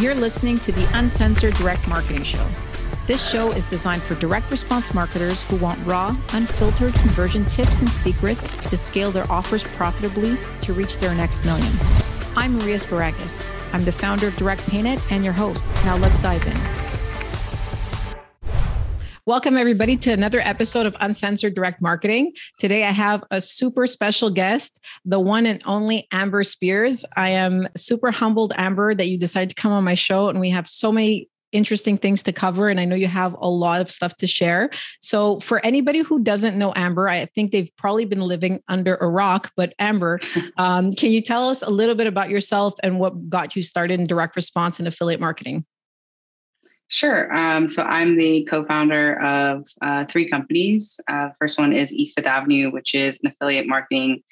You're 0.00 0.14
listening 0.14 0.58
to 0.60 0.70
the 0.70 0.88
Uncensored 0.96 1.54
Direct 1.54 1.88
Marketing 1.88 2.22
Show. 2.22 2.46
This 3.08 3.28
show 3.28 3.50
is 3.50 3.64
designed 3.64 4.00
for 4.00 4.14
direct 4.14 4.48
response 4.48 4.94
marketers 4.94 5.42
who 5.48 5.56
want 5.56 5.84
raw, 5.84 6.16
unfiltered 6.34 6.94
conversion 6.94 7.44
tips 7.46 7.80
and 7.80 7.88
secrets 7.88 8.56
to 8.70 8.76
scale 8.76 9.10
their 9.10 9.28
offers 9.28 9.64
profitably 9.64 10.38
to 10.60 10.72
reach 10.72 10.98
their 10.98 11.16
next 11.16 11.44
million. 11.44 11.72
I'm 12.36 12.58
Maria 12.58 12.76
Sparagus. 12.76 13.44
I'm 13.72 13.84
the 13.84 13.90
founder 13.90 14.28
of 14.28 14.36
Direct 14.36 14.64
Painted 14.68 15.02
and 15.10 15.24
your 15.24 15.32
host. 15.32 15.66
Now 15.84 15.96
let's 15.96 16.22
dive 16.22 16.46
in. 16.46 16.87
Welcome, 19.28 19.58
everybody, 19.58 19.98
to 19.98 20.10
another 20.10 20.40
episode 20.40 20.86
of 20.86 20.96
Uncensored 21.00 21.54
Direct 21.54 21.82
Marketing. 21.82 22.32
Today, 22.58 22.84
I 22.84 22.92
have 22.92 23.22
a 23.30 23.42
super 23.42 23.86
special 23.86 24.30
guest, 24.30 24.82
the 25.04 25.20
one 25.20 25.44
and 25.44 25.60
only 25.66 26.08
Amber 26.12 26.42
Spears. 26.44 27.04
I 27.14 27.28
am 27.28 27.68
super 27.76 28.10
humbled, 28.10 28.54
Amber, 28.56 28.94
that 28.94 29.08
you 29.08 29.18
decided 29.18 29.50
to 29.50 29.54
come 29.54 29.70
on 29.70 29.84
my 29.84 29.92
show, 29.92 30.30
and 30.30 30.40
we 30.40 30.48
have 30.48 30.66
so 30.66 30.90
many 30.90 31.28
interesting 31.52 31.96
things 31.96 32.22
to 32.22 32.30
cover 32.30 32.68
and 32.68 32.78
i 32.78 32.84
know 32.84 32.94
you 32.94 33.06
have 33.06 33.34
a 33.40 33.48
lot 33.48 33.80
of 33.80 33.90
stuff 33.90 34.14
to 34.18 34.26
share 34.26 34.68
so 35.00 35.40
for 35.40 35.64
anybody 35.64 36.00
who 36.00 36.22
doesn't 36.22 36.58
know 36.58 36.74
amber 36.76 37.08
i 37.08 37.24
think 37.24 37.52
they've 37.52 37.74
probably 37.78 38.04
been 38.04 38.20
living 38.20 38.60
under 38.68 38.96
a 38.96 39.08
rock 39.08 39.50
but 39.56 39.72
amber 39.78 40.20
um, 40.58 40.92
can 40.92 41.10
you 41.10 41.22
tell 41.22 41.48
us 41.48 41.62
a 41.62 41.70
little 41.70 41.94
bit 41.94 42.06
about 42.06 42.28
yourself 42.28 42.74
and 42.82 43.00
what 43.00 43.30
got 43.30 43.56
you 43.56 43.62
started 43.62 43.98
in 43.98 44.06
direct 44.06 44.36
response 44.36 44.78
and 44.78 44.86
affiliate 44.86 45.20
marketing 45.20 45.64
Sure. 46.88 47.32
Um, 47.34 47.70
so 47.70 47.82
I'm 47.82 48.16
the 48.16 48.46
co-founder 48.50 49.22
of 49.22 49.66
uh, 49.82 50.06
three 50.06 50.28
companies. 50.28 50.98
Uh, 51.06 51.28
first 51.38 51.58
one 51.58 51.74
is 51.74 51.92
East 51.92 52.16
Fifth 52.16 52.26
Avenue, 52.26 52.70
which 52.70 52.94
is 52.94 53.20
an 53.22 53.30
affiliate 53.30 53.68
marketing 53.68 54.22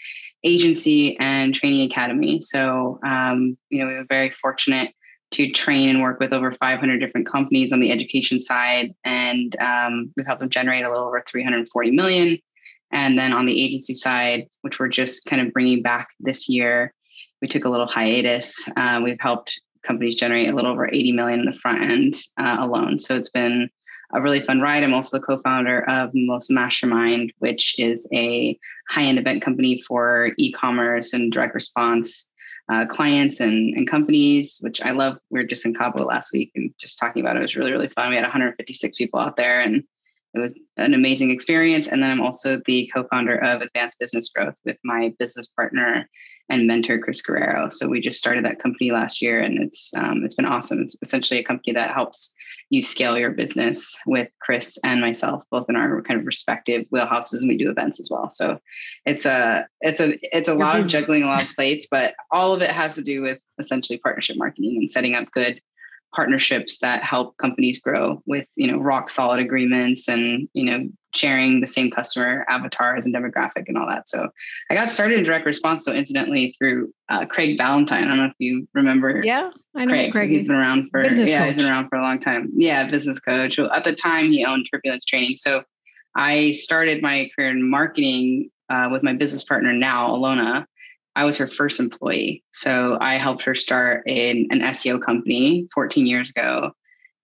agency 0.43 1.19
and 1.19 1.55
training 1.55 1.91
academy. 1.91 2.41
So 2.41 2.99
um, 3.05 3.59
you 3.69 3.81
know 3.81 3.87
we 3.87 3.95
were 3.95 4.07
very 4.09 4.31
fortunate 4.31 4.95
to 5.33 5.51
train 5.51 5.91
and 5.91 6.03
work 6.03 6.19
with 6.19 6.33
over 6.33 6.53
500 6.53 6.99
different 6.99 7.27
companies 7.27 7.73
on 7.73 7.81
the 7.81 7.91
education 7.91 8.39
side, 8.39 8.95
and 9.05 9.55
um, 9.61 10.13
we've 10.17 10.27
helped 10.27 10.41
them 10.41 10.49
generate 10.49 10.85
a 10.85 10.91
little 10.91 11.09
over 11.09 11.23
340 11.27 11.91
million. 11.91 12.39
And 12.93 13.19
then 13.19 13.33
on 13.33 13.47
the 13.47 13.63
agency 13.65 13.95
side, 13.95 14.47
which 14.63 14.79
we're 14.79 14.89
just 14.89 15.27
kind 15.27 15.45
of 15.45 15.53
bringing 15.53 15.83
back 15.83 16.09
this 16.21 16.49
year, 16.49 16.95
we 17.43 17.49
took 17.49 17.65
a 17.65 17.69
little 17.69 17.89
hiatus. 17.89 18.69
Uh, 18.77 19.01
we've 19.03 19.21
helped 19.21 19.61
companies 19.87 20.17
generate 20.17 20.51
a 20.51 20.55
little 20.55 20.71
over 20.71 20.89
80 20.89 21.13
million 21.13 21.41
in 21.41 21.47
the 21.47 21.53
front 21.53 21.83
end 21.83 22.15
uh, 22.39 22.57
alone. 22.61 22.99
So 22.99 23.17
it's 23.17 23.31
been 23.31 23.71
a 24.13 24.21
really 24.21 24.41
fun 24.41 24.61
ride. 24.61 24.83
I'm 24.83 24.95
also 24.95 25.19
the 25.19 25.25
co-founder 25.25 25.89
of 25.89 26.11
Most 26.15 26.51
Mastermind, 26.51 27.33
which 27.39 27.79
is 27.79 28.09
a 28.13 28.59
high-end 28.89 29.19
event 29.19 29.43
company 29.43 29.83
for 29.83 30.33
e-commerce 30.39 31.13
and 31.13 31.33
direct 31.33 31.55
response 31.55 32.31
uh, 32.69 32.85
clients 32.87 33.41
and, 33.41 33.75
and 33.77 33.89
companies, 33.89 34.59
which 34.61 34.81
I 34.81 34.91
love. 34.91 35.19
We 35.31 35.41
were 35.41 35.47
just 35.47 35.65
in 35.65 35.75
Cabo 35.75 36.05
last 36.05 36.33
week 36.33 36.51
and 36.55 36.73
just 36.79 36.99
talking 36.99 37.23
about 37.23 37.37
it. 37.37 37.41
It 37.41 37.43
was 37.43 37.57
really, 37.57 37.73
really 37.73 37.89
fun. 37.89 38.11
We 38.11 38.17
had 38.17 38.23
156 38.23 38.97
people 38.97 39.21
out 39.21 39.37
there 39.37 39.61
and 39.61 39.85
it 40.37 40.41
was 40.41 40.55
an 40.77 40.95
amazing 40.95 41.31
experience. 41.31 41.89
And 41.89 42.03
then 42.03 42.11
I'm 42.11 42.21
also 42.21 42.61
the 42.67 42.91
co-founder 42.95 43.43
of 43.43 43.63
Advanced 43.63 43.99
Business 43.99 44.29
Growth 44.29 44.57
with 44.65 44.77
my 44.85 45.13
business 45.19 45.47
partner 45.47 46.09
and 46.49 46.67
mentor 46.67 46.99
Chris 46.99 47.21
Guerrero. 47.21 47.69
So 47.71 47.89
we 47.89 48.01
just 48.01 48.19
started 48.19 48.45
that 48.45 48.63
company 48.63 48.93
last 48.93 49.21
year, 49.21 49.41
and 49.41 49.63
it's 49.63 49.93
um, 49.97 50.23
it's 50.25 50.37
been 50.37 50.45
awesome. 50.45 50.81
It's 50.81 50.97
essentially 51.03 51.41
a 51.41 51.45
company 51.45 51.73
that 51.73 51.93
helps 51.93 52.33
you 52.71 52.83
scale 52.83 53.17
your 53.17 53.31
business 53.31 53.99
with 54.07 54.29
Chris 54.41 54.79
and 54.85 55.01
myself, 55.01 55.45
both 55.51 55.67
in 55.69 55.77
our 55.77 56.03
kind 56.03 56.21
of 56.21 56.27
respective 56.27 56.87
wheelhouses, 56.93 57.41
and 57.41 57.49
we 57.49 57.57
do 57.57 57.71
events 57.71 57.99
as 57.99 58.09
well. 58.11 58.31
So 58.31 58.59
it's 59.05 59.27
a 59.27 59.67
it's 59.81 60.01
a 60.01 60.19
it's 60.37 60.49
a 60.49 60.53
You're 60.53 60.61
lot 60.61 60.77
busy. 60.77 60.87
of 60.87 60.91
juggling 60.93 61.23
a 61.23 61.27
lot 61.27 61.43
of 61.43 61.55
plates, 61.57 61.89
but 61.91 62.15
all 62.31 62.53
of 62.53 62.63
it 62.63 62.71
has 62.71 62.95
to 62.97 63.03
do 63.03 63.23
with 63.23 63.41
essentially 63.59 63.99
partnership 63.99 64.37
marketing 64.37 64.77
and 64.77 64.91
setting 64.91 65.15
up 65.15 65.31
good 65.33 65.61
partnerships 66.17 66.79
that 66.79 67.03
help 67.03 67.37
companies 67.37 67.79
grow 67.79 68.23
with 68.25 68.49
you 68.57 68.67
know 68.67 68.79
rock 68.79 69.11
solid 69.11 69.39
agreements 69.39 70.09
and 70.09 70.49
you 70.55 70.65
know 70.65 70.89
sharing 71.15 71.61
the 71.61 71.67
same 71.67 71.91
customer 71.91 72.45
avatars 72.49 73.07
and 73.07 73.15
demographic 73.15 73.65
and 73.69 73.77
all 73.77 73.87
that. 73.87 74.09
So 74.09 74.29
i 74.71 74.75
got 74.75 74.89
started 74.89 75.19
in 75.19 75.25
direct 75.25 75.45
response 75.45 75.85
so 75.85 75.93
incidentally 75.93 76.55
through 76.59 76.93
uh, 77.11 77.27
craig 77.27 77.59
ballantyne. 77.59 78.05
I 78.05 78.09
don't 78.09 78.17
know 78.17 78.25
if 78.25 78.33
you 78.39 78.67
remember 78.75 79.21
yeah 79.23 79.51
i 79.77 79.85
know 79.85 79.93
craig, 79.93 80.13
craig. 80.13 80.31
he's 80.31 80.45
been 80.45 80.57
around 80.57 80.89
for 80.91 81.03
business 81.03 81.29
yeah 81.29 81.41
coach. 81.41 81.55
he's 81.55 81.63
been 81.63 81.71
around 81.71 81.89
for 81.91 81.99
a 81.99 82.03
long 82.03 82.19
time. 82.19 82.51
Yeah 82.57 82.91
business 82.91 83.21
coach. 83.21 83.59
Well, 83.59 83.71
at 83.71 83.85
the 83.85 83.95
time 83.95 84.33
he 84.33 84.45
owned 84.45 84.67
turbulence 84.73 85.05
training. 85.05 85.37
So 85.37 85.63
i 86.17 86.53
started 86.53 87.03
my 87.03 87.29
career 87.37 87.51
in 87.51 87.69
marketing 87.69 88.51
uh, 88.71 88.89
with 88.91 89.03
my 89.03 89.13
business 89.13 89.45
partner 89.45 89.73
now 89.75 90.09
alona 90.09 90.65
I 91.17 91.25
was 91.25 91.39
her 91.39 91.49
first 91.49 91.81
employee. 91.81 92.45
So 92.53 92.99
I 93.01 93.15
helped 93.15 93.43
her 93.45 93.55
start 93.55 94.07
in 94.07 94.47
an 94.51 94.61
SEO 94.61 95.03
company 95.03 95.67
14 95.75 96.07
years 96.07 96.31
ago. 96.31 96.73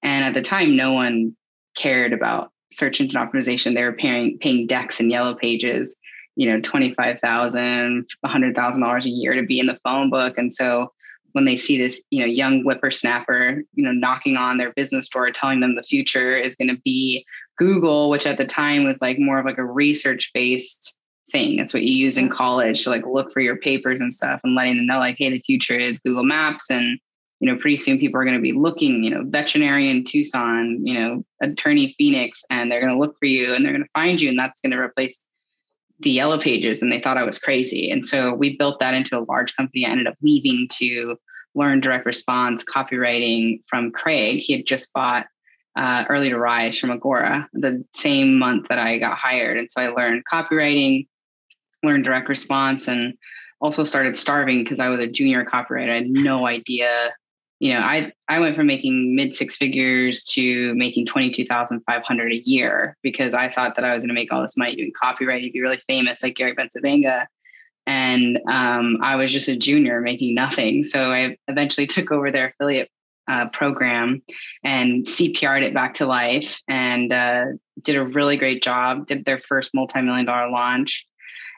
And 0.03 0.25
at 0.25 0.33
the 0.33 0.43
time, 0.43 0.75
no 0.75 0.93
one 0.93 1.37
cared 1.77 2.15
about 2.15 2.51
search 2.73 3.01
engine 3.03 3.21
optimization. 3.21 3.75
They 3.75 3.85
were 3.85 3.93
paying 3.93 4.39
paying 4.39 4.67
Dex 4.67 4.99
and 4.99 5.11
yellow 5.11 5.35
pages, 5.35 5.97
you 6.37 6.51
know, 6.51 6.59
$25,000, 6.61 8.05
$100,000 8.25 9.05
a 9.05 9.09
year 9.09 9.35
to 9.35 9.43
be 9.43 9.61
in 9.61 9.67
the 9.67 9.79
phone 9.85 10.09
book. 10.09 10.39
And 10.39 10.53
so 10.53 10.91
when 11.33 11.45
they 11.45 11.57
see 11.57 11.77
this, 11.77 12.03
you 12.11 12.21
know, 12.21 12.27
young 12.27 12.63
whippersnapper, 12.63 13.63
you 13.75 13.85
know, 13.85 13.93
knocking 13.93 14.37
on 14.37 14.57
their 14.57 14.73
business 14.73 15.09
door, 15.11 15.31
telling 15.31 15.61
them 15.61 15.77
the 15.77 15.83
future 15.83 16.37
is 16.37 16.57
going 16.57 16.69
to 16.69 16.81
be 16.83 17.27
Google, 17.59 18.09
which 18.09 18.27
at 18.27 18.39
the 18.39 18.47
time 18.47 18.85
was 18.85 19.03
like 19.03 19.19
more 19.19 19.39
of 19.39 19.45
like 19.45 19.59
a 19.59 19.65
research 19.65 20.31
based 20.33 20.99
thing. 21.33 21.57
That's 21.57 21.75
what 21.75 21.83
you 21.83 21.95
use 21.95 22.17
in 22.17 22.29
college 22.29 22.85
to 22.85 22.91
like 22.91 23.07
look 23.07 23.33
for 23.33 23.41
your 23.41 23.57
papers 23.57 24.01
and 24.01 24.13
stuff 24.13 24.41
and 24.45 24.55
letting 24.55 24.77
them 24.77 24.87
know 24.87 24.99
like, 24.99 25.17
hey, 25.19 25.31
the 25.31 25.41
future 25.41 25.77
is 25.77 25.99
Google 25.99 26.25
Maps 26.25 26.71
and 26.71 26.99
you 27.43 27.51
know, 27.51 27.59
pretty 27.59 27.77
soon 27.77 27.99
people 27.99 28.21
are 28.21 28.25
going 28.25 28.37
to 28.37 28.41
be 28.41 28.53
looking, 28.53 29.03
you 29.03 29.11
know, 29.11 29.25
veterinarian 29.27 30.05
Tucson, 30.05 30.79
you 30.87 30.95
know, 30.95 31.25
attorney 31.43 31.93
Phoenix, 31.99 32.45
and 32.51 32.71
they're 32.71 32.81
going 32.81 32.93
to 32.93 32.99
look 32.99 33.19
for 33.19 33.27
you 33.27 33.53
and 33.53 33.65
they're 33.65 33.73
going 33.73 33.83
to 33.83 33.91
find 33.97 34.21
you, 34.21 34.29
and 34.29 34.39
that's 34.39 34.61
going 34.61 34.71
to 34.71 34.79
replace 34.79 35.27
the 35.99 36.11
yellow 36.11 36.39
pages. 36.39 36.83
And 36.83 36.93
they 36.93 37.01
thought 37.01 37.17
I 37.17 37.25
was 37.25 37.41
crazy. 37.41 37.91
And 37.91 38.07
so 38.07 38.33
we 38.33 38.57
built 38.57 38.79
that 38.79 38.95
into 38.95 39.19
a 39.19 39.27
large 39.29 39.57
company. 39.57 39.85
I 39.85 39.91
ended 39.91 40.07
up 40.07 40.15
leaving 40.23 40.69
to 40.75 41.17
learn 41.57 41.81
direct 41.81 42.07
response 42.07 42.65
copywriting 42.65 43.61
from 43.67 43.91
Craig. 43.91 44.39
He 44.39 44.53
had 44.57 44.65
just 44.65 44.93
bought 44.93 45.27
uh, 45.75 46.05
Early 46.09 46.29
to 46.29 46.39
Rise 46.39 46.79
from 46.79 46.93
Agora 46.93 47.49
the 47.55 47.85
same 47.93 48.39
month 48.39 48.69
that 48.69 48.79
I 48.79 49.01
got 49.01 49.19
hired. 49.19 49.59
And 49.59 49.69
so 49.69 49.81
I 49.81 49.89
learned 49.89 50.23
copywriting, 50.33 51.09
learned 51.83 52.05
direct 52.05 52.29
response 52.29 52.89
and 52.89 53.15
also 53.61 53.85
started 53.85 54.17
starving 54.17 54.63
because 54.63 54.81
I 54.81 54.89
was 54.89 55.01
a 55.01 55.07
junior 55.07 55.45
copywriter. 55.45 55.91
I 55.91 55.95
had 55.97 56.11
no 56.11 56.47
idea. 56.47 57.13
You 57.61 57.73
know, 57.75 57.79
I 57.79 58.13
I 58.29 58.41
went 58.41 58.57
from 58.57 58.67
making 58.67 59.15
mid 59.15 59.37
six 59.37 59.57
figures 59.57 60.25
to 60.33 60.75
making 60.75 61.07
twenty 61.07 61.31
two 61.31 61.47
thousand 61.47 61.81
five 61.87 62.03
hundred 62.03 62.33
a 62.33 62.43
year 62.45 62.97
because 63.03 63.35
I 63.35 63.49
thought 63.49 63.77
that 63.77 63.85
I 63.85 63.95
was 63.95 64.03
going 64.03 64.09
to 64.09 64.15
make 64.15 64.33
all 64.33 64.43
this 64.43 64.57
money 64.57 64.75
doing 64.75 64.93
copywriting, 65.01 65.53
be 65.53 65.63
really 65.63 65.81
famous 65.89 66.23
like 66.23 66.35
Gary 66.35 66.55
Bencivenga. 66.57 67.27
And 67.87 68.41
um, 68.49 68.99
I 69.03 69.17
was 69.17 69.33
just 69.33 69.49
a 69.49 69.57
junior 69.57 70.01
making 70.01 70.35
nothing. 70.35 70.83
So 70.83 71.13
I 71.13 71.37
eventually 71.49 71.87
took 71.87 72.13
over 72.13 72.31
their 72.31 72.49
affiliate 72.49 72.91
uh, 73.29 73.49
program 73.49 74.23
and 74.65 75.05
CPR'd 75.05 75.63
it 75.63 75.75
back 75.75 75.95
to 75.95 76.07
life 76.07 76.61
and 76.69 77.13
uh, 77.13 77.45
did 77.81 77.97
a 77.97 78.05
really 78.05 78.37
great 78.37 78.63
job. 78.63 79.07
Did 79.07 79.25
their 79.25 79.39
first 79.39 79.71
multi 79.73 80.01
million 80.03 80.27
dollar 80.27 80.51
launch 80.51 81.07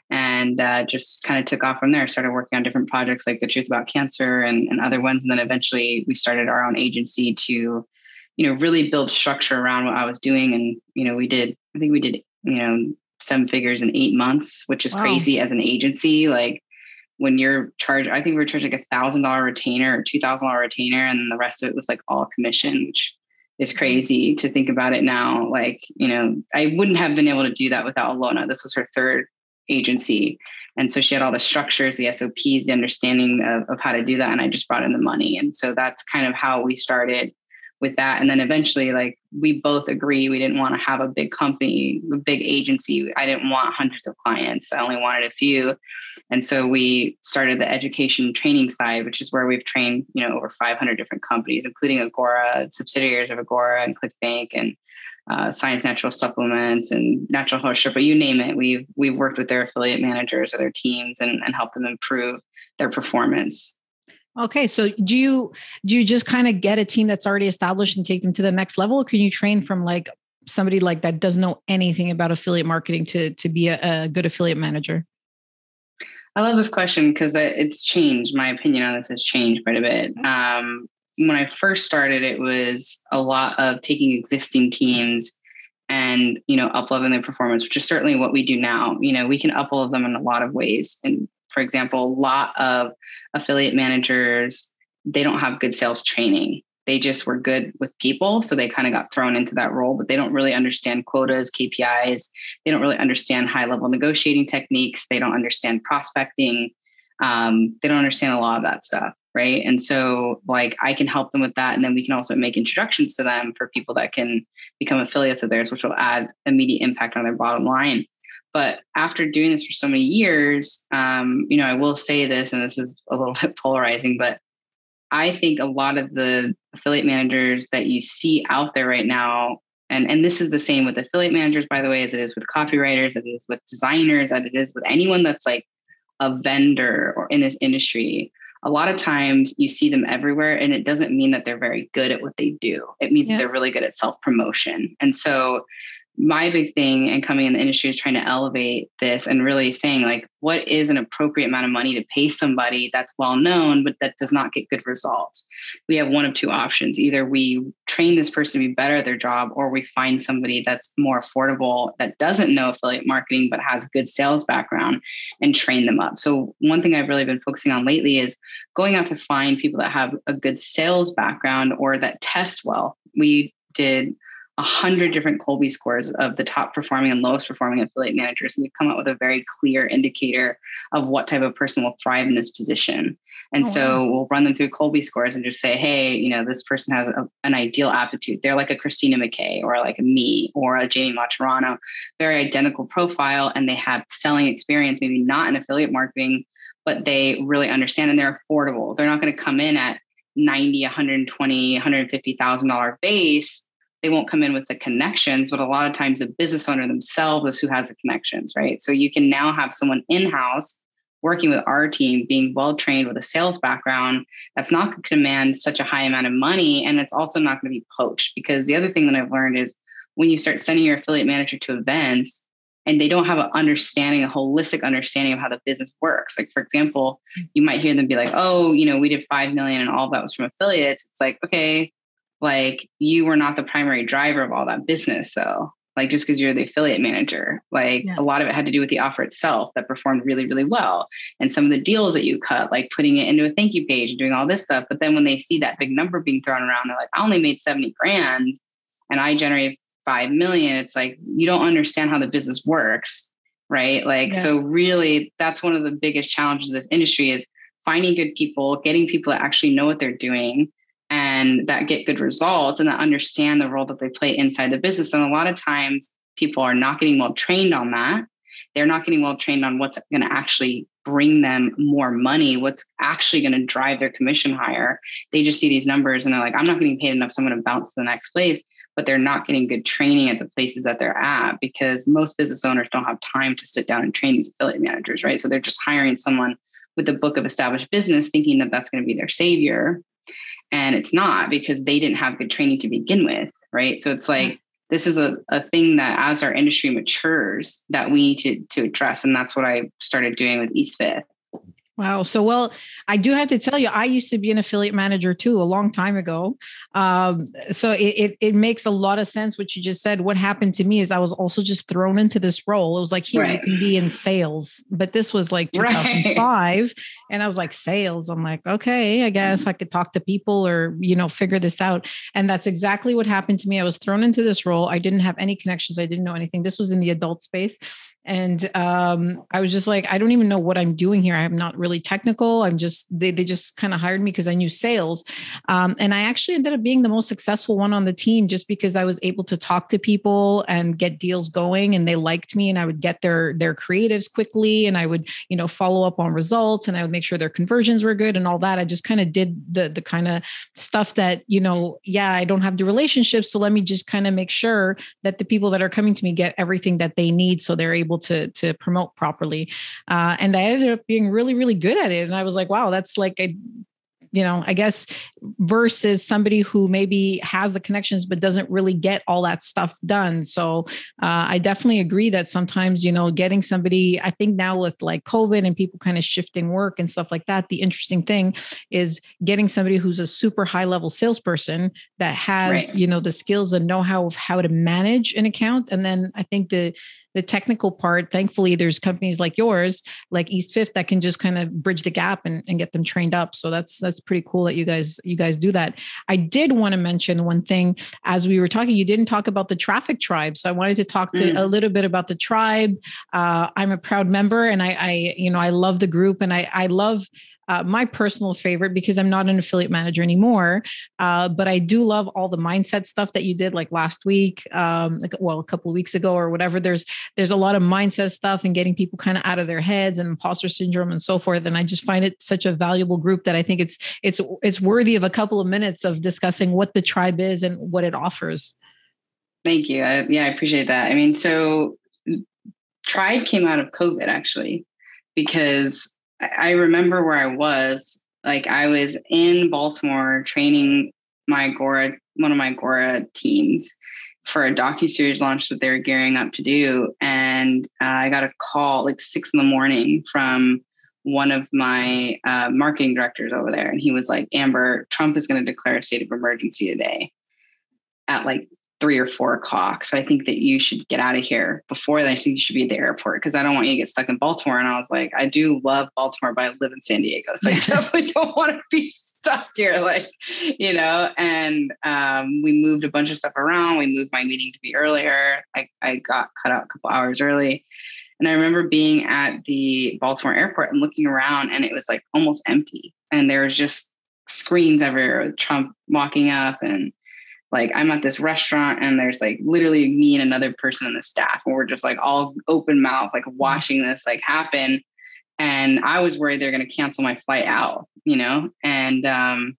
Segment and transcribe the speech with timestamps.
[0.09, 2.07] and uh, just kind of took off from there.
[2.07, 5.31] Started working on different projects like the Truth About Cancer and, and other ones, and
[5.31, 7.85] then eventually we started our own agency to,
[8.37, 10.53] you know, really build structure around what I was doing.
[10.53, 11.57] And you know, we did.
[11.75, 12.21] I think we did.
[12.43, 15.01] You know, seven figures in eight months, which is wow.
[15.01, 16.27] crazy as an agency.
[16.27, 16.61] Like
[17.17, 20.19] when you're charged, I think we were charging like a thousand dollar retainer or two
[20.19, 23.15] thousand dollar retainer, and the rest of it was like all commission, which
[23.57, 23.77] is mm-hmm.
[23.77, 25.49] crazy to think about it now.
[25.49, 28.47] Like, you know, I wouldn't have been able to do that without Alona.
[28.47, 29.25] This was her third
[29.69, 30.39] agency.
[30.77, 34.03] And so she had all the structures, the SOPs, the understanding of, of how to
[34.03, 34.31] do that.
[34.31, 35.37] And I just brought in the money.
[35.37, 37.33] And so that's kind of how we started
[37.81, 38.21] with that.
[38.21, 42.01] And then eventually, like we both agree, we didn't want to have a big company,
[42.13, 43.13] a big agency.
[43.15, 44.71] I didn't want hundreds of clients.
[44.73, 45.75] I only wanted a few.
[46.31, 50.35] And so we started the education training side, which is where we've trained, you know,
[50.37, 54.75] over 500 different companies, including Agora, subsidiaries of Agora and ClickBank and
[55.27, 59.47] uh, science natural supplements and natural horse but you name it we've we've worked with
[59.47, 62.41] their affiliate managers or their teams and, and helped them improve
[62.77, 63.75] their performance
[64.37, 65.53] Okay, so do you
[65.85, 68.41] do you just kind of get a team that's already established and take them to
[68.41, 68.97] the next level?
[68.97, 70.09] Or can you train from like
[70.45, 74.25] somebody like that doesn't know anything about affiliate marketing to to be a, a good
[74.25, 75.05] affiliate manager?
[76.35, 78.35] I love this question because it's changed.
[78.35, 80.13] My opinion on this has changed quite a bit.
[80.25, 85.31] Um, when I first started, it was a lot of taking existing teams
[85.87, 88.97] and you know upleveling their performance, which is certainly what we do now.
[88.99, 92.13] You know, we can uplevel them in a lot of ways, and for example, a
[92.19, 92.91] lot of
[93.33, 94.71] affiliate managers,
[95.05, 96.61] they don't have good sales training.
[96.85, 98.41] They just were good with people.
[98.41, 101.49] So they kind of got thrown into that role, but they don't really understand quotas,
[101.49, 102.29] KPIs.
[102.63, 105.07] They don't really understand high level negotiating techniques.
[105.07, 106.71] They don't understand prospecting.
[107.23, 109.13] Um, they don't understand a lot of that stuff.
[109.35, 109.61] Right.
[109.65, 111.75] And so, like, I can help them with that.
[111.75, 114.45] And then we can also make introductions to them for people that can
[114.79, 118.05] become affiliates of theirs, which will add immediate impact on their bottom line.
[118.53, 122.53] But after doing this for so many years, um, you know, I will say this,
[122.53, 124.39] and this is a little bit polarizing, but
[125.11, 129.59] I think a lot of the affiliate managers that you see out there right now,
[129.89, 132.35] and, and this is the same with affiliate managers, by the way, as it is
[132.35, 135.67] with copywriters, as it is with designers, as it is with anyone that's like
[136.21, 138.31] a vendor or in this industry.
[138.65, 141.89] A lot of times you see them everywhere, and it doesn't mean that they're very
[141.93, 142.85] good at what they do.
[142.99, 143.37] It means yeah.
[143.37, 144.95] that they're really good at self promotion.
[144.99, 145.65] And so
[146.17, 149.71] my big thing and coming in the industry is trying to elevate this and really
[149.71, 153.83] saying like what is an appropriate amount of money to pay somebody that's well known
[153.83, 155.45] but that does not get good results?
[155.89, 156.99] We have one of two options.
[156.99, 160.63] Either we train this person to be better at their job or we find somebody
[160.65, 165.01] that's more affordable that doesn't know affiliate marketing but has good sales background
[165.41, 166.17] and train them up.
[166.17, 168.37] So one thing i've really been focusing on lately is
[168.75, 172.97] going out to find people that have a good sales background or that test well.
[173.17, 174.15] We did
[174.57, 178.55] a hundred different Kolbe scores of the top performing and lowest performing affiliate managers.
[178.55, 180.57] And we've come up with a very clear indicator
[180.93, 183.17] of what type of person will thrive in this position.
[183.53, 184.11] And oh, so wow.
[184.11, 187.09] we'll run them through Kolbe scores and just say, hey, you know, this person has
[187.09, 188.41] a, an ideal aptitude.
[188.41, 191.77] They're like a Christina McKay or like a me or a Jamie Maturano,
[192.17, 193.51] very identical profile.
[193.55, 196.45] And they have selling experience, maybe not in affiliate marketing,
[196.85, 198.95] but they really understand and they're affordable.
[198.95, 199.99] They're not going to come in at
[200.37, 203.64] 90, 120, $150,000 base
[204.05, 206.87] they won't come in with the connections, but a lot of times the business owner
[206.87, 208.79] themselves is who has the connections, right?
[208.79, 210.83] So you can now have someone in house
[211.23, 215.09] working with our team, being well trained with a sales background, that's not going to
[215.09, 216.85] command such a high amount of money.
[216.85, 219.57] And it's also not going to be poached because the other thing that I've learned
[219.57, 219.73] is
[220.13, 222.45] when you start sending your affiliate manager to events,
[222.85, 226.37] and they don't have an understanding, a holistic understanding of how the business works.
[226.37, 227.45] Like, for example, hmm.
[227.55, 230.11] you might hear them be like, oh, you know, we did 5 million and all
[230.11, 231.07] that was from affiliates.
[231.09, 231.91] It's like, okay,
[232.45, 236.39] like you were not the primary driver of all that business though like just because
[236.39, 238.19] you're the affiliate manager like yeah.
[238.19, 240.63] a lot of it had to do with the offer itself that performed really really
[240.63, 241.07] well
[241.39, 243.83] and some of the deals that you cut like putting it into a thank you
[243.87, 246.41] page and doing all this stuff but then when they see that big number being
[246.41, 248.53] thrown around they're like i only made 70 grand
[249.09, 253.31] and i generate 5 million it's like you don't understand how the business works
[253.69, 254.43] right like yes.
[254.43, 257.47] so really that's one of the biggest challenges of this industry is
[257.85, 260.71] finding good people getting people that actually know what they're doing
[261.35, 264.77] and that get good results and that understand the role that they play inside the
[264.77, 265.13] business.
[265.13, 268.25] And a lot of times people are not getting well trained on that.
[268.73, 272.85] They're not getting well trained on what's going to actually bring them more money, what's
[273.01, 274.99] actually going to drive their commission higher.
[275.31, 277.47] They just see these numbers and they're like, I'm not getting paid enough, so I'm
[277.47, 278.59] going to bounce to the next place.
[278.95, 282.63] But they're not getting good training at the places that they're at because most business
[282.63, 285.39] owners don't have time to sit down and train these affiliate managers, right?
[285.39, 286.55] So they're just hiring someone
[286.95, 290.01] with a book of established business thinking that that's going to be their savior
[290.71, 293.99] and it's not because they didn't have good training to begin with right?
[293.99, 298.21] So it's like this is a, a thing that as our industry matures that we
[298.21, 299.23] need to, to address.
[299.23, 301.25] And that's what i started doing with east fifth
[301.97, 302.23] Wow.
[302.23, 302.73] So, well,
[303.07, 305.63] I do have to tell you, I used to be an affiliate manager too a
[305.63, 306.57] long time ago.
[306.93, 310.21] Um, so it, it, it makes a lot of sense what you just said.
[310.21, 312.97] What happened to me is I was also just thrown into this role.
[312.97, 313.59] It was like here right.
[313.63, 316.93] you can be in sales, but this was like 2005, right.
[317.31, 318.27] and I was like sales.
[318.27, 321.79] I'm like, okay, I guess I could talk to people or you know figure this
[321.79, 322.07] out.
[322.33, 323.79] And that's exactly what happened to me.
[323.79, 324.89] I was thrown into this role.
[324.89, 325.97] I didn't have any connections.
[325.97, 326.63] I didn't know anything.
[326.63, 327.79] This was in the adult space,
[328.25, 331.35] and um, i was just like i don't even know what i'm doing here.
[331.35, 332.63] I'm not really technical.
[332.63, 335.23] I'm just they, they just kind of hired me because i knew sales.
[335.69, 338.67] Um, and i actually ended up being the most successful one on the team just
[338.67, 342.55] because i was able to talk to people and get deals going and they liked
[342.55, 346.03] me and i would get their their creatives quickly and i would you know follow
[346.03, 348.79] up on results and i would make sure their conversions were good and all that.
[348.79, 350.43] I just kind of did the the kind of
[350.75, 354.27] stuff that you know yeah i don't have the relationships so let me just kind
[354.27, 357.31] of make sure that the people that are coming to me get everything that they
[357.31, 359.71] need so they're able able to to promote properly.
[360.07, 362.23] Uh, and I ended up being really really good at it.
[362.23, 363.55] And I was like, wow, that's like a
[364.35, 365.05] you know i guess
[365.59, 370.43] versus somebody who maybe has the connections but doesn't really get all that stuff done
[370.43, 370.85] so
[371.23, 375.23] uh, i definitely agree that sometimes you know getting somebody i think now with like
[375.23, 378.53] covid and people kind of shifting work and stuff like that the interesting thing
[378.91, 382.95] is getting somebody who's a super high level salesperson that has right.
[382.95, 386.43] you know the skills and know-how of how to manage an account and then i
[386.43, 386.93] think the
[387.35, 390.01] the technical part thankfully there's companies like yours
[390.31, 393.03] like east fifth that can just kind of bridge the gap and, and get them
[393.03, 393.53] trained up.
[393.53, 395.99] So that's that's pretty cool that you guys you guys do that.
[396.27, 397.97] I did want to mention one thing.
[398.23, 401.03] As we were talking you didn't talk about the traffic tribe so i wanted to
[401.03, 401.57] talk to mm.
[401.57, 402.95] a little bit about the tribe.
[403.33, 406.53] Uh, i'm a proud member and I, I you know i love the group and
[406.53, 407.27] i i love
[407.67, 410.83] uh, my personal favorite because I'm not an affiliate manager anymore.
[411.19, 414.63] Uh, but I do love all the mindset stuff that you did like last week,
[414.73, 416.79] um, like, well, a couple of weeks ago or whatever.
[416.79, 417.05] There's
[417.35, 420.19] there's a lot of mindset stuff and getting people kind of out of their heads
[420.19, 421.65] and imposter syndrome and so forth.
[421.65, 424.81] And I just find it such a valuable group that I think it's it's it's
[424.81, 428.15] worthy of a couple of minutes of discussing what the tribe is and what it
[428.15, 428.75] offers.
[429.63, 430.03] Thank you.
[430.03, 431.11] I, yeah, I appreciate that.
[431.11, 431.97] I mean, so
[433.07, 434.85] Tribe came out of COVID actually,
[435.35, 436.14] because
[436.57, 438.21] I remember where I was.
[438.43, 441.11] Like I was in Baltimore training
[441.47, 443.91] my Agora, one of my Agora teams
[444.45, 448.29] for a docu series launch that they were gearing up to do, and uh, I
[448.29, 450.81] got a call like six in the morning from
[451.23, 455.47] one of my uh, marketing directors over there, and he was like, "Amber, Trump is
[455.47, 457.31] going to declare a state of emergency today
[458.27, 458.67] at like
[458.99, 460.05] three or four o'clock.
[460.05, 462.31] So I think that you should get out of here before then.
[462.31, 464.09] I think you should be at the airport because I don't want you to get
[464.09, 464.79] stuck in Baltimore.
[464.79, 467.51] And I was like, I do love Baltimore, but I live in San Diego.
[467.55, 469.99] So I definitely don't want to be stuck here.
[469.99, 470.31] Like,
[470.79, 473.97] you know, and um, we moved a bunch of stuff around.
[473.97, 475.63] We moved my meeting to be earlier.
[475.75, 477.85] I, I got cut out a couple hours early.
[478.39, 482.23] And I remember being at the Baltimore airport and looking around and it was like
[482.33, 483.13] almost empty.
[483.31, 484.11] And there was just
[484.47, 487.11] screens everywhere with Trump walking up and
[487.71, 491.21] like I'm at this restaurant and there's like literally me and another person in the
[491.21, 495.01] staff and we're just like all open mouth, like watching this like happen.
[495.57, 498.69] And I was worried they're going to cancel my flight out, you know?
[498.83, 499.77] And um,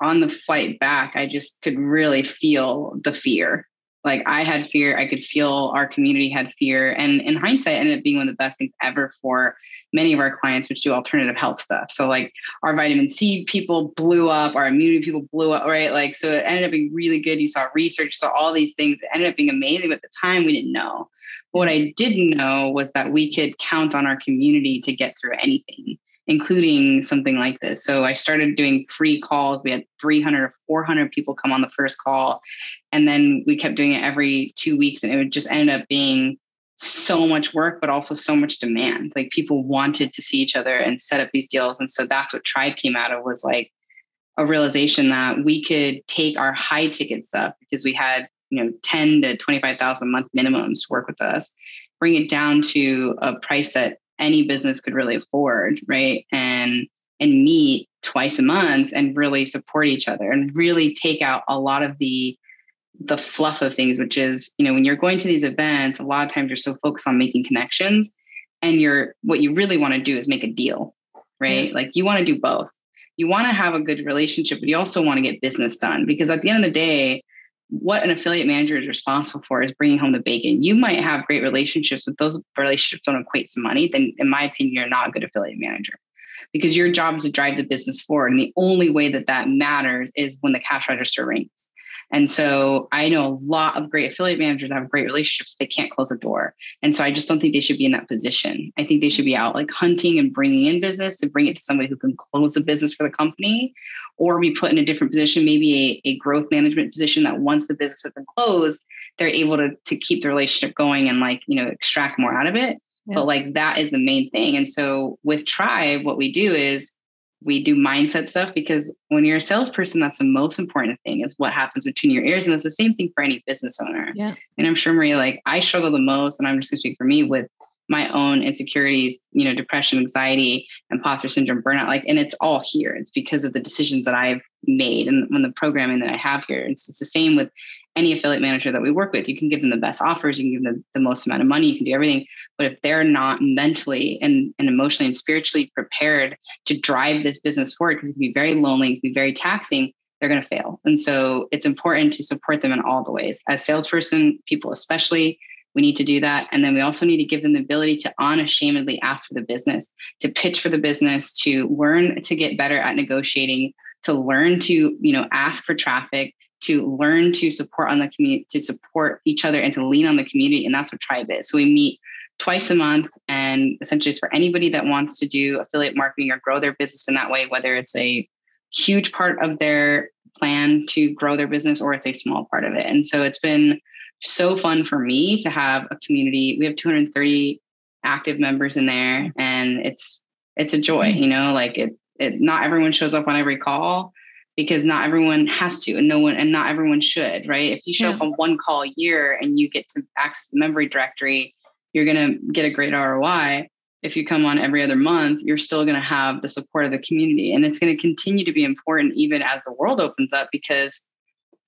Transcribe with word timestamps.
on 0.00 0.20
the 0.20 0.28
flight 0.28 0.78
back, 0.78 1.16
I 1.16 1.26
just 1.26 1.60
could 1.62 1.78
really 1.78 2.22
feel 2.22 2.98
the 3.02 3.12
fear. 3.12 3.66
Like 4.04 4.22
I 4.26 4.44
had 4.44 4.68
fear, 4.68 4.96
I 4.96 5.08
could 5.08 5.24
feel 5.24 5.72
our 5.74 5.86
community 5.86 6.30
had 6.30 6.52
fear. 6.58 6.92
And 6.92 7.20
in 7.20 7.36
hindsight, 7.36 7.74
ended 7.74 7.98
up 7.98 8.04
being 8.04 8.16
one 8.16 8.28
of 8.28 8.32
the 8.32 8.38
best 8.38 8.58
things 8.58 8.72
ever 8.80 9.12
for 9.20 9.56
many 9.92 10.12
of 10.12 10.20
our 10.20 10.36
clients 10.36 10.68
which 10.68 10.80
do 10.80 10.92
alternative 10.92 11.36
health 11.36 11.60
stuff. 11.60 11.90
So 11.90 12.06
like 12.06 12.32
our 12.62 12.74
vitamin 12.74 13.08
C 13.08 13.44
people 13.46 13.92
blew 13.96 14.28
up, 14.28 14.54
our 14.54 14.68
immunity 14.68 15.00
people 15.00 15.22
blew 15.32 15.52
up, 15.52 15.66
right? 15.66 15.90
Like 15.90 16.14
so 16.14 16.30
it 16.30 16.42
ended 16.44 16.64
up 16.64 16.72
being 16.72 16.92
really 16.92 17.20
good. 17.20 17.40
You 17.40 17.48
saw 17.48 17.68
research, 17.74 18.14
saw 18.16 18.30
all 18.30 18.52
these 18.52 18.74
things. 18.74 19.00
It 19.00 19.08
ended 19.14 19.30
up 19.30 19.36
being 19.36 19.50
amazing, 19.50 19.88
but 19.88 19.96
at 19.96 20.02
the 20.02 20.10
time 20.20 20.44
we 20.44 20.52
didn't 20.52 20.72
know. 20.72 21.08
But 21.52 21.58
what 21.60 21.68
I 21.68 21.92
didn't 21.96 22.30
know 22.30 22.70
was 22.70 22.92
that 22.92 23.12
we 23.12 23.34
could 23.34 23.58
count 23.58 23.94
on 23.94 24.06
our 24.06 24.18
community 24.20 24.80
to 24.82 24.92
get 24.92 25.14
through 25.18 25.32
anything, 25.40 25.96
including 26.26 27.02
something 27.02 27.36
like 27.36 27.58
this. 27.60 27.82
So 27.82 28.04
I 28.04 28.12
started 28.12 28.56
doing 28.56 28.84
free 28.86 29.20
calls. 29.20 29.64
We 29.64 29.70
had 29.70 29.84
300 30.00 30.42
or 30.42 30.54
400 30.66 31.10
people 31.10 31.34
come 31.34 31.52
on 31.52 31.62
the 31.62 31.70
first 31.70 31.98
call. 31.98 32.42
And 32.92 33.08
then 33.08 33.44
we 33.46 33.56
kept 33.56 33.76
doing 33.76 33.92
it 33.92 34.02
every 34.02 34.50
two 34.56 34.76
weeks. 34.76 35.02
And 35.02 35.12
it 35.12 35.16
would 35.16 35.32
just 35.32 35.50
ended 35.50 35.80
up 35.80 35.88
being 35.88 36.38
so 36.78 37.26
much 37.26 37.52
work, 37.52 37.80
but 37.80 37.90
also 37.90 38.14
so 38.14 38.36
much 38.36 38.58
demand. 38.58 39.12
Like 39.16 39.30
people 39.30 39.64
wanted 39.64 40.12
to 40.12 40.22
see 40.22 40.38
each 40.38 40.56
other 40.56 40.76
and 40.76 41.00
set 41.00 41.20
up 41.20 41.30
these 41.32 41.48
deals. 41.48 41.80
And 41.80 41.90
so 41.90 42.06
that's 42.06 42.32
what 42.32 42.44
Tribe 42.44 42.76
came 42.76 42.96
out 42.96 43.12
of 43.12 43.24
was 43.24 43.44
like 43.44 43.72
a 44.36 44.46
realization 44.46 45.10
that 45.10 45.44
we 45.44 45.64
could 45.64 46.06
take 46.06 46.38
our 46.38 46.52
high 46.52 46.88
ticket 46.88 47.24
stuff 47.24 47.54
because 47.58 47.84
we 47.84 47.92
had, 47.92 48.28
you 48.50 48.62
know, 48.62 48.72
10 48.84 49.22
to 49.22 49.36
25,000 49.36 50.06
a 50.06 50.10
month 50.10 50.28
minimums 50.36 50.74
to 50.74 50.86
work 50.90 51.08
with 51.08 51.20
us, 51.20 51.52
bring 51.98 52.14
it 52.14 52.30
down 52.30 52.62
to 52.62 53.16
a 53.18 53.38
price 53.40 53.74
that 53.74 53.98
any 54.20 54.46
business 54.46 54.80
could 54.80 54.94
really 54.94 55.16
afford, 55.16 55.80
right? 55.88 56.24
And 56.32 56.86
and 57.20 57.42
meet 57.42 57.88
twice 58.02 58.38
a 58.38 58.42
month 58.42 58.92
and 58.94 59.16
really 59.16 59.44
support 59.44 59.88
each 59.88 60.06
other 60.06 60.30
and 60.30 60.54
really 60.54 60.94
take 60.94 61.20
out 61.20 61.42
a 61.48 61.58
lot 61.58 61.82
of 61.82 61.98
the 61.98 62.38
the 63.00 63.18
fluff 63.18 63.62
of 63.62 63.74
things, 63.74 63.98
which 63.98 64.18
is, 64.18 64.52
you 64.58 64.64
know, 64.66 64.74
when 64.74 64.84
you're 64.84 64.96
going 64.96 65.18
to 65.18 65.28
these 65.28 65.44
events, 65.44 66.00
a 66.00 66.02
lot 66.02 66.26
of 66.26 66.32
times 66.32 66.48
you're 66.48 66.56
so 66.56 66.76
focused 66.82 67.06
on 67.06 67.18
making 67.18 67.44
connections 67.44 68.14
and 68.62 68.80
you're 68.80 69.14
what 69.22 69.40
you 69.40 69.54
really 69.54 69.78
want 69.78 69.94
to 69.94 70.00
do 70.00 70.16
is 70.16 70.26
make 70.26 70.42
a 70.42 70.52
deal, 70.52 70.94
right? 71.40 71.72
Like 71.72 71.90
you 71.94 72.04
want 72.04 72.18
to 72.18 72.24
do 72.24 72.40
both. 72.40 72.70
You 73.16 73.28
want 73.28 73.46
to 73.48 73.52
have 73.52 73.74
a 73.74 73.80
good 73.80 74.04
relationship, 74.04 74.60
but 74.60 74.68
you 74.68 74.76
also 74.76 75.04
want 75.04 75.18
to 75.18 75.22
get 75.22 75.40
business 75.40 75.76
done 75.76 76.06
because 76.06 76.30
at 76.30 76.42
the 76.42 76.50
end 76.50 76.64
of 76.64 76.68
the 76.68 76.74
day, 76.74 77.22
what 77.70 78.02
an 78.02 78.10
affiliate 78.10 78.46
manager 78.46 78.78
is 78.78 78.88
responsible 78.88 79.44
for 79.46 79.62
is 79.62 79.72
bringing 79.72 79.98
home 79.98 80.12
the 80.12 80.20
bacon. 80.20 80.62
You 80.62 80.74
might 80.74 81.00
have 81.00 81.26
great 81.26 81.42
relationships, 81.42 82.04
but 82.04 82.16
those 82.18 82.40
relationships 82.56 83.04
don't 83.04 83.20
equate 83.20 83.50
to 83.50 83.60
money. 83.60 83.88
Then, 83.92 84.14
in 84.18 84.28
my 84.28 84.44
opinion, 84.44 84.74
you're 84.74 84.88
not 84.88 85.08
a 85.08 85.10
good 85.10 85.24
affiliate 85.24 85.58
manager 85.58 85.94
because 86.52 86.76
your 86.76 86.90
job 86.90 87.16
is 87.16 87.24
to 87.24 87.30
drive 87.30 87.56
the 87.56 87.64
business 87.64 88.00
forward. 88.00 88.30
And 88.30 88.40
the 88.40 88.52
only 88.56 88.88
way 88.88 89.12
that 89.12 89.26
that 89.26 89.48
matters 89.48 90.10
is 90.16 90.38
when 90.40 90.54
the 90.54 90.60
cash 90.60 90.88
register 90.88 91.26
rings. 91.26 91.68
And 92.10 92.30
so 92.30 92.88
I 92.90 93.08
know 93.08 93.26
a 93.26 93.38
lot 93.42 93.76
of 93.76 93.90
great 93.90 94.12
affiliate 94.12 94.38
managers 94.38 94.72
have 94.72 94.88
great 94.88 95.04
relationships. 95.04 95.56
They 95.58 95.66
can't 95.66 95.90
close 95.90 96.10
a 96.10 96.16
door. 96.16 96.54
And 96.82 96.96
so 96.96 97.04
I 97.04 97.12
just 97.12 97.28
don't 97.28 97.40
think 97.40 97.54
they 97.54 97.60
should 97.60 97.76
be 97.76 97.84
in 97.84 97.92
that 97.92 98.08
position. 98.08 98.72
I 98.78 98.84
think 98.84 99.02
they 99.02 99.10
should 99.10 99.26
be 99.26 99.36
out 99.36 99.54
like 99.54 99.70
hunting 99.70 100.18
and 100.18 100.32
bringing 100.32 100.66
in 100.66 100.80
business 100.80 101.18
to 101.18 101.28
bring 101.28 101.46
it 101.46 101.56
to 101.56 101.62
somebody 101.62 101.88
who 101.88 101.96
can 101.96 102.16
close 102.16 102.56
a 102.56 102.60
business 102.60 102.94
for 102.94 103.02
the 103.02 103.14
company 103.14 103.74
or 104.16 104.40
be 104.40 104.54
put 104.54 104.72
in 104.72 104.78
a 104.78 104.84
different 104.84 105.12
position, 105.12 105.44
maybe 105.44 106.02
a, 106.04 106.08
a 106.08 106.18
growth 106.18 106.46
management 106.50 106.92
position 106.92 107.24
that 107.24 107.38
once 107.38 107.68
the 107.68 107.74
business 107.74 108.02
has 108.02 108.12
been 108.12 108.26
closed, 108.36 108.84
they're 109.18 109.28
able 109.28 109.56
to, 109.56 109.70
to 109.84 109.96
keep 109.96 110.22
the 110.22 110.28
relationship 110.28 110.74
going 110.76 111.08
and 111.08 111.20
like, 111.20 111.42
you 111.46 111.62
know, 111.62 111.68
extract 111.68 112.18
more 112.18 112.34
out 112.34 112.46
of 112.46 112.56
it. 112.56 112.78
Yeah. 113.06 113.14
But 113.14 113.26
like 113.26 113.54
that 113.54 113.78
is 113.78 113.90
the 113.90 113.98
main 113.98 114.30
thing. 114.30 114.56
And 114.56 114.68
so 114.68 115.18
with 115.22 115.46
Tribe, 115.46 116.04
what 116.04 116.18
we 116.18 116.32
do 116.32 116.54
is 116.54 116.92
we 117.42 117.62
do 117.62 117.76
mindset 117.76 118.28
stuff 118.28 118.52
because 118.54 118.94
when 119.08 119.24
you're 119.24 119.36
a 119.36 119.40
salesperson, 119.40 120.00
that's 120.00 120.18
the 120.18 120.24
most 120.24 120.58
important 120.58 120.98
thing 121.04 121.22
is 121.24 121.34
what 121.38 121.52
happens 121.52 121.84
between 121.84 122.12
your 122.12 122.24
ears. 122.24 122.46
And 122.46 122.54
it's 122.54 122.64
the 122.64 122.70
same 122.70 122.94
thing 122.94 123.10
for 123.14 123.22
any 123.22 123.42
business 123.46 123.78
owner. 123.80 124.12
Yeah. 124.14 124.34
And 124.56 124.66
I'm 124.66 124.74
sure 124.74 124.92
Maria, 124.92 125.16
like 125.16 125.40
I 125.46 125.60
struggle 125.60 125.92
the 125.92 126.00
most, 126.00 126.40
and 126.40 126.48
I'm 126.48 126.60
just 126.60 126.72
gonna 126.72 126.78
speak 126.78 126.96
for 126.98 127.04
me 127.04 127.24
with 127.24 127.46
my 127.88 128.08
own 128.10 128.42
insecurities, 128.42 129.18
you 129.32 129.44
know, 129.44 129.54
depression, 129.54 129.98
anxiety, 129.98 130.66
imposter 130.90 131.28
syndrome, 131.28 131.62
burnout. 131.62 131.86
Like, 131.86 132.04
and 132.06 132.18
it's 132.18 132.36
all 132.40 132.62
here. 132.64 132.94
It's 132.94 133.10
because 133.10 133.44
of 133.44 133.52
the 133.52 133.60
decisions 133.60 134.04
that 134.04 134.14
I've 134.14 134.42
made 134.64 135.08
and 135.08 135.26
when 135.30 135.42
the 135.42 135.52
programming 135.52 136.00
that 136.00 136.12
I 136.12 136.16
have 136.16 136.44
here. 136.44 136.60
It's, 136.60 136.88
it's 136.88 136.98
the 136.98 137.06
same 137.06 137.36
with 137.36 137.50
any 137.96 138.16
affiliate 138.16 138.42
manager 138.42 138.70
that 138.70 138.82
we 138.82 138.92
work 138.92 139.12
with. 139.12 139.28
You 139.28 139.36
can 139.36 139.48
give 139.48 139.60
them 139.60 139.70
the 139.70 139.76
best 139.76 140.00
offers, 140.00 140.38
you 140.38 140.44
can 140.44 140.52
give 140.52 140.72
them 140.72 140.84
the 140.94 141.00
most 141.00 141.26
amount 141.26 141.42
of 141.42 141.48
money, 141.48 141.68
you 141.68 141.76
can 141.76 141.86
do 141.86 141.92
everything. 141.92 142.26
But 142.56 142.72
if 142.72 142.80
they're 142.82 143.04
not 143.04 143.40
mentally 143.40 144.18
and, 144.22 144.54
and 144.58 144.68
emotionally 144.68 145.06
and 145.06 145.16
spiritually 145.16 145.70
prepared 145.74 146.36
to 146.66 146.78
drive 146.78 147.22
this 147.22 147.38
business 147.40 147.74
forward, 147.74 147.96
because 147.96 148.10
it 148.10 148.14
can 148.14 148.20
be 148.20 148.32
very 148.32 148.54
lonely, 148.54 148.92
it 148.92 149.00
can 149.00 149.10
be 149.10 149.14
very 149.14 149.32
taxing, 149.32 149.92
they're 150.20 150.28
going 150.28 150.42
to 150.42 150.48
fail. 150.48 150.80
And 150.84 150.98
so 150.98 151.48
it's 151.50 151.66
important 151.66 152.12
to 152.14 152.22
support 152.22 152.60
them 152.60 152.72
in 152.72 152.80
all 152.80 153.02
the 153.02 153.12
ways. 153.12 153.42
As 153.48 153.64
salesperson, 153.64 154.38
people 154.46 154.72
especially, 154.72 155.38
We 155.78 155.82
need 155.82 155.96
to 155.98 156.02
do 156.02 156.18
that. 156.18 156.48
And 156.50 156.64
then 156.64 156.74
we 156.74 156.80
also 156.80 157.06
need 157.06 157.18
to 157.18 157.24
give 157.24 157.44
them 157.44 157.52
the 157.52 157.60
ability 157.60 157.98
to 157.98 158.12
unashamedly 158.18 159.00
ask 159.00 159.28
for 159.28 159.34
the 159.34 159.42
business, 159.42 159.88
to 160.18 160.28
pitch 160.28 160.60
for 160.60 160.70
the 160.70 160.76
business, 160.76 161.32
to 161.42 161.68
learn 161.68 162.20
to 162.20 162.34
get 162.34 162.58
better 162.58 162.80
at 162.80 162.96
negotiating, 162.96 163.72
to 164.02 164.12
learn 164.12 164.58
to, 164.58 164.72
you 164.72 165.12
know, 165.12 165.28
ask 165.30 165.62
for 165.62 165.76
traffic, 165.76 166.34
to 166.62 166.84
learn 166.96 167.30
to 167.34 167.48
support 167.48 167.92
on 167.92 168.00
the 168.00 168.08
community, 168.08 168.44
to 168.50 168.60
support 168.60 169.20
each 169.24 169.44
other 169.44 169.60
and 169.60 169.72
to 169.72 169.86
lean 169.86 170.04
on 170.04 170.16
the 170.16 170.24
community. 170.24 170.66
And 170.66 170.74
that's 170.74 170.90
what 170.90 171.00
Tribe 171.00 171.28
is. 171.30 171.48
So 171.48 171.58
we 171.58 171.66
meet 171.66 172.00
twice 172.40 172.72
a 172.72 172.74
month. 172.74 173.12
And 173.28 173.78
essentially, 173.80 174.10
it's 174.10 174.18
for 174.18 174.34
anybody 174.34 174.70
that 174.70 174.86
wants 174.86 175.16
to 175.20 175.28
do 175.28 175.60
affiliate 175.60 175.96
marketing 175.96 176.32
or 176.32 176.40
grow 176.42 176.58
their 176.58 176.74
business 176.74 177.06
in 177.06 177.14
that 177.14 177.30
way, 177.30 177.46
whether 177.50 177.76
it's 177.76 177.94
a 177.94 178.28
huge 178.72 179.12
part 179.12 179.40
of 179.44 179.60
their 179.60 180.10
plan 180.40 180.86
to 180.88 181.14
grow 181.14 181.36
their 181.36 181.46
business 181.46 181.80
or 181.80 181.94
it's 181.94 182.04
a 182.04 182.12
small 182.12 182.46
part 182.46 182.64
of 182.64 182.74
it. 182.74 182.84
And 182.84 183.06
so 183.06 183.22
it's 183.22 183.38
been 183.38 183.80
so 184.22 184.56
fun 184.56 184.84
for 184.84 184.98
me 184.98 185.42
to 185.42 185.50
have 185.50 185.86
a 185.90 185.96
community. 185.96 186.56
We 186.58 186.66
have 186.66 186.76
230 186.76 187.60
active 188.04 188.38
members 188.38 188.76
in 188.76 188.86
there 188.86 189.32
and 189.36 189.84
it's 189.84 190.22
it's 190.56 190.74
a 190.74 190.80
joy, 190.80 191.06
mm-hmm. 191.06 191.22
you 191.22 191.28
know, 191.28 191.52
like 191.52 191.78
it 191.78 191.96
it 192.18 192.40
not 192.40 192.64
everyone 192.64 192.92
shows 192.92 193.14
up 193.14 193.28
on 193.28 193.36
every 193.36 193.58
call 193.58 194.12
because 194.56 194.84
not 194.84 195.06
everyone 195.06 195.46
has 195.46 195.80
to 195.80 195.94
and 195.94 196.08
no 196.08 196.18
one 196.18 196.34
and 196.34 196.50
not 196.50 196.68
everyone 196.70 197.00
should, 197.00 197.48
right? 197.48 197.72
If 197.72 197.82
you 197.86 197.94
show 197.94 198.08
yeah. 198.08 198.16
up 198.16 198.22
on 198.22 198.32
one 198.32 198.58
call 198.58 198.82
a 198.82 198.92
year 198.96 199.38
and 199.40 199.58
you 199.58 199.70
get 199.70 199.88
to 199.90 200.02
access 200.16 200.48
the 200.48 200.58
memory 200.58 200.88
directory, 200.88 201.54
you're 201.92 202.04
gonna 202.04 202.34
get 202.52 202.64
a 202.64 202.70
great 202.70 202.92
ROI 202.92 203.68
if 204.02 204.16
you 204.16 204.24
come 204.24 204.44
on 204.44 204.58
every 204.58 204.82
other 204.82 204.96
month, 204.96 205.40
you're 205.42 205.58
still 205.58 205.84
going 205.84 205.96
to 205.96 206.00
have 206.00 206.40
the 206.40 206.48
support 206.48 206.84
of 206.84 206.92
the 206.92 207.00
community. 207.00 207.52
And 207.52 207.64
it's 207.64 207.78
going 207.78 207.94
to 207.94 208.00
continue 208.00 208.44
to 208.44 208.52
be 208.52 208.64
important 208.64 209.14
even 209.14 209.42
as 209.42 209.62
the 209.62 209.72
world 209.72 210.00
opens 210.00 210.32
up 210.32 210.48
because 210.52 211.04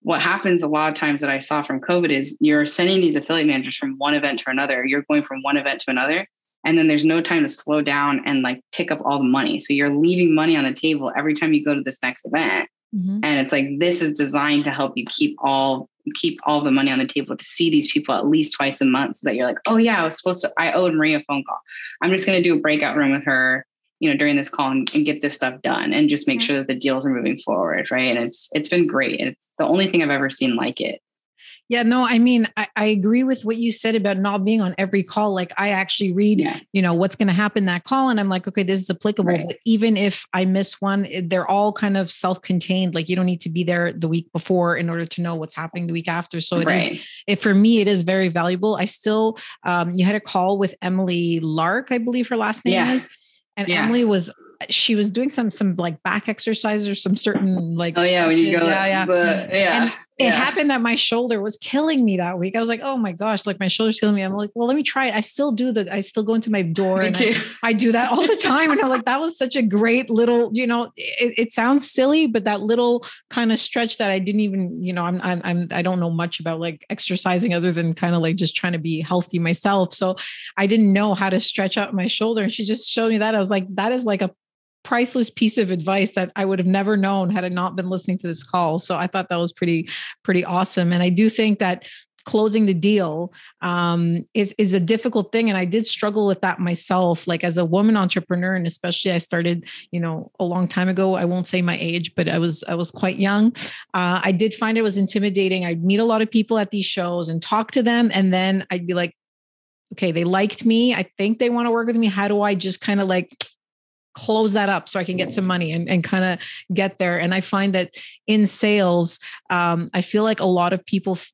what 0.02 0.20
happens 0.20 0.62
a 0.62 0.68
lot 0.68 0.90
of 0.90 0.94
times 0.94 1.20
that 1.20 1.30
I 1.30 1.38
saw 1.38 1.62
from 1.62 1.80
COVID 1.80 2.10
is 2.10 2.36
you're 2.40 2.66
sending 2.66 3.00
these 3.00 3.16
affiliate 3.16 3.46
managers 3.46 3.76
from 3.76 3.96
one 3.98 4.14
event 4.14 4.40
to 4.40 4.50
another. 4.50 4.84
You're 4.84 5.02
going 5.02 5.22
from 5.22 5.42
one 5.42 5.56
event 5.56 5.80
to 5.80 5.90
another. 5.90 6.26
And 6.64 6.76
then 6.76 6.88
there's 6.88 7.04
no 7.04 7.20
time 7.20 7.42
to 7.42 7.48
slow 7.48 7.82
down 7.82 8.22
and 8.26 8.42
like 8.42 8.62
pick 8.72 8.90
up 8.90 9.00
all 9.04 9.18
the 9.18 9.24
money. 9.24 9.58
So 9.58 9.72
you're 9.72 9.94
leaving 9.94 10.34
money 10.34 10.56
on 10.56 10.64
the 10.64 10.72
table 10.72 11.12
every 11.16 11.34
time 11.34 11.52
you 11.52 11.64
go 11.64 11.74
to 11.74 11.82
this 11.82 12.02
next 12.02 12.26
event. 12.26 12.68
Mm-hmm. 12.94 13.20
And 13.22 13.40
it's 13.40 13.52
like 13.52 13.78
this 13.78 14.02
is 14.02 14.18
designed 14.18 14.64
to 14.64 14.70
help 14.70 14.94
you 14.96 15.04
keep 15.08 15.36
all 15.40 15.88
keep 16.14 16.40
all 16.44 16.62
the 16.62 16.70
money 16.70 16.90
on 16.90 16.98
the 16.98 17.06
table 17.06 17.36
to 17.36 17.44
see 17.44 17.70
these 17.70 17.92
people 17.92 18.14
at 18.14 18.26
least 18.26 18.54
twice 18.54 18.80
a 18.80 18.84
month 18.84 19.16
so 19.16 19.28
that 19.28 19.36
you're 19.36 19.46
like, 19.46 19.58
oh 19.68 19.76
yeah, 19.76 20.00
I 20.00 20.04
was 20.04 20.18
supposed 20.18 20.40
to 20.42 20.50
I 20.58 20.72
owed 20.72 20.94
Maria 20.94 21.18
a 21.18 21.22
phone 21.22 21.44
call. 21.44 21.60
I'm 22.02 22.10
just 22.10 22.26
gonna 22.26 22.42
do 22.42 22.56
a 22.56 22.60
breakout 22.60 22.96
room 22.96 23.12
with 23.12 23.24
her, 23.24 23.64
you 24.00 24.10
know, 24.10 24.16
during 24.16 24.36
this 24.36 24.48
call 24.48 24.70
and, 24.70 24.90
and 24.94 25.04
get 25.04 25.22
this 25.22 25.34
stuff 25.34 25.60
done 25.62 25.92
and 25.92 26.08
just 26.08 26.26
make 26.26 26.40
mm-hmm. 26.40 26.46
sure 26.46 26.56
that 26.56 26.66
the 26.66 26.74
deals 26.74 27.06
are 27.06 27.10
moving 27.10 27.38
forward. 27.38 27.90
Right. 27.90 28.14
And 28.16 28.18
it's 28.18 28.48
it's 28.52 28.68
been 28.68 28.86
great. 28.86 29.20
and 29.20 29.30
It's 29.30 29.48
the 29.58 29.66
only 29.66 29.90
thing 29.90 30.02
I've 30.02 30.10
ever 30.10 30.30
seen 30.30 30.56
like 30.56 30.80
it. 30.80 31.00
Yeah, 31.70 31.84
no, 31.84 32.04
I 32.04 32.18
mean, 32.18 32.48
I, 32.56 32.66
I, 32.74 32.86
agree 32.86 33.22
with 33.22 33.44
what 33.44 33.56
you 33.56 33.70
said 33.70 33.94
about 33.94 34.16
not 34.16 34.44
being 34.44 34.60
on 34.60 34.74
every 34.76 35.04
call. 35.04 35.32
Like 35.32 35.52
I 35.56 35.70
actually 35.70 36.12
read, 36.12 36.40
yeah. 36.40 36.58
you 36.72 36.82
know, 36.82 36.94
what's 36.94 37.14
going 37.14 37.28
to 37.28 37.32
happen 37.32 37.66
that 37.66 37.84
call. 37.84 38.08
And 38.08 38.18
I'm 38.18 38.28
like, 38.28 38.48
okay, 38.48 38.64
this 38.64 38.80
is 38.80 38.90
applicable. 38.90 39.30
Right. 39.30 39.46
But 39.46 39.58
even 39.64 39.96
if 39.96 40.26
I 40.32 40.46
miss 40.46 40.80
one, 40.80 41.06
they're 41.28 41.48
all 41.48 41.72
kind 41.72 41.96
of 41.96 42.10
self-contained. 42.10 42.96
Like 42.96 43.08
you 43.08 43.14
don't 43.14 43.24
need 43.24 43.40
to 43.42 43.50
be 43.50 43.62
there 43.62 43.92
the 43.92 44.08
week 44.08 44.32
before 44.32 44.76
in 44.76 44.90
order 44.90 45.06
to 45.06 45.22
know 45.22 45.36
what's 45.36 45.54
happening 45.54 45.86
the 45.86 45.92
week 45.92 46.08
after. 46.08 46.40
So 46.40 46.58
it 46.58 46.66
right. 46.66 46.92
is, 46.92 47.06
it, 47.28 47.36
for 47.36 47.54
me, 47.54 47.80
it 47.80 47.86
is 47.86 48.02
very 48.02 48.30
valuable. 48.30 48.74
I 48.74 48.86
still, 48.86 49.38
um, 49.62 49.94
you 49.94 50.04
had 50.04 50.16
a 50.16 50.20
call 50.20 50.58
with 50.58 50.74
Emily 50.82 51.38
Lark, 51.38 51.92
I 51.92 51.98
believe 51.98 52.26
her 52.30 52.36
last 52.36 52.64
name 52.64 52.74
yeah. 52.74 52.94
is. 52.94 53.08
And 53.56 53.68
yeah. 53.68 53.84
Emily 53.84 54.04
was 54.04 54.30
she 54.68 54.94
was 54.94 55.10
doing 55.10 55.28
some 55.28 55.50
some 55.50 55.74
like 55.76 56.02
back 56.02 56.28
exercises 56.28 56.86
or 56.86 56.94
some 56.94 57.16
certain 57.16 57.76
like 57.76 57.94
oh 57.96 58.02
yeah 58.02 58.26
when 58.26 58.36
you 58.36 58.58
go 58.58 58.66
yeah 58.66 58.86
yeah. 58.86 59.06
but, 59.06 59.54
yeah. 59.54 59.82
And 59.82 59.92
it 60.20 60.24
yeah. 60.24 60.32
happened 60.32 60.70
that 60.70 60.82
my 60.82 60.96
shoulder 60.96 61.40
was 61.40 61.56
killing 61.56 62.04
me 62.04 62.18
that 62.18 62.38
week. 62.38 62.54
I 62.54 62.60
was 62.60 62.68
like, 62.68 62.82
oh 62.82 62.98
my 62.98 63.12
gosh, 63.12 63.46
like 63.46 63.58
my 63.58 63.68
shoulder's 63.68 63.98
killing 63.98 64.14
me. 64.14 64.20
I'm 64.20 64.34
like, 64.34 64.50
well, 64.54 64.68
let 64.68 64.76
me 64.76 64.82
try 64.82 65.06
it. 65.06 65.14
I 65.14 65.22
still 65.22 65.50
do 65.50 65.72
the, 65.72 65.90
I 65.90 66.02
still 66.02 66.22
go 66.22 66.34
into 66.34 66.50
my 66.50 66.60
door 66.60 67.00
and 67.00 67.16
I, 67.16 67.34
I, 67.62 67.72
do 67.72 67.90
that 67.92 68.12
all 68.12 68.26
the 68.26 68.36
time. 68.36 68.70
And 68.70 68.82
I'm 68.82 68.90
like, 68.90 69.06
that 69.06 69.18
was 69.18 69.38
such 69.38 69.56
a 69.56 69.62
great 69.62 70.10
little, 70.10 70.50
you 70.52 70.66
know, 70.66 70.92
it, 70.98 71.38
it 71.38 71.52
sounds 71.52 71.90
silly, 71.90 72.26
but 72.26 72.44
that 72.44 72.60
little 72.60 73.06
kind 73.30 73.50
of 73.50 73.58
stretch 73.58 73.96
that 73.96 74.10
I 74.10 74.18
didn't 74.18 74.42
even, 74.42 74.82
you 74.82 74.92
know, 74.92 75.04
I'm, 75.04 75.22
I'm, 75.22 75.40
I'm, 75.42 75.68
I 75.70 75.80
don't 75.80 76.00
know 76.00 76.10
much 76.10 76.38
about 76.38 76.60
like 76.60 76.84
exercising 76.90 77.54
other 77.54 77.72
than 77.72 77.94
kind 77.94 78.14
of 78.14 78.20
like 78.20 78.36
just 78.36 78.54
trying 78.54 78.74
to 78.74 78.78
be 78.78 79.00
healthy 79.00 79.38
myself. 79.38 79.94
So 79.94 80.16
I 80.58 80.66
didn't 80.66 80.92
know 80.92 81.14
how 81.14 81.30
to 81.30 81.40
stretch 81.40 81.78
out 81.78 81.94
my 81.94 82.06
shoulder. 82.06 82.42
And 82.42 82.52
she 82.52 82.66
just 82.66 82.90
showed 82.90 83.08
me 83.08 83.16
that. 83.18 83.34
I 83.34 83.38
was 83.38 83.50
like, 83.50 83.64
that 83.76 83.90
is 83.90 84.04
like 84.04 84.20
a 84.20 84.30
priceless 84.82 85.30
piece 85.30 85.58
of 85.58 85.70
advice 85.70 86.12
that 86.12 86.32
I 86.36 86.44
would 86.44 86.58
have 86.58 86.66
never 86.66 86.96
known 86.96 87.30
had 87.30 87.44
I 87.44 87.48
not 87.48 87.76
been 87.76 87.90
listening 87.90 88.18
to 88.18 88.26
this 88.26 88.42
call. 88.42 88.78
So 88.78 88.96
I 88.96 89.06
thought 89.06 89.28
that 89.28 89.36
was 89.36 89.52
pretty, 89.52 89.88
pretty 90.22 90.44
awesome. 90.44 90.92
And 90.92 91.02
I 91.02 91.10
do 91.10 91.28
think 91.28 91.58
that 91.58 91.84
closing 92.24 92.66
the 92.66 92.74
deal 92.74 93.32
um, 93.62 94.26
is 94.34 94.54
is 94.58 94.74
a 94.74 94.80
difficult 94.80 95.32
thing. 95.32 95.48
And 95.48 95.58
i 95.58 95.64
did 95.64 95.86
struggle 95.86 96.26
with 96.26 96.40
that 96.42 96.58
myself. 96.58 97.26
Like 97.26 97.44
as 97.44 97.58
a 97.58 97.64
woman 97.64 97.96
entrepreneur 97.96 98.54
and 98.54 98.66
especially 98.66 99.12
i 99.12 99.18
started 99.18 99.66
you 99.90 100.00
know 100.00 100.30
a 100.38 100.44
long 100.44 100.68
time 100.68 100.88
ago 100.88 101.14
i 101.14 101.24
won't 101.24 101.46
say 101.46 101.62
my 101.62 101.78
age 101.78 102.14
but 102.14 102.28
i 102.28 102.38
was 102.38 102.62
i 102.68 102.74
was 102.74 102.90
quite 102.90 103.18
young. 103.18 103.52
Uh, 103.94 104.20
i 104.22 104.32
did 104.32 104.54
find 104.54 104.78
it 104.78 104.82
was 104.82 104.98
intimidating. 104.98 105.64
I'd 105.64 105.84
meet 105.84 106.00
a 106.00 106.04
lot 106.04 106.22
of 106.22 106.30
people 106.30 106.58
at 106.58 106.70
these 106.70 106.84
shows 106.86 107.28
and 107.28 107.40
talk 107.42 107.70
to 107.72 107.82
them. 107.82 108.10
And 108.12 108.32
then 108.32 108.66
i'd 108.70 108.86
be 108.86 108.94
like 108.94 109.14
okay 109.92 110.12
they 110.12 110.24
liked 110.24 110.64
me. 110.64 110.94
I 110.94 111.04
think 111.18 111.38
they 111.38 111.50
want 111.50 111.66
to 111.66 111.70
work 111.70 111.86
with 111.86 111.96
me. 111.96 112.06
How 112.06 112.28
do 112.28 112.42
i 112.42 112.54
just 112.54 112.80
kind 112.80 113.00
of 113.00 113.08
like 113.08 113.46
close 114.14 114.52
that 114.52 114.68
up 114.68 114.88
so 114.88 114.98
I 114.98 115.04
can 115.04 115.16
get 115.16 115.32
some 115.32 115.46
money 115.46 115.72
and, 115.72 115.88
and 115.88 116.02
kind 116.02 116.24
of 116.24 116.38
get 116.74 116.98
there. 116.98 117.18
And 117.18 117.34
I 117.34 117.40
find 117.40 117.74
that 117.74 117.94
in 118.26 118.46
sales, 118.46 119.18
um, 119.50 119.90
I 119.94 120.02
feel 120.02 120.24
like 120.24 120.40
a 120.40 120.46
lot 120.46 120.72
of 120.72 120.84
people 120.84 121.12
f- 121.12 121.32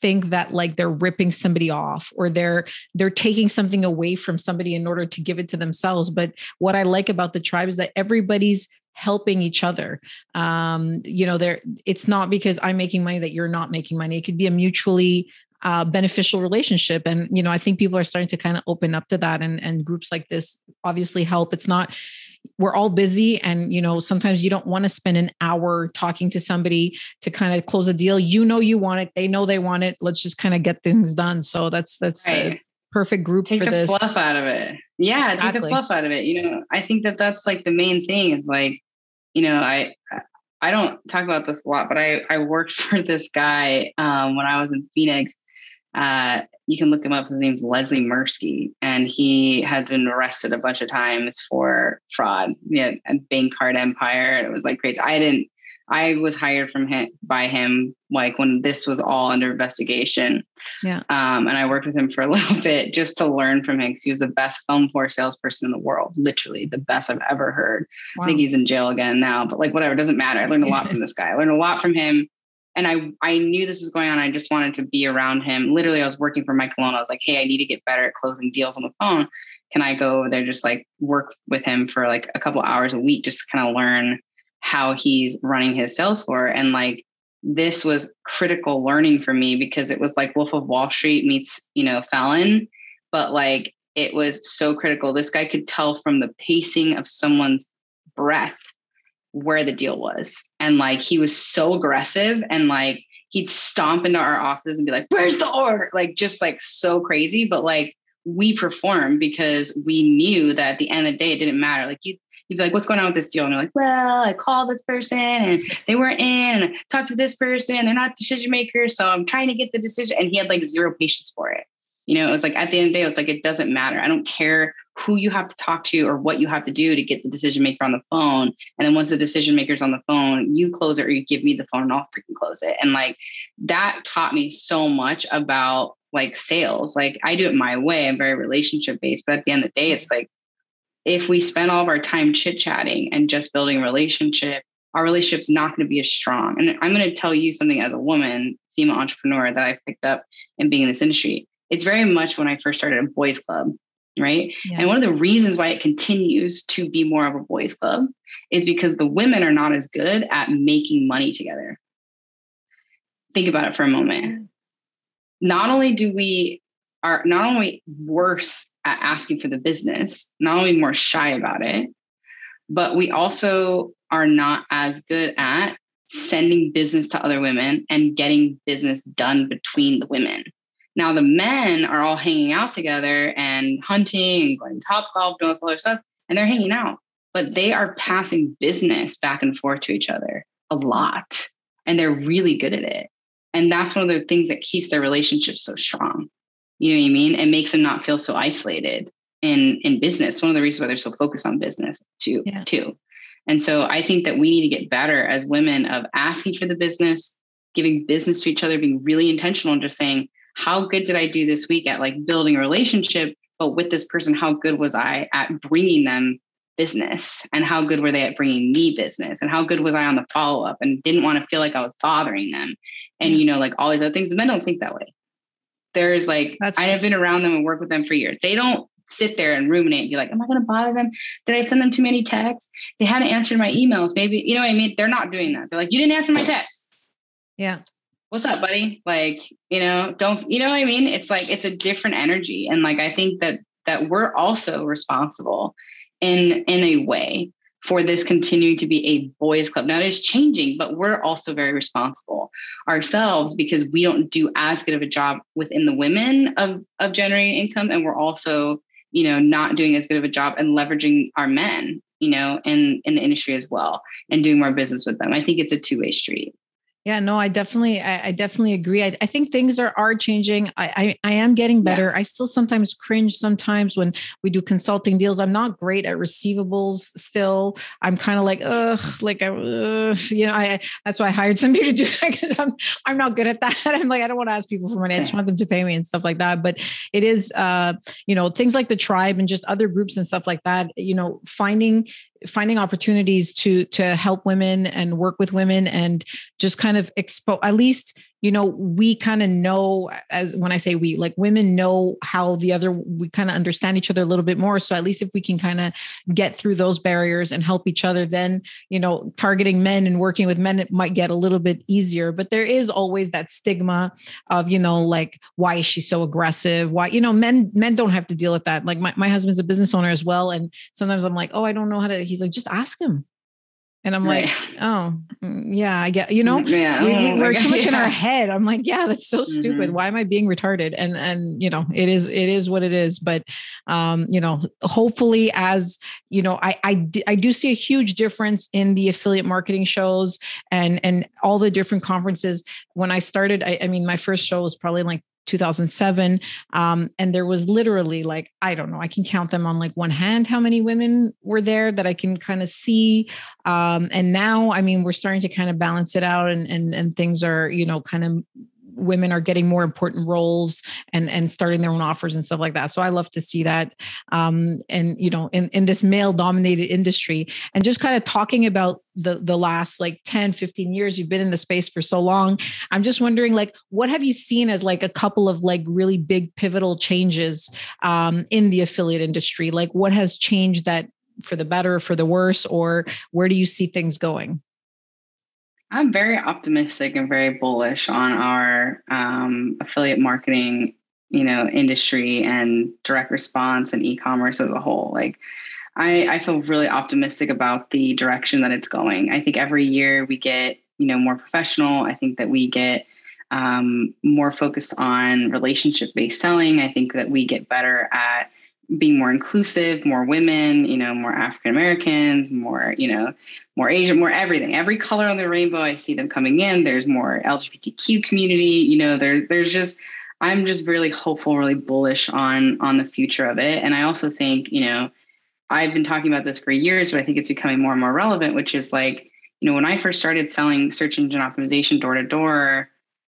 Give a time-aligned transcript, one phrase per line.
[0.00, 4.74] think that like they're ripping somebody off or they're they're taking something away from somebody
[4.76, 6.08] in order to give it to themselves.
[6.10, 10.00] But what I like about the tribe is that everybody's helping each other
[10.34, 14.18] um you know there it's not because i'm making money that you're not making money
[14.18, 15.30] it could be a mutually
[15.62, 17.02] uh, beneficial relationship.
[17.06, 19.42] And, you know, I think people are starting to kind of open up to that
[19.42, 21.52] and, and groups like this obviously help.
[21.52, 21.92] It's not,
[22.58, 26.30] we're all busy and you know sometimes you don't want to spend an hour talking
[26.30, 29.46] to somebody to kind of close a deal you know you want it they know
[29.46, 32.60] they want it let's just kind of get things done so that's that's right.
[32.90, 35.60] perfect group take for the this fluff out of it yeah exactly.
[35.60, 38.04] take the fluff out of it you know i think that that's like the main
[38.04, 38.80] thing is like
[39.34, 39.94] you know i
[40.60, 44.36] i don't talk about this a lot but i i worked for this guy um,
[44.36, 45.34] when i was in phoenix
[45.94, 47.28] uh, you can look him up.
[47.28, 52.52] His name's Leslie Mursky, and he had been arrested a bunch of times for fraud.
[52.68, 54.38] Yeah, and Bankcard Empire.
[54.44, 55.00] It was like crazy.
[55.00, 55.48] I didn't.
[55.90, 60.44] I was hired from him by him like when this was all under investigation.
[60.82, 60.98] Yeah.
[61.08, 63.88] Um, and I worked with him for a little bit just to learn from him
[63.88, 67.22] because he was the best phone for salesperson in the world, literally the best I've
[67.30, 67.86] ever heard.
[68.16, 68.24] Wow.
[68.24, 70.40] I think he's in jail again now, but like whatever, doesn't matter.
[70.40, 71.30] I learned a lot from this guy.
[71.30, 72.28] I learned a lot from him
[72.76, 74.18] and I I knew this was going on.
[74.18, 75.74] I just wanted to be around him.
[75.74, 76.94] Literally, I was working for Mike Malone.
[76.94, 79.28] I was like, hey, I need to get better at closing deals on the phone.
[79.72, 82.92] Can I go over there just like work with him for like a couple hours
[82.92, 84.18] a week, just kind of learn
[84.60, 86.46] how he's running his sales floor?
[86.46, 87.04] And like
[87.42, 91.68] this was critical learning for me because it was like Wolf of Wall Street meets,
[91.74, 92.68] you know, Felon,
[93.12, 95.12] but like it was so critical.
[95.12, 97.66] This guy could tell from the pacing of someone's
[98.16, 98.58] breath
[99.32, 100.44] where the deal was.
[100.60, 104.92] And like he was so aggressive and like he'd stomp into our office and be
[104.92, 105.90] like, Where's the order?
[105.92, 107.46] Like just like so crazy.
[107.48, 111.38] But like we performed because we knew that at the end of the day it
[111.38, 111.86] didn't matter.
[111.86, 113.44] Like you you'd be like, what's going on with this deal?
[113.44, 117.08] And you're like, well, I called this person and they weren't in and I talked
[117.08, 117.84] to this person.
[117.84, 118.96] They're not decision makers.
[118.96, 120.16] So I'm trying to get the decision.
[120.18, 121.64] And he had like zero patience for it.
[122.06, 123.72] You know, it was like at the end of the day, it's like it doesn't
[123.72, 124.00] matter.
[124.00, 126.94] I don't care who you have to talk to or what you have to do
[126.94, 128.48] to get the decision maker on the phone.
[128.78, 131.44] And then once the decision maker's on the phone, you close it or you give
[131.44, 132.76] me the phone and I'll freaking close it.
[132.80, 133.16] And like
[133.64, 136.96] that taught me so much about like sales.
[136.96, 138.08] Like I do it my way.
[138.08, 140.28] I'm very relationship based, but at the end of the day, it's like
[141.04, 144.62] if we spend all of our time chit chatting and just building relationship,
[144.94, 146.56] our relationship's not going to be as strong.
[146.58, 150.04] And I'm going to tell you something as a woman, female entrepreneur that I picked
[150.04, 150.24] up
[150.56, 151.46] in being in this industry.
[151.70, 153.72] It's very much when I first started a boys club
[154.20, 154.54] right?
[154.64, 154.80] Yeah.
[154.80, 158.06] And one of the reasons why it continues to be more of a boys club
[158.50, 161.78] is because the women are not as good at making money together.
[163.34, 164.48] Think about it for a moment.
[165.40, 166.62] Not only do we
[167.02, 171.90] are not only worse at asking for the business, not only more shy about it,
[172.68, 175.76] but we also are not as good at
[176.06, 180.44] sending business to other women and getting business done between the women.
[180.98, 185.46] Now the men are all hanging out together and hunting and going top golf, doing
[185.48, 186.98] all this other stuff, and they're hanging out.
[187.32, 191.46] But they are passing business back and forth to each other a lot.
[191.86, 193.10] And they're really good at it.
[193.54, 196.28] And that's one of the things that keeps their relationship so strong.
[196.80, 197.34] You know what I mean?
[197.36, 200.42] It makes them not feel so isolated in in business.
[200.42, 202.64] One of the reasons why they're so focused on business too, yeah.
[202.64, 202.98] too.
[203.46, 206.66] And so I think that we need to get better as women of asking for
[206.66, 207.38] the business,
[207.74, 210.28] giving business to each other, being really intentional and just saying,
[210.58, 213.36] how good did I do this week at like building a relationship?
[213.60, 216.40] But with this person, how good was I at bringing them
[216.76, 217.46] business?
[217.52, 219.40] And how good were they at bringing me business?
[219.40, 221.76] And how good was I on the follow up and didn't want to feel like
[221.76, 222.74] I was bothering them?
[223.20, 224.30] And, you know, like all these other things.
[224.30, 225.14] The men don't think that way.
[225.94, 228.36] There's like, That's I have been around them and worked with them for years.
[228.42, 231.10] They don't sit there and ruminate and be like, am I going to bother them?
[231.46, 232.68] Did I send them too many texts?
[232.98, 234.10] They hadn't answered my emails.
[234.14, 234.94] Maybe, you know what I mean?
[234.96, 235.70] They're not doing that.
[235.70, 237.06] They're like, you didn't answer my texts.
[237.56, 237.78] Yeah
[238.30, 239.02] what's up buddy?
[239.06, 241.06] Like you know don't you know what i mean?
[241.06, 245.74] It's like it's a different energy and like i think that that we're also responsible
[246.20, 249.86] in in a way for this continuing to be a boys club.
[249.86, 252.50] Now it is changing but we're also very responsible
[252.88, 257.12] ourselves because we don't do as good of a job within the women of of
[257.12, 260.76] generating income and we're also you know not doing as good of a job and
[260.76, 265.06] leveraging our men you know in in the industry as well and doing more business
[265.06, 265.32] with them.
[265.32, 266.54] I think it's a two-way street
[267.08, 269.02] yeah, no, I definitely, I, I definitely agree.
[269.02, 270.70] I, I, think things are are changing.
[270.76, 272.10] I, I, I am getting better.
[272.12, 272.18] Yeah.
[272.18, 275.40] I still sometimes cringe sometimes when we do consulting deals.
[275.40, 277.18] I'm not great at receivables.
[277.18, 281.58] Still, I'm kind of like, ugh, like, ugh, you know, I that's why I hired
[281.58, 282.74] somebody to do that because I'm
[283.06, 283.74] I'm not good at that.
[283.86, 285.14] I'm like, I don't want to ask people for money.
[285.14, 286.62] I just want them to pay me and stuff like that.
[286.62, 286.76] But
[287.14, 287.94] it is, uh,
[288.26, 290.90] you know, things like the tribe and just other groups and stuff like that.
[290.94, 292.06] You know, finding
[292.46, 296.24] finding opportunities to to help women and work with women and
[296.58, 300.76] just kind of expose at least you know we kind of know as when i
[300.76, 304.24] say we like women know how the other we kind of understand each other a
[304.24, 304.78] little bit more.
[304.78, 305.92] So at least if we can kind of
[306.34, 310.46] get through those barriers and help each other then you know targeting men and working
[310.46, 312.32] with men it might get a little bit easier.
[312.32, 314.12] But there is always that stigma
[314.50, 316.90] of you know like why is she so aggressive?
[316.90, 318.84] Why you know men men don't have to deal with that.
[318.84, 321.72] Like my, my husband's a business owner as well and sometimes i'm like oh i
[321.72, 323.24] don't know how to he's like just ask him
[324.04, 324.46] and I'm right.
[324.46, 327.82] like, oh, mm, yeah, I get, you know, mm, yeah, we, are oh too much
[327.82, 327.88] yeah.
[327.88, 328.48] in our head.
[328.48, 329.88] I'm like, yeah, that's so stupid.
[329.88, 329.92] Mm-hmm.
[329.92, 330.94] Why am I being retarded?
[330.96, 333.18] And, and, you know, it is, it is what it is.
[333.18, 333.44] But,
[333.86, 335.98] um, you know, hopefully as,
[336.30, 340.38] you know, I, I, I do see a huge difference in the affiliate marketing shows
[340.70, 342.64] and, and all the different conferences.
[342.94, 346.40] When I started, I, I mean, my first show was probably like 2007
[346.74, 349.92] um, and there was literally like i don't know i can count them on like
[349.94, 353.28] one hand how many women were there that i can kind of see
[353.64, 356.94] um, and now i mean we're starting to kind of balance it out and and
[356.94, 358.44] and things are you know kind of
[358.98, 360.82] women are getting more important roles
[361.12, 362.92] and and starting their own offers and stuff like that.
[362.92, 363.94] So i love to see that
[364.32, 368.66] um and you know in in this male dominated industry and just kind of talking
[368.66, 372.20] about the the last like 10 15 years you've been in the space for so
[372.20, 372.58] long
[372.90, 376.16] i'm just wondering like what have you seen as like a couple of like really
[376.16, 377.70] big pivotal changes
[378.02, 379.70] um in the affiliate industry?
[379.70, 381.08] Like what has changed that
[381.42, 384.60] for the better for the worse or where do you see things going
[385.90, 390.94] I'm very optimistic and very bullish on our um, affiliate marketing,
[391.30, 395.10] you know, industry and direct response and e-commerce as a whole.
[395.14, 395.38] Like,
[395.96, 399.30] I, I feel really optimistic about the direction that it's going.
[399.30, 402.04] I think every year we get, you know, more professional.
[402.04, 403.06] I think that we get
[403.50, 406.80] um, more focused on relationship-based selling.
[406.80, 408.50] I think that we get better at
[408.96, 413.34] being more inclusive, more women, you know, more African Americans, more, you know,
[413.76, 414.74] more Asian, more everything.
[414.74, 416.84] Every color on the rainbow, I see them coming in.
[416.84, 419.98] There's more LGBTQ community, you know, there, there's just
[420.40, 423.82] I'm just really hopeful, really bullish on on the future of it.
[423.82, 425.10] And I also think, you know,
[425.70, 428.12] I've been talking about this for years, but I think it's becoming more and more
[428.12, 432.14] relevant, which is like, you know, when I first started selling search engine optimization door
[432.14, 432.88] to door,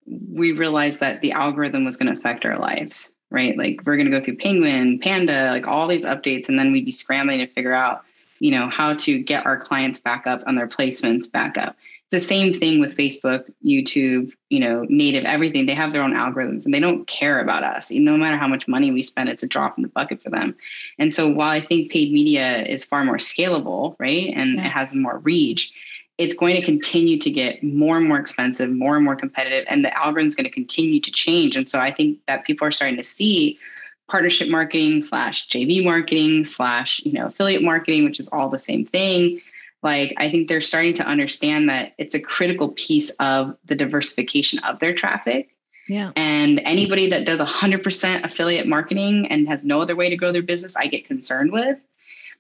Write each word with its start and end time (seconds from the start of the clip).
we 0.07 0.53
realized 0.53 1.01
that 1.01 1.21
the 1.21 1.33
algorithm 1.33 1.85
was 1.85 1.97
going 1.97 2.13
to 2.13 2.19
affect 2.19 2.45
our 2.45 2.59
lives, 2.59 3.11
right? 3.31 3.57
Like 3.57 3.81
we're 3.85 3.97
going 3.97 4.11
to 4.11 4.17
go 4.17 4.23
through 4.23 4.37
Penguin, 4.37 4.99
Panda, 4.99 5.51
like 5.51 5.67
all 5.67 5.89
these 5.89 6.05
updates, 6.05 6.49
and 6.49 6.59
then 6.59 6.73
we'd 6.73 6.85
be 6.85 6.93
scrambling 6.93 7.39
to 7.39 7.47
figure 7.47 7.75
out, 7.75 8.05
you 8.39 8.51
know, 8.51 8.69
how 8.69 8.95
to 8.95 9.19
get 9.19 9.47
our 9.47 9.59
clients 9.59 10.01
back 10.01 10.27
up 10.27 10.43
on 10.47 10.55
their 10.55 10.69
placements 10.69 11.31
back 11.31 11.59
up. 11.59 11.77
It's 12.11 12.25
the 12.25 12.27
same 12.27 12.55
thing 12.55 12.81
with 12.81 12.97
Facebook, 12.97 13.53
YouTube, 13.63 14.33
you 14.49 14.61
know, 14.61 14.87
native, 14.89 15.25
everything. 15.25 15.67
They 15.67 15.75
have 15.75 15.93
their 15.93 16.03
own 16.03 16.15
algorithms 16.15 16.65
and 16.65 16.73
they 16.73 16.81
don't 16.81 17.07
care 17.07 17.39
about 17.39 17.65
us. 17.65 17.91
No 17.91 18.17
matter 18.17 18.39
how 18.39 18.49
much 18.49 18.67
money 18.67 18.91
we 18.91 19.03
spend, 19.03 19.29
it's 19.29 19.43
a 19.43 19.47
drop 19.47 19.77
in 19.77 19.83
the 19.83 19.91
bucket 19.91 20.23
for 20.23 20.31
them. 20.31 20.57
And 20.99 21.13
so 21.13 21.29
while 21.29 21.51
I 21.51 21.63
think 21.63 21.93
paid 21.93 22.11
media 22.11 22.63
is 22.63 22.83
far 22.83 23.05
more 23.05 23.19
scalable, 23.19 23.95
right, 23.99 24.33
and 24.35 24.55
yeah. 24.55 24.65
it 24.65 24.71
has 24.71 24.95
more 24.95 25.19
reach, 25.19 25.71
it's 26.19 26.35
going 26.35 26.57
to 26.57 26.63
continue 26.63 27.17
to 27.19 27.31
get 27.31 27.63
more 27.63 27.97
and 27.97 28.09
more 28.09 28.19
expensive, 28.19 28.71
more 28.71 28.97
and 28.97 29.05
more 29.05 29.15
competitive, 29.15 29.65
and 29.69 29.85
the 29.85 29.97
algorithm 29.97 30.27
is 30.27 30.35
going 30.35 30.45
to 30.45 30.51
continue 30.51 31.01
to 31.01 31.11
change. 31.13 31.57
And 31.57 31.69
so 31.69 31.79
I 31.79 31.93
think 31.93 32.19
that 32.27 32.45
people 32.45 32.67
are 32.67 32.73
starting 32.73 32.97
to 32.97 33.05
see 33.05 33.59
partnership 34.09 34.49
marketing 34.49 35.03
slash 35.03 35.47
JV 35.49 35.85
marketing 35.85 36.43
slash 36.45 37.01
you 37.05 37.13
know 37.13 37.27
affiliate 37.27 37.63
marketing, 37.63 38.05
which 38.05 38.19
is 38.19 38.29
all 38.29 38.49
the 38.49 38.59
same 38.59 38.85
thing. 38.85 39.41
Like 39.81 40.13
i 40.17 40.29
think 40.29 40.49
they're 40.49 40.61
starting 40.61 40.95
to 40.95 41.07
understand 41.07 41.69
that 41.69 41.93
it's 41.99 42.15
a 42.15 42.21
critical 42.21 42.71
piece 42.71 43.11
of 43.21 43.57
the 43.65 43.77
diversification 43.77 44.59
of 44.61 44.81
their 44.81 44.93
traffic. 44.93 45.51
Yeah. 45.89 46.13
And 46.17 46.61
anybody 46.65 47.09
that 47.09 47.25
does 47.25 47.41
100% 47.41 48.25
affiliate 48.25 48.67
marketing 48.67 49.27
and 49.31 49.49
has 49.49 49.65
no 49.65 49.81
other 49.81 49.97
way 49.97 50.11
to 50.11 50.17
grow 50.17 50.33
their 50.33 50.43
business 50.43 50.77
i 50.77 50.89
get 50.89 51.07
concerned 51.07 51.53
with 51.53 51.79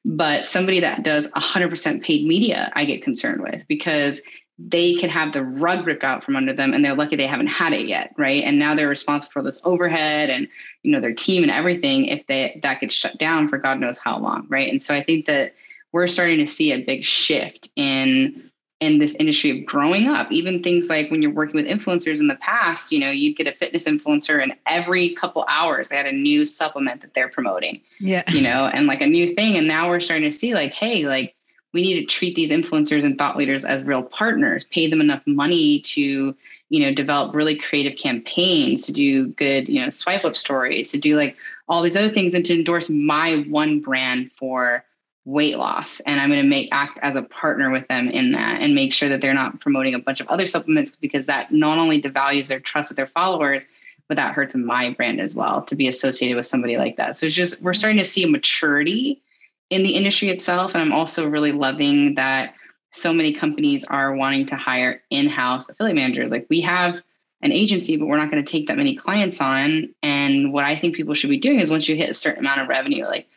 but 0.04 0.46
somebody 0.46 0.80
that 0.80 1.02
does 1.02 1.28
100% 1.28 2.02
paid 2.02 2.26
media 2.26 2.70
i 2.74 2.84
get 2.84 3.02
concerned 3.02 3.42
with 3.42 3.66
because 3.68 4.20
they 4.58 4.96
can 4.96 5.08
have 5.08 5.32
the 5.32 5.44
rug 5.44 5.87
ripped 5.87 6.02
out 6.02 6.24
from 6.24 6.34
under 6.34 6.52
them 6.52 6.72
and 6.72 6.84
they're 6.84 6.94
lucky 6.94 7.14
they 7.14 7.26
haven't 7.26 7.46
had 7.46 7.72
it 7.72 7.87
yet 7.87 8.12
right? 8.18 8.42
And 8.42 8.58
now 8.58 8.74
they're 8.74 8.88
responsible 8.88 9.30
for 9.30 9.42
this 9.42 9.61
overhead 9.64 10.30
and 10.30 10.48
you 10.82 10.90
know 10.90 11.00
their 11.00 11.14
team 11.14 11.42
and 11.42 11.52
everything 11.52 12.06
if 12.06 12.26
they 12.26 12.58
that 12.62 12.80
gets 12.80 12.94
shut 12.94 13.18
down 13.18 13.48
for 13.48 13.58
god 13.58 13.78
knows 13.78 13.98
how 13.98 14.18
long 14.18 14.46
right? 14.48 14.68
And 14.68 14.82
so 14.82 14.94
i 14.94 15.02
think 15.02 15.26
that 15.26 15.52
we're 15.92 16.08
starting 16.08 16.38
to 16.38 16.46
see 16.46 16.72
a 16.72 16.84
big 16.84 17.04
shift 17.04 17.68
in 17.76 18.47
in 18.81 18.99
this 18.99 19.17
industry 19.17 19.59
of 19.59 19.67
growing 19.67 20.07
up. 20.07 20.31
Even 20.31 20.62
things 20.62 20.88
like 20.88 21.11
when 21.11 21.21
you're 21.21 21.33
working 21.33 21.57
with 21.57 21.67
influencers 21.67 22.21
in 22.21 22.29
the 22.29 22.37
past 22.37 22.93
you 22.93 23.01
know 23.01 23.11
you'd 23.11 23.37
get 23.37 23.47
a 23.47 23.53
fitness 23.53 23.85
influencer 23.85 24.43
and 24.43 24.55
every 24.67 25.14
couple 25.14 25.45
hours 25.49 25.88
they 25.88 25.97
had 25.97 26.07
a 26.07 26.12
new 26.12 26.45
supplement 26.45 27.01
that 27.01 27.14
they're 27.14 27.29
promoting 27.29 27.81
yeah. 27.99 28.23
you 28.29 28.41
know 28.41 28.67
and 28.73 28.87
like 28.87 29.01
a 29.01 29.07
new 29.07 29.29
thing. 29.35 29.57
And 29.57 29.67
now 29.67 29.88
we're 29.88 30.01
starting 30.01 30.29
to 30.29 30.37
see 30.37 30.55
like 30.55 30.73
hey 30.73 31.07
like 31.07 31.35
we 31.75 31.83
need 31.83 32.01
to 32.01 32.07
treat 32.07 32.35
these 32.35 32.51
influencers 32.51 33.05
and 33.05 33.19
thought 33.19 33.37
leaders 33.37 33.64
as 33.64 33.83
real 33.83 34.03
partners 34.03 34.64
pay 34.64 34.88
them 34.88 35.01
enough 35.01 35.23
money 35.27 35.81
to 35.81 36.35
you 36.71 36.81
know 36.81 36.93
develop 36.93 37.35
really 37.35 37.57
creative 37.57 37.99
campaigns 37.99 38.87
to 38.87 38.93
do 38.93 39.29
good 39.29 39.69
you 39.69 39.83
know 39.83 39.91
swipe 39.91 40.25
up 40.25 40.37
stories 40.37 40.91
to 40.91 40.99
do 40.99 41.17
like 41.17 41.37
all 41.69 41.83
these 41.83 41.97
other 41.97 42.11
things 42.11 42.35
and 42.35 42.45
to 42.45 42.55
endorse 42.55 42.88
my 42.88 43.45
one 43.49 43.81
brand 43.81 44.31
for 44.37 44.85
weight 45.29 45.59
loss 45.59 46.01
and 46.01 46.21
i'm 46.21 46.31
going 46.31 46.43
to 46.43 46.49
make 46.49 46.71
act 46.73 46.99
as 47.03 47.14
a 47.14 47.23
partner 47.23 47.71
with 47.71 47.87
them 47.88 48.09
in 48.09 48.33
that 48.33 48.62
and 48.62 48.75
make 48.75 48.95
sure 48.95 49.11
that 49.11 49.21
they're 49.21 49.35
not 49.35 49.61
promoting 49.61 49.95
a 49.95 49.99
bunch 49.99 50.21
of 50.21 50.29
other 50.29 50.47
supplements 50.47 50.97
because 50.97 51.27
that 51.27 51.53
not 51.53 51.77
only 51.77 52.01
devalues 52.01 52.49
their 52.49 52.59
trust 52.59 52.91
with 52.91 52.97
their 52.97 53.07
followers 53.07 53.67
but 54.09 54.17
that 54.17 54.33
hurts 54.33 54.55
my 54.55 54.91
brand 54.95 55.21
as 55.21 55.35
well 55.35 55.62
to 55.62 55.77
be 55.77 55.87
associated 55.87 56.35
with 56.35 56.47
somebody 56.47 56.79
like 56.79 56.97
that. 56.97 57.14
So 57.14 57.27
it's 57.27 57.35
just 57.35 57.62
we're 57.62 57.73
mm-hmm. 57.73 57.79
starting 57.79 57.99
to 57.99 58.07
see 58.07 58.25
a 58.25 58.29
maturity 58.29 59.21
in 59.69 59.83
the 59.83 59.97
industry 59.97 60.31
itself 60.31 60.73
and 60.73 60.81
i'm 60.81 60.93
also 60.93 61.29
really 61.29 61.53
loving 61.53 62.14
that 62.14 62.55
so 62.93 63.12
many 63.12 63.35
companies 63.35 63.85
are 63.85 64.14
wanting 64.14 64.47
to 64.47 64.57
hire 64.57 65.03
in-house 65.11 65.69
affiliate 65.69 65.95
managers. 65.95 66.33
Like 66.33 66.47
we 66.49 66.62
have 66.62 67.03
an 67.43 67.53
agency 67.53 67.99
but 67.99 68.07
we're 68.07 68.17
not 68.17 68.31
going 68.31 68.43
to 68.43 68.51
take 68.51 68.67
that 68.69 68.79
many 68.79 68.97
clients 68.97 69.43
on 69.43 69.95
and 70.03 70.53
what 70.53 70.64
i 70.64 70.77
think 70.77 70.97
people 70.97 71.14
should 71.14 71.31
be 71.31 71.38
doing 71.38 71.61
is 71.61 71.71
once 71.71 71.87
you 71.87 71.95
hit 71.95 72.11
a 72.11 72.14
certain 72.14 72.41
amount 72.41 72.61
of 72.61 72.69
revenue 72.69 73.05
like 73.05 73.29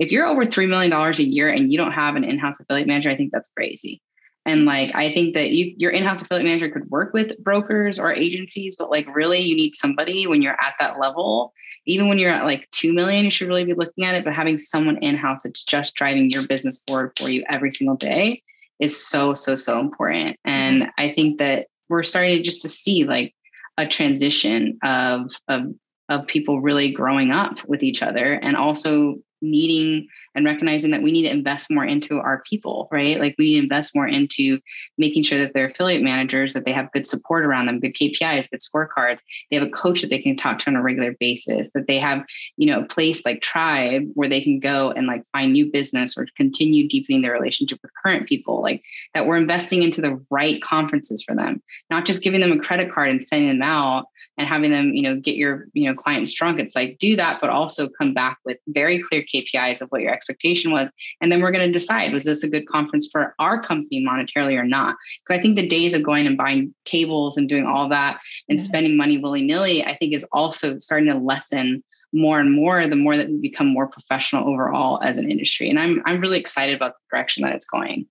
if 0.00 0.10
you're 0.10 0.26
over 0.26 0.44
$3 0.44 0.66
million 0.66 0.90
a 0.92 1.22
year 1.22 1.48
and 1.50 1.70
you 1.70 1.78
don't 1.78 1.92
have 1.92 2.16
an 2.16 2.24
in-house 2.24 2.58
affiliate 2.58 2.88
manager, 2.88 3.10
I 3.10 3.16
think 3.16 3.32
that's 3.32 3.50
crazy. 3.54 4.00
And 4.46 4.64
like, 4.64 4.94
I 4.94 5.12
think 5.12 5.34
that 5.34 5.50
you, 5.50 5.74
your 5.76 5.90
in-house 5.90 6.22
affiliate 6.22 6.46
manager 6.46 6.70
could 6.70 6.90
work 6.90 7.12
with 7.12 7.36
brokers 7.44 7.98
or 7.98 8.12
agencies, 8.12 8.74
but 8.76 8.90
like 8.90 9.14
really 9.14 9.40
you 9.40 9.54
need 9.54 9.76
somebody 9.76 10.26
when 10.26 10.40
you're 10.40 10.58
at 10.58 10.74
that 10.80 10.98
level, 10.98 11.52
even 11.84 12.08
when 12.08 12.18
you're 12.18 12.32
at 12.32 12.46
like 12.46 12.66
2 12.70 12.94
million, 12.94 13.26
you 13.26 13.30
should 13.30 13.46
really 13.46 13.66
be 13.66 13.74
looking 13.74 14.04
at 14.04 14.14
it, 14.14 14.24
but 14.24 14.32
having 14.32 14.56
someone 14.56 14.96
in-house 14.98 15.42
that's 15.42 15.62
just 15.62 15.94
driving 15.94 16.30
your 16.30 16.46
business 16.46 16.82
forward 16.88 17.12
for 17.18 17.28
you 17.28 17.44
every 17.52 17.70
single 17.70 17.96
day 17.96 18.42
is 18.80 19.06
so, 19.06 19.34
so, 19.34 19.54
so 19.54 19.78
important. 19.80 20.38
And 20.46 20.82
mm-hmm. 20.82 20.90
I 20.96 21.12
think 21.12 21.38
that 21.38 21.66
we're 21.90 22.04
starting 22.04 22.42
just 22.42 22.62
to 22.62 22.70
see 22.70 23.04
like 23.04 23.34
a 23.76 23.86
transition 23.86 24.78
of, 24.82 25.30
of, 25.48 25.74
of 26.08 26.26
people 26.26 26.62
really 26.62 26.90
growing 26.90 27.32
up 27.32 27.58
with 27.68 27.82
each 27.82 28.02
other 28.02 28.32
and 28.32 28.56
also 28.56 29.16
needing 29.42 30.06
and 30.34 30.44
recognizing 30.44 30.90
that 30.90 31.02
we 31.02 31.12
need 31.12 31.24
to 31.24 31.32
invest 31.32 31.70
more 31.70 31.84
into 31.84 32.18
our 32.18 32.42
people, 32.48 32.88
right? 32.92 33.18
Like 33.18 33.34
we 33.38 33.46
need 33.46 33.56
to 33.56 33.62
invest 33.64 33.94
more 33.94 34.06
into 34.06 34.58
making 34.98 35.24
sure 35.24 35.38
that 35.38 35.52
they're 35.54 35.68
affiliate 35.68 36.02
managers, 36.02 36.52
that 36.52 36.64
they 36.64 36.72
have 36.72 36.92
good 36.92 37.06
support 37.06 37.44
around 37.44 37.66
them, 37.66 37.80
good 37.80 37.94
KPIs, 37.94 38.50
good 38.50 38.60
scorecards. 38.60 39.20
They 39.50 39.56
have 39.56 39.66
a 39.66 39.70
coach 39.70 40.02
that 40.02 40.10
they 40.10 40.20
can 40.20 40.36
talk 40.36 40.58
to 40.60 40.70
on 40.70 40.76
a 40.76 40.82
regular 40.82 41.16
basis, 41.18 41.72
that 41.72 41.86
they 41.86 41.98
have, 41.98 42.24
you 42.56 42.66
know, 42.66 42.80
a 42.80 42.86
place 42.86 43.24
like 43.24 43.42
Tribe 43.42 44.04
where 44.14 44.28
they 44.28 44.40
can 44.40 44.60
go 44.60 44.90
and 44.92 45.06
like 45.06 45.24
find 45.32 45.52
new 45.52 45.70
business 45.70 46.16
or 46.16 46.26
continue 46.36 46.88
deepening 46.88 47.22
their 47.22 47.32
relationship 47.32 47.78
with 47.82 47.90
current 48.02 48.28
people. 48.28 48.62
Like 48.62 48.82
that 49.14 49.26
we're 49.26 49.36
investing 49.36 49.82
into 49.82 50.00
the 50.00 50.24
right 50.30 50.62
conferences 50.62 51.22
for 51.22 51.34
them, 51.34 51.62
not 51.90 52.06
just 52.06 52.22
giving 52.22 52.40
them 52.40 52.52
a 52.52 52.58
credit 52.58 52.92
card 52.92 53.08
and 53.10 53.22
sending 53.22 53.48
them 53.48 53.62
out 53.62 54.06
and 54.38 54.48
having 54.48 54.70
them, 54.70 54.94
you 54.94 55.02
know, 55.02 55.16
get 55.16 55.36
your, 55.36 55.66
you 55.74 55.88
know, 55.88 55.94
clients 55.94 56.32
drunk. 56.32 56.60
It's 56.60 56.74
like 56.74 56.98
do 56.98 57.16
that, 57.16 57.40
but 57.40 57.50
also 57.50 57.88
come 57.88 58.14
back 58.14 58.38
with 58.44 58.58
very 58.68 59.02
clear 59.02 59.22
KPIs 59.32 59.80
of 59.80 59.88
what 59.90 60.00
your 60.00 60.12
expectation 60.12 60.70
was. 60.70 60.90
And 61.20 61.30
then 61.30 61.40
we're 61.40 61.52
going 61.52 61.66
to 61.66 61.72
decide 61.72 62.12
was 62.12 62.24
this 62.24 62.42
a 62.42 62.48
good 62.48 62.66
conference 62.66 63.08
for 63.10 63.34
our 63.38 63.62
company 63.62 64.04
monetarily 64.04 64.58
or 64.58 64.64
not? 64.64 64.96
Because 65.24 65.38
I 65.38 65.42
think 65.42 65.56
the 65.56 65.68
days 65.68 65.94
of 65.94 66.02
going 66.02 66.26
and 66.26 66.36
buying 66.36 66.74
tables 66.84 67.36
and 67.36 67.48
doing 67.48 67.66
all 67.66 67.88
that 67.88 68.20
and 68.48 68.60
spending 68.60 68.96
money 68.96 69.18
willy 69.18 69.42
nilly, 69.42 69.84
I 69.84 69.96
think 69.96 70.14
is 70.14 70.26
also 70.32 70.78
starting 70.78 71.08
to 71.08 71.18
lessen 71.18 71.82
more 72.12 72.40
and 72.40 72.52
more 72.52 72.86
the 72.86 72.96
more 72.96 73.16
that 73.16 73.28
we 73.28 73.36
become 73.36 73.68
more 73.68 73.86
professional 73.86 74.48
overall 74.48 75.00
as 75.02 75.16
an 75.16 75.30
industry 75.30 75.70
and 75.70 75.78
i'm 75.78 76.02
i'm 76.06 76.20
really 76.20 76.40
excited 76.40 76.74
about 76.74 76.94
the 76.94 77.16
direction 77.16 77.44
that 77.44 77.54
it's 77.54 77.66
going 77.66 78.04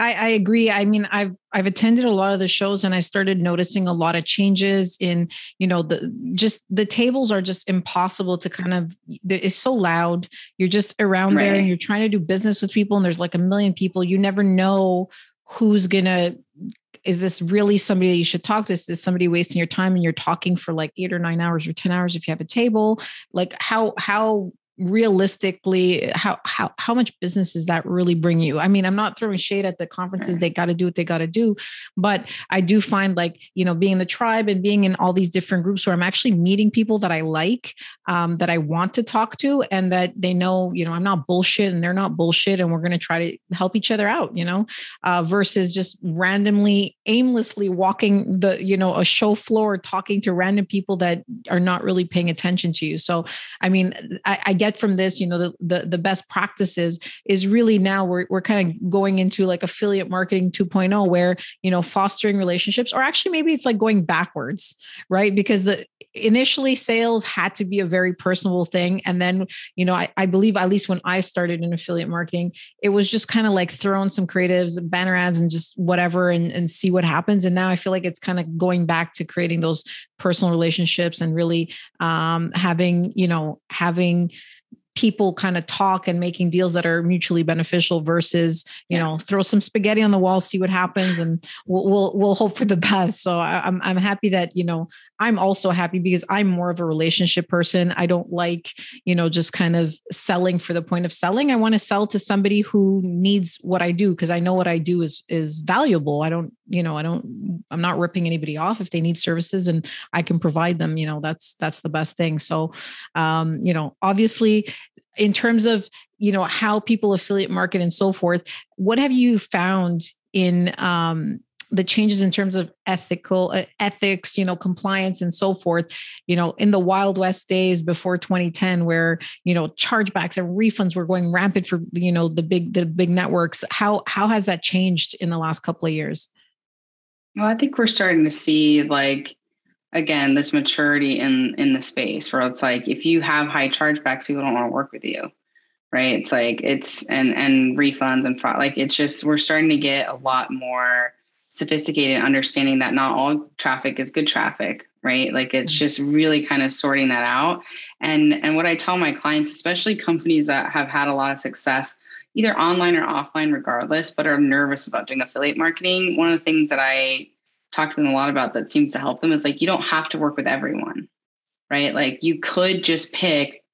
I, 0.00 0.14
I, 0.14 0.28
agree. 0.28 0.70
I 0.70 0.86
mean, 0.86 1.06
I've 1.12 1.36
I've 1.52 1.66
attended 1.66 2.06
a 2.06 2.10
lot 2.10 2.32
of 2.32 2.40
the 2.40 2.48
shows 2.48 2.84
and 2.84 2.94
I 2.94 3.00
started 3.00 3.40
noticing 3.40 3.86
a 3.86 3.92
lot 3.92 4.16
of 4.16 4.24
changes 4.24 4.96
in, 4.98 5.28
you 5.58 5.66
know, 5.66 5.82
the 5.82 6.10
just 6.34 6.64
the 6.70 6.86
tables 6.86 7.30
are 7.30 7.42
just 7.42 7.68
impossible 7.68 8.38
to 8.38 8.48
kind 8.48 8.72
of 8.72 8.96
it's 9.28 9.56
so 9.56 9.74
loud. 9.74 10.26
You're 10.56 10.68
just 10.68 10.94
around 10.98 11.36
right. 11.36 11.44
there 11.44 11.54
and 11.54 11.68
you're 11.68 11.76
trying 11.76 12.00
to 12.02 12.08
do 12.08 12.18
business 12.18 12.62
with 12.62 12.70
people 12.70 12.96
and 12.96 13.04
there's 13.04 13.20
like 13.20 13.34
a 13.34 13.38
million 13.38 13.74
people. 13.74 14.02
You 14.02 14.18
never 14.18 14.42
know 14.42 15.10
who's 15.44 15.86
gonna 15.86 16.34
is 17.04 17.20
this 17.20 17.40
really 17.40 17.78
somebody 17.78 18.10
that 18.10 18.16
you 18.16 18.24
should 18.24 18.44
talk 18.44 18.66
to? 18.66 18.72
Is 18.72 18.86
this 18.86 19.02
somebody 19.02 19.28
wasting 19.28 19.58
your 19.58 19.66
time 19.66 19.94
and 19.94 20.02
you're 20.02 20.12
talking 20.12 20.56
for 20.56 20.72
like 20.72 20.92
eight 20.96 21.12
or 21.12 21.18
nine 21.18 21.40
hours 21.40 21.66
or 21.66 21.72
10 21.72 21.92
hours 21.92 22.14
if 22.14 22.26
you 22.26 22.32
have 22.32 22.40
a 22.40 22.44
table? 22.44 23.00
Like 23.32 23.54
how 23.58 23.94
how 23.96 24.52
realistically 24.80 26.10
how 26.14 26.38
how 26.44 26.72
how 26.78 26.94
much 26.94 27.18
business 27.20 27.52
does 27.52 27.66
that 27.66 27.84
really 27.86 28.14
bring 28.14 28.40
you? 28.40 28.58
I 28.58 28.68
mean 28.68 28.84
i'm 28.84 28.96
not 28.96 29.18
throwing 29.18 29.36
shade 29.38 29.64
at 29.64 29.78
the 29.78 29.86
conferences. 29.86 30.38
They 30.38 30.50
got 30.50 30.66
to 30.66 30.74
do 30.74 30.86
what 30.86 30.94
they 30.94 31.04
got 31.04 31.18
to 31.18 31.26
do 31.26 31.56
but 31.96 32.28
i 32.50 32.60
do 32.60 32.80
find 32.80 33.16
like 33.16 33.40
you 33.54 33.64
know 33.64 33.74
being 33.74 33.92
in 33.92 33.98
the 33.98 34.06
tribe 34.06 34.48
and 34.48 34.62
being 34.62 34.84
in 34.84 34.94
all 34.96 35.12
these 35.12 35.28
different 35.28 35.64
groups 35.64 35.86
where 35.86 35.94
i'm 35.94 36.02
actually 36.02 36.32
meeting 36.32 36.70
people 36.70 36.98
that 36.98 37.12
i 37.12 37.20
like 37.20 37.74
um, 38.08 38.38
that 38.38 38.50
i 38.50 38.58
want 38.58 38.94
to 38.94 39.02
talk 39.02 39.36
to 39.36 39.62
and 39.70 39.92
that 39.92 40.12
they 40.16 40.34
know 40.34 40.72
you 40.72 40.84
know 40.84 40.92
i'm 40.92 41.02
not 41.02 41.26
bullshit 41.26 41.72
and 41.72 41.82
they're 41.82 41.92
not 41.92 42.16
bullshit 42.16 42.60
and 42.60 42.72
we're 42.72 42.80
going 42.80 42.90
to 42.90 42.98
try 42.98 43.18
to 43.30 43.38
help 43.52 43.76
each 43.76 43.90
other 43.90 44.08
out 44.08 44.36
you 44.36 44.44
know 44.44 44.66
uh, 45.04 45.22
versus 45.22 45.74
just 45.74 45.98
randomly 46.02 46.96
aimlessly 47.06 47.68
walking 47.68 48.40
the 48.40 48.62
you 48.62 48.76
know 48.76 48.96
a 48.96 49.04
show 49.04 49.34
floor 49.34 49.76
talking 49.76 50.20
to 50.20 50.32
random 50.32 50.66
people 50.66 50.96
that 50.96 51.24
are 51.50 51.60
not 51.60 51.82
really 51.82 52.04
paying 52.04 52.30
attention 52.30 52.72
to 52.72 52.86
you. 52.86 52.98
So 52.98 53.24
i 53.60 53.68
mean 53.68 54.18
i, 54.24 54.38
I 54.46 54.52
get 54.52 54.69
get 54.70 54.78
from 54.78 54.96
this, 54.96 55.20
you 55.20 55.26
know, 55.26 55.38
the, 55.38 55.52
the, 55.60 55.86
the 55.86 55.98
best 55.98 56.28
practices 56.28 56.98
is 57.26 57.46
really 57.46 57.78
now 57.78 58.04
we're, 58.04 58.26
we're 58.30 58.40
kind 58.40 58.70
of 58.70 58.90
going 58.90 59.18
into 59.18 59.46
like 59.46 59.62
affiliate 59.62 60.08
marketing 60.08 60.50
2.0 60.52 61.08
where, 61.08 61.36
you 61.62 61.70
know, 61.70 61.82
fostering 61.82 62.36
relationships 62.36 62.92
or 62.92 63.02
actually 63.02 63.32
maybe 63.32 63.52
it's 63.52 63.64
like 63.64 63.78
going 63.78 64.04
backwards, 64.04 64.74
right? 65.08 65.34
Because 65.34 65.64
the, 65.64 65.84
initially 66.14 66.74
sales 66.74 67.24
had 67.24 67.54
to 67.54 67.64
be 67.64 67.78
a 67.78 67.86
very 67.86 68.12
personable 68.12 68.64
thing. 68.64 69.00
And 69.04 69.22
then, 69.22 69.46
you 69.76 69.84
know, 69.84 69.94
I, 69.94 70.08
I 70.16 70.26
believe 70.26 70.56
at 70.56 70.68
least 70.68 70.88
when 70.88 71.00
I 71.04 71.20
started 71.20 71.62
in 71.62 71.72
affiliate 71.72 72.08
marketing, 72.08 72.52
it 72.82 72.88
was 72.88 73.10
just 73.10 73.28
kind 73.28 73.46
of 73.46 73.52
like 73.52 73.70
throwing 73.70 74.10
some 74.10 74.26
creatives, 74.26 74.78
banner 74.90 75.14
ads, 75.14 75.40
and 75.40 75.50
just 75.50 75.74
whatever 75.76 76.30
and, 76.30 76.50
and 76.50 76.70
see 76.70 76.90
what 76.90 77.04
happens. 77.04 77.44
And 77.44 77.54
now 77.54 77.68
I 77.68 77.76
feel 77.76 77.92
like 77.92 78.04
it's 78.04 78.18
kind 78.18 78.40
of 78.40 78.58
going 78.58 78.86
back 78.86 79.14
to 79.14 79.24
creating 79.24 79.60
those 79.60 79.84
personal 80.18 80.50
relationships 80.50 81.20
and 81.20 81.34
really 81.34 81.72
um, 82.00 82.50
having, 82.52 83.12
you 83.14 83.28
know, 83.28 83.60
having 83.70 84.32
people 84.96 85.32
kind 85.32 85.56
of 85.56 85.66
talk 85.66 86.08
and 86.08 86.18
making 86.18 86.50
deals 86.50 86.72
that 86.72 86.84
are 86.84 87.02
mutually 87.02 87.42
beneficial 87.42 88.00
versus 88.00 88.64
you 88.88 88.96
yeah. 88.96 89.04
know 89.04 89.18
throw 89.18 89.40
some 89.40 89.60
spaghetti 89.60 90.02
on 90.02 90.10
the 90.10 90.18
wall 90.18 90.40
see 90.40 90.58
what 90.58 90.70
happens 90.70 91.18
and 91.18 91.46
we'll 91.66 91.84
we'll, 91.84 92.12
we'll 92.18 92.34
hope 92.34 92.56
for 92.56 92.64
the 92.64 92.76
best 92.90 93.22
so 93.22 93.38
I, 93.38 93.60
I'm, 93.64 93.80
I'm 93.82 93.96
happy 93.96 94.28
that 94.30 94.54
you 94.56 94.64
know 94.64 94.88
i'm 95.20 95.38
also 95.38 95.70
happy 95.70 95.98
because 95.98 96.24
i'm 96.28 96.46
more 96.46 96.70
of 96.70 96.80
a 96.80 96.84
relationship 96.84 97.48
person. 97.48 97.92
I 97.92 98.06
don't 98.06 98.32
like 98.32 98.72
you 99.04 99.14
know 99.14 99.28
just 99.28 99.52
kind 99.52 99.76
of 99.76 99.94
selling 100.10 100.58
for 100.58 100.72
the 100.72 100.82
point 100.82 101.04
of 101.04 101.12
selling. 101.12 101.50
I 101.50 101.56
want 101.56 101.74
to 101.74 101.78
sell 101.78 102.06
to 102.08 102.18
somebody 102.18 102.60
who 102.62 103.00
needs 103.04 103.58
what 103.62 103.82
i 103.82 103.92
do 103.92 104.10
because 104.10 104.30
i 104.30 104.40
know 104.40 104.54
what 104.54 104.66
i 104.66 104.78
do 104.78 105.02
is 105.02 105.22
is 105.28 105.60
valuable. 105.60 106.22
I 106.22 106.28
don't 106.28 106.52
you 106.68 106.82
know 106.82 106.96
i 106.96 107.02
don't 107.02 107.64
i'm 107.70 107.80
not 107.80 107.98
ripping 107.98 108.26
anybody 108.26 108.56
off. 108.56 108.80
If 108.80 108.90
they 108.90 109.00
need 109.00 109.18
services 109.18 109.68
and 109.68 109.88
i 110.12 110.22
can 110.22 110.38
provide 110.38 110.78
them 110.78 110.96
you 110.96 111.06
know 111.06 111.20
that's 111.20 111.54
that's 111.60 111.80
the 111.80 111.88
best 111.88 112.16
thing. 112.16 112.38
So 112.38 112.72
um 113.14 113.60
you 113.62 113.74
know 113.74 113.96
obviously 114.02 114.68
in 115.16 115.32
terms 115.32 115.66
of 115.66 115.88
you 116.18 116.32
know 116.32 116.44
how 116.44 116.80
people 116.80 117.12
affiliate 117.12 117.50
market 117.50 117.80
and 117.80 117.92
so 117.92 118.12
forth 118.12 118.42
what 118.76 118.98
have 118.98 119.12
you 119.12 119.38
found 119.38 120.02
in 120.32 120.72
um, 120.78 121.40
the 121.70 121.84
changes 121.84 122.20
in 122.22 122.30
terms 122.30 122.56
of 122.56 122.70
ethical 122.86 123.50
uh, 123.52 123.64
ethics 123.78 124.36
you 124.36 124.44
know 124.44 124.56
compliance 124.56 125.20
and 125.20 125.32
so 125.32 125.54
forth 125.54 125.86
you 126.26 126.36
know 126.36 126.52
in 126.52 126.70
the 126.70 126.78
wild 126.78 127.18
west 127.18 127.48
days 127.48 127.82
before 127.82 128.18
2010 128.18 128.84
where 128.84 129.18
you 129.44 129.54
know 129.54 129.68
chargebacks 129.68 130.36
and 130.36 130.56
refunds 130.56 130.96
were 130.96 131.04
going 131.04 131.32
rampant 131.32 131.66
for 131.66 131.80
you 131.92 132.12
know 132.12 132.28
the 132.28 132.42
big 132.42 132.74
the 132.74 132.86
big 132.86 133.10
networks 133.10 133.64
how 133.70 134.02
how 134.06 134.26
has 134.26 134.46
that 134.46 134.62
changed 134.62 135.14
in 135.20 135.30
the 135.30 135.38
last 135.38 135.60
couple 135.60 135.86
of 135.86 135.92
years? 135.92 136.28
Well 137.36 137.46
i 137.46 137.54
think 137.54 137.78
we're 137.78 137.86
starting 137.86 138.24
to 138.24 138.30
see 138.30 138.82
like 138.82 139.36
again 139.92 140.34
this 140.34 140.52
maturity 140.52 141.18
in 141.18 141.54
in 141.58 141.72
the 141.72 141.82
space 141.82 142.32
where 142.32 142.42
it's 142.42 142.62
like 142.62 142.88
if 142.88 143.04
you 143.04 143.20
have 143.20 143.48
high 143.48 143.68
chargebacks 143.68 144.26
people 144.26 144.42
don't 144.42 144.54
want 144.54 144.68
to 144.68 144.72
work 144.72 144.92
with 144.92 145.04
you 145.04 145.30
right? 145.92 146.20
It's 146.20 146.30
like 146.32 146.60
it's 146.62 147.04
and 147.06 147.34
and 147.34 147.76
refunds 147.76 148.24
and 148.24 148.40
fraud 148.40 148.58
like 148.58 148.78
it's 148.78 148.94
just 148.94 149.24
we're 149.24 149.38
starting 149.38 149.70
to 149.70 149.76
get 149.76 150.08
a 150.08 150.14
lot 150.14 150.52
more 150.52 151.12
sophisticated 151.50 152.22
understanding 152.22 152.78
that 152.78 152.94
not 152.94 153.12
all 153.12 153.48
traffic 153.58 153.98
is 153.98 154.10
good 154.10 154.26
traffic 154.26 154.88
right 155.02 155.32
like 155.32 155.52
it's 155.54 155.72
mm-hmm. 155.72 155.78
just 155.78 155.98
really 155.98 156.46
kind 156.46 156.62
of 156.62 156.72
sorting 156.72 157.08
that 157.08 157.24
out 157.24 157.62
and 158.00 158.32
and 158.32 158.54
what 158.56 158.66
i 158.66 158.76
tell 158.76 158.96
my 158.96 159.12
clients 159.12 159.52
especially 159.52 159.96
companies 159.96 160.46
that 160.46 160.70
have 160.70 160.88
had 160.88 161.08
a 161.08 161.14
lot 161.14 161.32
of 161.32 161.40
success 161.40 161.96
either 162.34 162.56
online 162.58 162.94
or 162.94 163.06
offline 163.06 163.52
regardless 163.52 164.10
but 164.10 164.26
are 164.26 164.38
nervous 164.38 164.86
about 164.86 165.06
doing 165.06 165.20
affiliate 165.20 165.56
marketing 165.56 166.16
one 166.16 166.30
of 166.30 166.38
the 166.38 166.44
things 166.44 166.68
that 166.68 166.78
i 166.78 167.26
talk 167.72 167.90
to 167.90 167.96
them 167.96 168.06
a 168.06 168.12
lot 168.12 168.30
about 168.30 168.54
that 168.54 168.70
seems 168.70 168.92
to 168.92 168.98
help 168.98 169.20
them 169.20 169.32
is 169.32 169.44
like 169.44 169.60
you 169.60 169.66
don't 169.66 169.82
have 169.82 170.08
to 170.08 170.18
work 170.18 170.36
with 170.36 170.46
everyone, 170.46 171.08
right? 171.70 171.94
Like 171.94 172.22
you 172.22 172.40
could 172.40 172.82
just 172.82 173.12
pick 173.12 173.64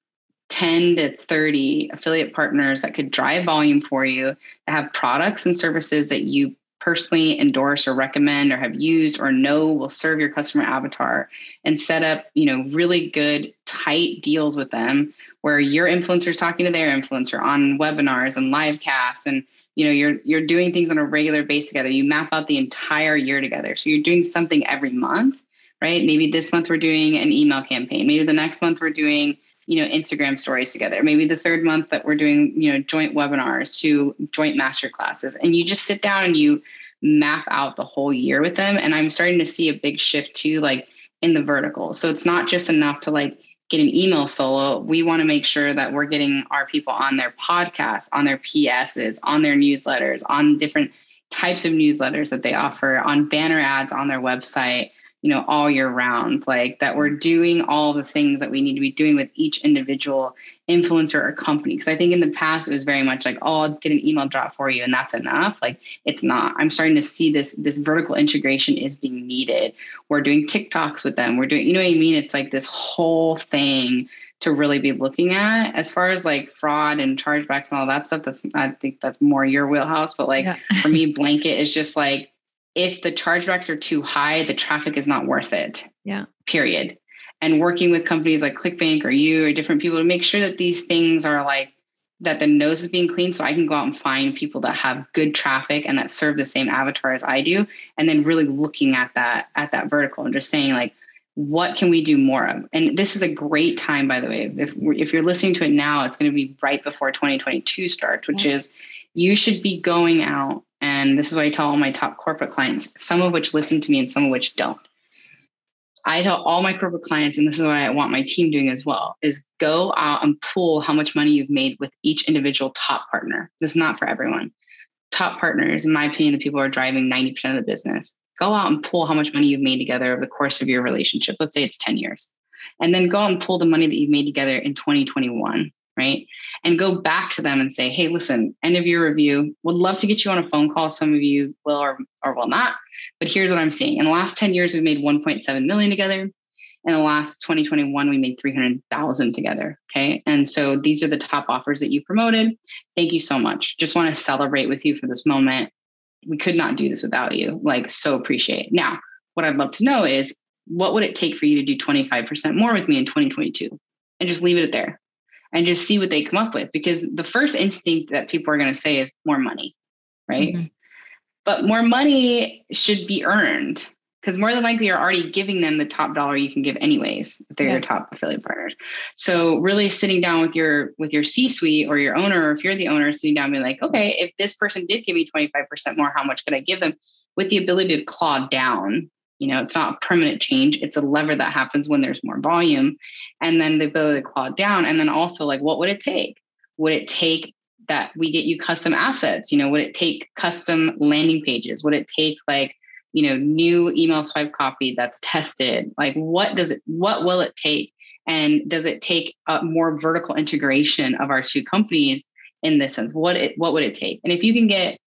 10 0.49 0.95
to 0.95 1.17
30 1.17 1.89
affiliate 1.93 2.33
partners 2.33 2.81
that 2.81 2.93
could 2.93 3.11
drive 3.11 3.45
volume 3.45 3.81
for 3.81 4.05
you 4.05 4.35
that 4.65 4.71
have 4.71 4.93
products 4.93 5.45
and 5.45 5.57
services 5.57 6.09
that 6.09 6.23
you 6.23 6.55
personally 6.87 7.37
endorse 7.37 7.85
or 7.85 7.93
recommend 7.93 8.49
or 8.49 8.55
have 8.55 8.73
used 8.73 9.19
or 9.19 9.29
know 9.29 9.73
will 9.73 9.89
serve 9.89 10.21
your 10.21 10.29
customer 10.29 10.63
avatar 10.63 11.29
and 11.65 11.81
set 11.81 12.01
up 12.01 12.23
you 12.33 12.45
know 12.45 12.63
really 12.73 13.09
good 13.09 13.53
tight 13.65 14.21
deals 14.21 14.55
with 14.55 14.71
them 14.71 15.13
where 15.41 15.59
your 15.59 15.85
influencer 15.85 16.29
is 16.29 16.37
talking 16.37 16.65
to 16.65 16.71
their 16.71 16.87
influencer 16.97 17.41
on 17.41 17.77
webinars 17.77 18.37
and 18.37 18.51
live 18.51 18.79
casts 18.79 19.25
and 19.25 19.43
you 19.75 19.83
know 19.83 19.91
you're 19.91 20.15
you're 20.23 20.47
doing 20.47 20.71
things 20.71 20.89
on 20.89 20.97
a 20.97 21.03
regular 21.03 21.43
base 21.43 21.67
together. 21.67 21.89
You 21.89 22.05
map 22.05 22.29
out 22.31 22.47
the 22.47 22.57
entire 22.57 23.17
year 23.17 23.41
together. 23.41 23.75
So 23.75 23.89
you're 23.89 24.01
doing 24.01 24.23
something 24.23 24.65
every 24.65 24.93
month 24.93 25.41
right? 25.79 26.03
Maybe 26.03 26.31
this 26.31 26.51
month 26.51 26.69
we're 26.71 26.77
doing 26.77 27.17
an 27.17 27.31
email 27.31 27.63
campaign. 27.63 28.07
Maybe 28.07 28.23
the 28.23 28.33
next 28.33 28.63
month 28.63 28.81
we're 28.81 28.89
doing 28.89 29.37
you 29.67 29.81
know 29.81 29.87
instagram 29.87 30.39
stories 30.39 30.71
together. 30.71 31.03
Maybe 31.03 31.27
the 31.27 31.37
third 31.37 31.63
month 31.63 31.89
that 31.91 32.05
we're 32.05 32.15
doing 32.15 32.53
you 32.55 32.73
know 32.73 32.79
joint 32.79 33.15
webinars 33.15 33.79
to 33.81 34.15
joint 34.31 34.57
master 34.57 34.89
classes 34.89 35.35
and 35.35 35.55
you 35.55 35.63
just 35.63 35.83
sit 35.83 36.01
down 36.01 36.23
and 36.23 36.35
you 36.35 36.61
map 37.01 37.45
out 37.49 37.75
the 37.75 37.85
whole 37.85 38.11
year 38.11 38.41
with 38.41 38.55
them. 38.55 38.77
And 38.77 38.95
i'm 38.95 39.11
starting 39.11 39.37
to 39.39 39.45
see 39.45 39.69
a 39.69 39.77
big 39.77 39.99
shift 39.99 40.33
too 40.33 40.59
like 40.59 40.87
in 41.21 41.33
the 41.33 41.43
vertical. 41.43 41.93
So 41.93 42.09
it's 42.09 42.25
not 42.25 42.47
just 42.47 42.69
enough 42.69 43.01
to 43.01 43.11
like 43.11 43.37
get 43.69 43.81
an 43.81 43.93
email 43.93 44.27
solo, 44.27 44.79
we 44.79 45.03
want 45.03 45.19
to 45.19 45.25
make 45.25 45.45
sure 45.45 45.73
that 45.73 45.91
we're 45.91 46.05
getting 46.05 46.43
our 46.51 46.65
people 46.65 46.93
on 46.93 47.17
their 47.17 47.31
podcasts, 47.31 48.07
on 48.13 48.25
their 48.25 48.37
PSs, 48.37 49.19
on 49.23 49.41
their 49.41 49.55
newsletters, 49.55 50.21
on 50.27 50.57
different 50.57 50.91
types 51.29 51.65
of 51.65 51.73
newsletters 51.73 52.29
that 52.29 52.43
they 52.43 52.53
offer, 52.53 52.97
on 52.99 53.27
banner 53.27 53.59
ads 53.59 53.91
on 53.91 54.07
their 54.07 54.21
website, 54.21 54.91
you 55.21 55.29
know, 55.29 55.43
all 55.47 55.69
year 55.69 55.89
round. 55.89 56.45
Like 56.47 56.79
that 56.79 56.95
we're 56.95 57.09
doing 57.09 57.61
all 57.61 57.93
the 57.93 58.03
things 58.03 58.39
that 58.39 58.51
we 58.51 58.61
need 58.61 58.75
to 58.75 58.79
be 58.79 58.91
doing 58.91 59.15
with 59.15 59.29
each 59.35 59.59
individual 59.59 60.35
influencer 60.69 61.23
or 61.23 61.31
company. 61.33 61.75
Because 61.75 61.87
I 61.87 61.95
think 61.95 62.13
in 62.13 62.19
the 62.19 62.31
past 62.31 62.67
it 62.67 62.73
was 62.73 62.83
very 62.83 63.03
much 63.03 63.25
like, 63.25 63.37
oh, 63.41 63.61
I'll 63.61 63.73
get 63.73 63.91
an 63.91 64.05
email 64.05 64.27
drop 64.27 64.55
for 64.55 64.69
you 64.69 64.83
and 64.83 64.93
that's 64.93 65.13
enough. 65.13 65.57
Like 65.61 65.79
it's 66.05 66.23
not. 66.23 66.55
I'm 66.57 66.69
starting 66.69 66.95
to 66.95 67.01
see 67.01 67.31
this 67.31 67.55
this 67.57 67.77
vertical 67.77 68.15
integration 68.15 68.77
is 68.77 68.95
being 68.95 69.25
needed. 69.25 69.73
We're 70.09 70.21
doing 70.21 70.45
TikToks 70.45 71.03
with 71.03 71.15
them. 71.15 71.37
We're 71.37 71.47
doing, 71.47 71.65
you 71.65 71.73
know 71.73 71.79
what 71.79 71.87
I 71.87 71.93
mean? 71.93 72.15
It's 72.15 72.33
like 72.33 72.51
this 72.51 72.65
whole 72.65 73.37
thing 73.37 74.09
to 74.39 74.53
really 74.53 74.79
be 74.79 74.91
looking 74.91 75.33
at 75.33 75.71
as 75.73 75.91
far 75.91 76.09
as 76.09 76.23
like 76.23 76.51
fraud 76.51 76.99
and 76.99 77.17
chargebacks 77.17 77.71
and 77.71 77.79
all 77.79 77.87
that 77.87 78.05
stuff 78.05 78.21
that's 78.21 78.45
i 78.53 78.69
think 78.69 79.01
that's 79.01 79.19
more 79.19 79.43
your 79.43 79.67
wheelhouse 79.67 80.13
but 80.13 80.27
like 80.27 80.45
yeah. 80.45 80.57
for 80.83 80.89
me 80.89 81.11
blanket 81.11 81.59
is 81.59 81.73
just 81.73 81.95
like 81.95 82.31
if 82.77 83.01
the 83.01 83.11
chargebacks 83.11 83.69
are 83.69 83.75
too 83.75 84.03
high 84.03 84.43
the 84.43 84.53
traffic 84.53 84.97
is 84.97 85.07
not 85.07 85.25
worth 85.25 85.51
it. 85.51 85.83
Yeah. 86.03 86.25
Period. 86.45 86.97
And 87.41 87.59
working 87.59 87.91
with 87.91 88.05
companies 88.05 88.41
like 88.41 88.55
ClickBank 88.55 89.03
or 89.03 89.09
you 89.09 89.45
or 89.45 89.53
different 89.53 89.81
people 89.81 89.97
to 89.97 90.03
make 90.03 90.23
sure 90.23 90.39
that 90.41 90.57
these 90.57 90.83
things 90.83 91.25
are 91.25 91.43
like 91.43 91.73
that 92.19 92.39
the 92.39 92.47
nose 92.47 92.81
is 92.81 92.87
being 92.87 93.07
cleaned 93.07 93.35
so 93.35 93.43
I 93.43 93.53
can 93.53 93.67
go 93.67 93.75
out 93.75 93.87
and 93.87 93.99
find 93.99 94.35
people 94.35 94.61
that 94.61 94.75
have 94.75 95.05
good 95.13 95.35
traffic 95.35 95.85
and 95.87 95.97
that 95.99 96.09
serve 96.09 96.37
the 96.37 96.45
same 96.45 96.67
avatar 96.67 97.13
as 97.13 97.23
I 97.23 97.41
do 97.41 97.67
and 97.97 98.07
then 98.07 98.23
really 98.23 98.45
looking 98.45 98.95
at 98.95 99.11
that 99.15 99.47
at 99.55 99.71
that 99.71 99.89
vertical 99.89 100.25
and 100.25 100.33
just 100.33 100.49
saying 100.49 100.73
like 100.73 100.93
what 101.33 101.75
can 101.75 101.91
we 101.91 102.03
do 102.03 102.17
more 102.17 102.47
of? 102.47 102.67
And 102.73 102.97
this 102.97 103.15
is 103.15 103.21
a 103.21 103.31
great 103.31 103.77
time 103.77 104.07
by 104.07 104.19
the 104.19 104.27
way. 104.27 104.51
If 104.55 104.73
if 104.75 105.13
you're 105.13 105.23
listening 105.23 105.55
to 105.55 105.65
it 105.65 105.71
now 105.71 106.05
it's 106.05 106.17
going 106.17 106.31
to 106.31 106.35
be 106.35 106.55
right 106.61 106.83
before 106.83 107.11
2022 107.11 107.87
starts 107.87 108.27
which 108.27 108.45
is 108.45 108.71
you 109.15 109.35
should 109.35 109.63
be 109.63 109.81
going 109.81 110.21
out 110.21 110.63
and 110.81 111.17
this 111.17 111.29
is 111.29 111.35
what 111.35 111.45
I 111.45 111.49
tell 111.49 111.69
all 111.69 111.77
my 111.77 111.91
top 111.91 112.17
corporate 112.17 112.51
clients 112.51 112.91
some 112.97 113.21
of 113.21 113.33
which 113.33 113.53
listen 113.53 113.81
to 113.81 113.91
me 113.91 113.99
and 113.99 114.09
some 114.09 114.25
of 114.25 114.31
which 114.31 114.55
don't 114.55 114.79
I 116.07 116.23
tell 116.23 116.41
all 116.43 116.61
my 116.61 116.75
corporate 116.75 117.03
clients, 117.03 117.37
and 117.37 117.45
this 117.45 117.59
is 117.59 117.65
what 117.65 117.75
I 117.75 117.89
want 117.89 118.13
my 118.13 118.23
team 118.25 118.49
doing 118.49 118.69
as 118.69 118.85
well, 118.85 119.17
is 119.21 119.43
go 119.59 119.93
out 119.97 120.23
and 120.23 120.39
pull 120.39 120.79
how 120.79 120.93
much 120.93 121.15
money 121.15 121.31
you've 121.31 121.49
made 121.49 121.75
with 121.81 121.91
each 122.01 122.23
individual 122.29 122.71
top 122.71 123.11
partner. 123.11 123.51
This 123.59 123.71
is 123.71 123.75
not 123.75 123.99
for 123.99 124.07
everyone. 124.07 124.53
Top 125.11 125.37
partners, 125.37 125.85
in 125.85 125.91
my 125.91 126.05
opinion, 126.05 126.31
the 126.31 126.39
people 126.39 126.61
who 126.61 126.65
are 126.65 126.69
driving 126.69 127.11
90% 127.11 127.49
of 127.49 127.55
the 127.55 127.61
business. 127.61 128.15
Go 128.39 128.53
out 128.53 128.71
and 128.71 128.81
pull 128.81 129.05
how 129.05 129.13
much 129.13 129.33
money 129.33 129.47
you've 129.47 129.59
made 129.59 129.79
together 129.79 130.13
over 130.13 130.21
the 130.21 130.27
course 130.27 130.61
of 130.61 130.69
your 130.69 130.81
relationship. 130.81 131.35
Let's 131.41 131.53
say 131.53 131.63
it's 131.63 131.77
10 131.77 131.97
years. 131.97 132.31
And 132.79 132.95
then 132.95 133.09
go 133.09 133.17
out 133.17 133.31
and 133.31 133.41
pull 133.41 133.57
the 133.57 133.65
money 133.65 133.85
that 133.85 133.95
you've 133.95 134.09
made 134.09 134.25
together 134.25 134.57
in 134.57 134.75
2021, 134.75 135.71
right? 135.97 136.25
And 136.63 136.79
go 136.79 137.01
back 137.01 137.31
to 137.31 137.41
them 137.41 137.59
and 137.59 137.73
say, 137.73 137.89
hey, 137.89 138.07
listen, 138.07 138.55
end 138.63 138.77
of 138.77 138.85
year 138.85 139.07
review, 139.07 139.55
would 139.63 139.75
love 139.75 139.97
to 139.99 140.07
get 140.07 140.23
you 140.23 140.31
on 140.31 140.37
a 140.37 140.49
phone 140.49 140.73
call. 140.73 140.89
Some 140.89 141.13
of 141.13 141.21
you 141.21 141.55
will 141.65 141.77
or, 141.77 141.97
or 142.23 142.33
will 142.33 142.47
not 142.47 142.75
but 143.19 143.29
here's 143.29 143.51
what 143.51 143.59
I'm 143.59 143.71
seeing. 143.71 143.97
In 143.97 144.05
the 144.05 144.11
last 144.11 144.37
10 144.37 144.53
years, 144.53 144.73
we've 144.73 144.83
made 144.83 145.03
1.7 145.03 145.65
million 145.65 145.89
together. 145.89 146.29
In 146.83 146.93
the 146.93 146.99
last 146.99 147.41
2021, 147.41 148.09
we 148.09 148.17
made 148.17 148.39
300,000 148.39 149.33
together. 149.33 149.79
Okay. 149.91 150.23
And 150.25 150.47
so 150.47 150.77
these 150.77 151.03
are 151.03 151.07
the 151.07 151.17
top 151.17 151.45
offers 151.49 151.79
that 151.81 151.91
you 151.91 152.03
promoted. 152.03 152.57
Thank 152.95 153.11
you 153.11 153.19
so 153.19 153.37
much. 153.37 153.77
Just 153.77 153.95
want 153.95 154.09
to 154.09 154.21
celebrate 154.21 154.67
with 154.67 154.85
you 154.85 154.95
for 154.95 155.07
this 155.07 155.25
moment. 155.25 155.71
We 156.27 156.37
could 156.37 156.55
not 156.55 156.77
do 156.77 156.87
this 156.87 157.03
without 157.03 157.35
you. 157.35 157.59
Like, 157.61 157.89
so 157.89 158.15
appreciate. 158.15 158.67
It. 158.67 158.73
Now, 158.73 158.99
what 159.33 159.45
I'd 159.45 159.57
love 159.57 159.71
to 159.71 159.83
know 159.83 160.05
is 160.05 160.35
what 160.67 160.93
would 160.93 161.03
it 161.03 161.15
take 161.15 161.35
for 161.35 161.45
you 161.45 161.57
to 161.57 161.65
do 161.65 161.77
25% 161.77 162.55
more 162.55 162.73
with 162.73 162.87
me 162.87 162.97
in 162.97 163.05
2022? 163.05 163.69
And 164.19 164.29
just 164.29 164.41
leave 164.41 164.57
it 164.57 164.63
at 164.63 164.71
there 164.71 164.99
and 165.53 165.65
just 165.65 165.85
see 165.85 165.99
what 165.99 166.09
they 166.09 166.23
come 166.23 166.37
up 166.37 166.53
with. 166.53 166.69
Because 166.71 167.09
the 167.13 167.23
first 167.23 167.55
instinct 167.55 168.11
that 168.11 168.29
people 168.29 168.53
are 168.53 168.57
going 168.57 168.73
to 168.73 168.79
say 168.79 168.99
is 168.99 169.11
more 169.25 169.39
money, 169.39 169.75
right? 170.27 170.53
Mm-hmm. 170.53 170.65
But 171.45 171.65
more 171.65 171.83
money 171.83 172.65
should 172.71 173.07
be 173.07 173.23
earned 173.23 173.89
because 174.27 174.37
more 174.37 174.51
than 174.53 174.63
likely 174.63 174.87
you're 174.87 174.99
already 174.99 175.31
giving 175.31 175.61
them 175.61 175.77
the 175.77 175.85
top 175.85 176.13
dollar 176.13 176.35
you 176.35 176.51
can 176.51 176.61
give 176.61 176.75
anyways 176.81 177.41
if 177.49 177.55
they're 177.55 177.67
yeah. 177.67 177.73
your 177.73 177.81
top 177.81 178.09
affiliate 178.11 178.43
partners 178.43 178.75
so 179.15 179.57
really 179.59 179.87
sitting 179.87 180.19
down 180.19 180.41
with 180.41 180.53
your 180.53 180.91
with 180.97 181.13
your 181.13 181.23
c-suite 181.23 181.87
or 181.87 181.97
your 181.97 182.13
owner 182.15 182.47
or 182.47 182.51
if 182.51 182.61
you're 182.61 182.75
the 182.75 182.89
owner 182.89 183.09
sitting 183.13 183.33
down 183.33 183.45
and 183.45 183.53
be 183.53 183.59
like 183.59 183.81
okay 183.81 184.15
if 184.19 184.35
this 184.37 184.53
person 184.53 184.85
did 184.85 185.05
give 185.05 185.15
me 185.15 185.29
25% 185.33 185.95
more 185.95 186.11
how 186.13 186.25
much 186.25 186.43
could 186.43 186.53
i 186.53 186.59
give 186.59 186.81
them 186.81 186.93
with 187.37 187.49
the 187.49 187.63
ability 187.63 187.95
to 187.95 188.03
claw 188.03 188.47
down 188.47 189.09
You 189.39 189.47
know, 189.47 189.61
it's 189.61 189.75
not 189.75 190.01
permanent 190.01 190.41
change. 190.41 190.77
It's 190.81 190.97
a 190.97 191.01
lever 191.01 191.35
that 191.35 191.53
happens 191.53 191.87
when 191.87 192.01
there's 192.01 192.23
more 192.23 192.39
volume. 192.39 192.97
And 193.41 193.61
then 193.61 193.77
the 193.77 193.87
ability 193.87 194.21
to 194.21 194.27
claw 194.27 194.49
down. 194.49 194.85
And 194.85 194.99
then 194.99 195.09
also 195.09 195.45
like, 195.45 195.61
what 195.61 195.79
would 195.79 195.89
it 195.89 195.99
take? 195.99 196.41
Would 196.77 196.93
it 196.93 197.07
take 197.07 197.53
that 197.87 198.11
we 198.15 198.31
get 198.31 198.45
you 198.45 198.59
custom 198.59 198.93
assets? 198.93 199.51
You 199.51 199.57
know, 199.57 199.69
would 199.69 199.81
it 199.81 199.93
take 199.93 200.29
custom 200.35 200.93
landing 200.97 201.43
pages? 201.43 201.83
Would 201.83 201.93
it 201.93 202.07
take 202.07 202.37
like, 202.47 202.75
you 203.13 203.27
know, 203.27 203.37
new 203.37 203.91
email 203.95 204.23
swipe 204.23 204.53
copy 204.53 204.93
that's 204.97 205.19
tested? 205.21 205.93
Like 205.97 206.15
what 206.15 206.55
does 206.55 206.71
it, 206.71 206.81
what 206.85 207.23
will 207.23 207.41
it 207.41 207.55
take? 207.55 207.93
And 208.27 208.69
does 208.69 208.85
it 208.85 209.01
take 209.01 209.35
a 209.47 209.63
more 209.63 209.99
vertical 209.99 210.35
integration 210.35 211.15
of 211.15 211.29
our 211.29 211.41
two 211.41 211.63
companies 211.63 212.25
in 212.61 212.77
this 212.79 212.95
sense? 212.95 213.11
What 213.13 213.35
it, 213.35 213.53
what 213.57 213.73
would 213.73 213.83
it 213.83 213.95
take? 213.95 214.19
And 214.23 214.33
if 214.33 214.43
you 214.43 214.53
can 214.53 214.67
get 214.67 214.99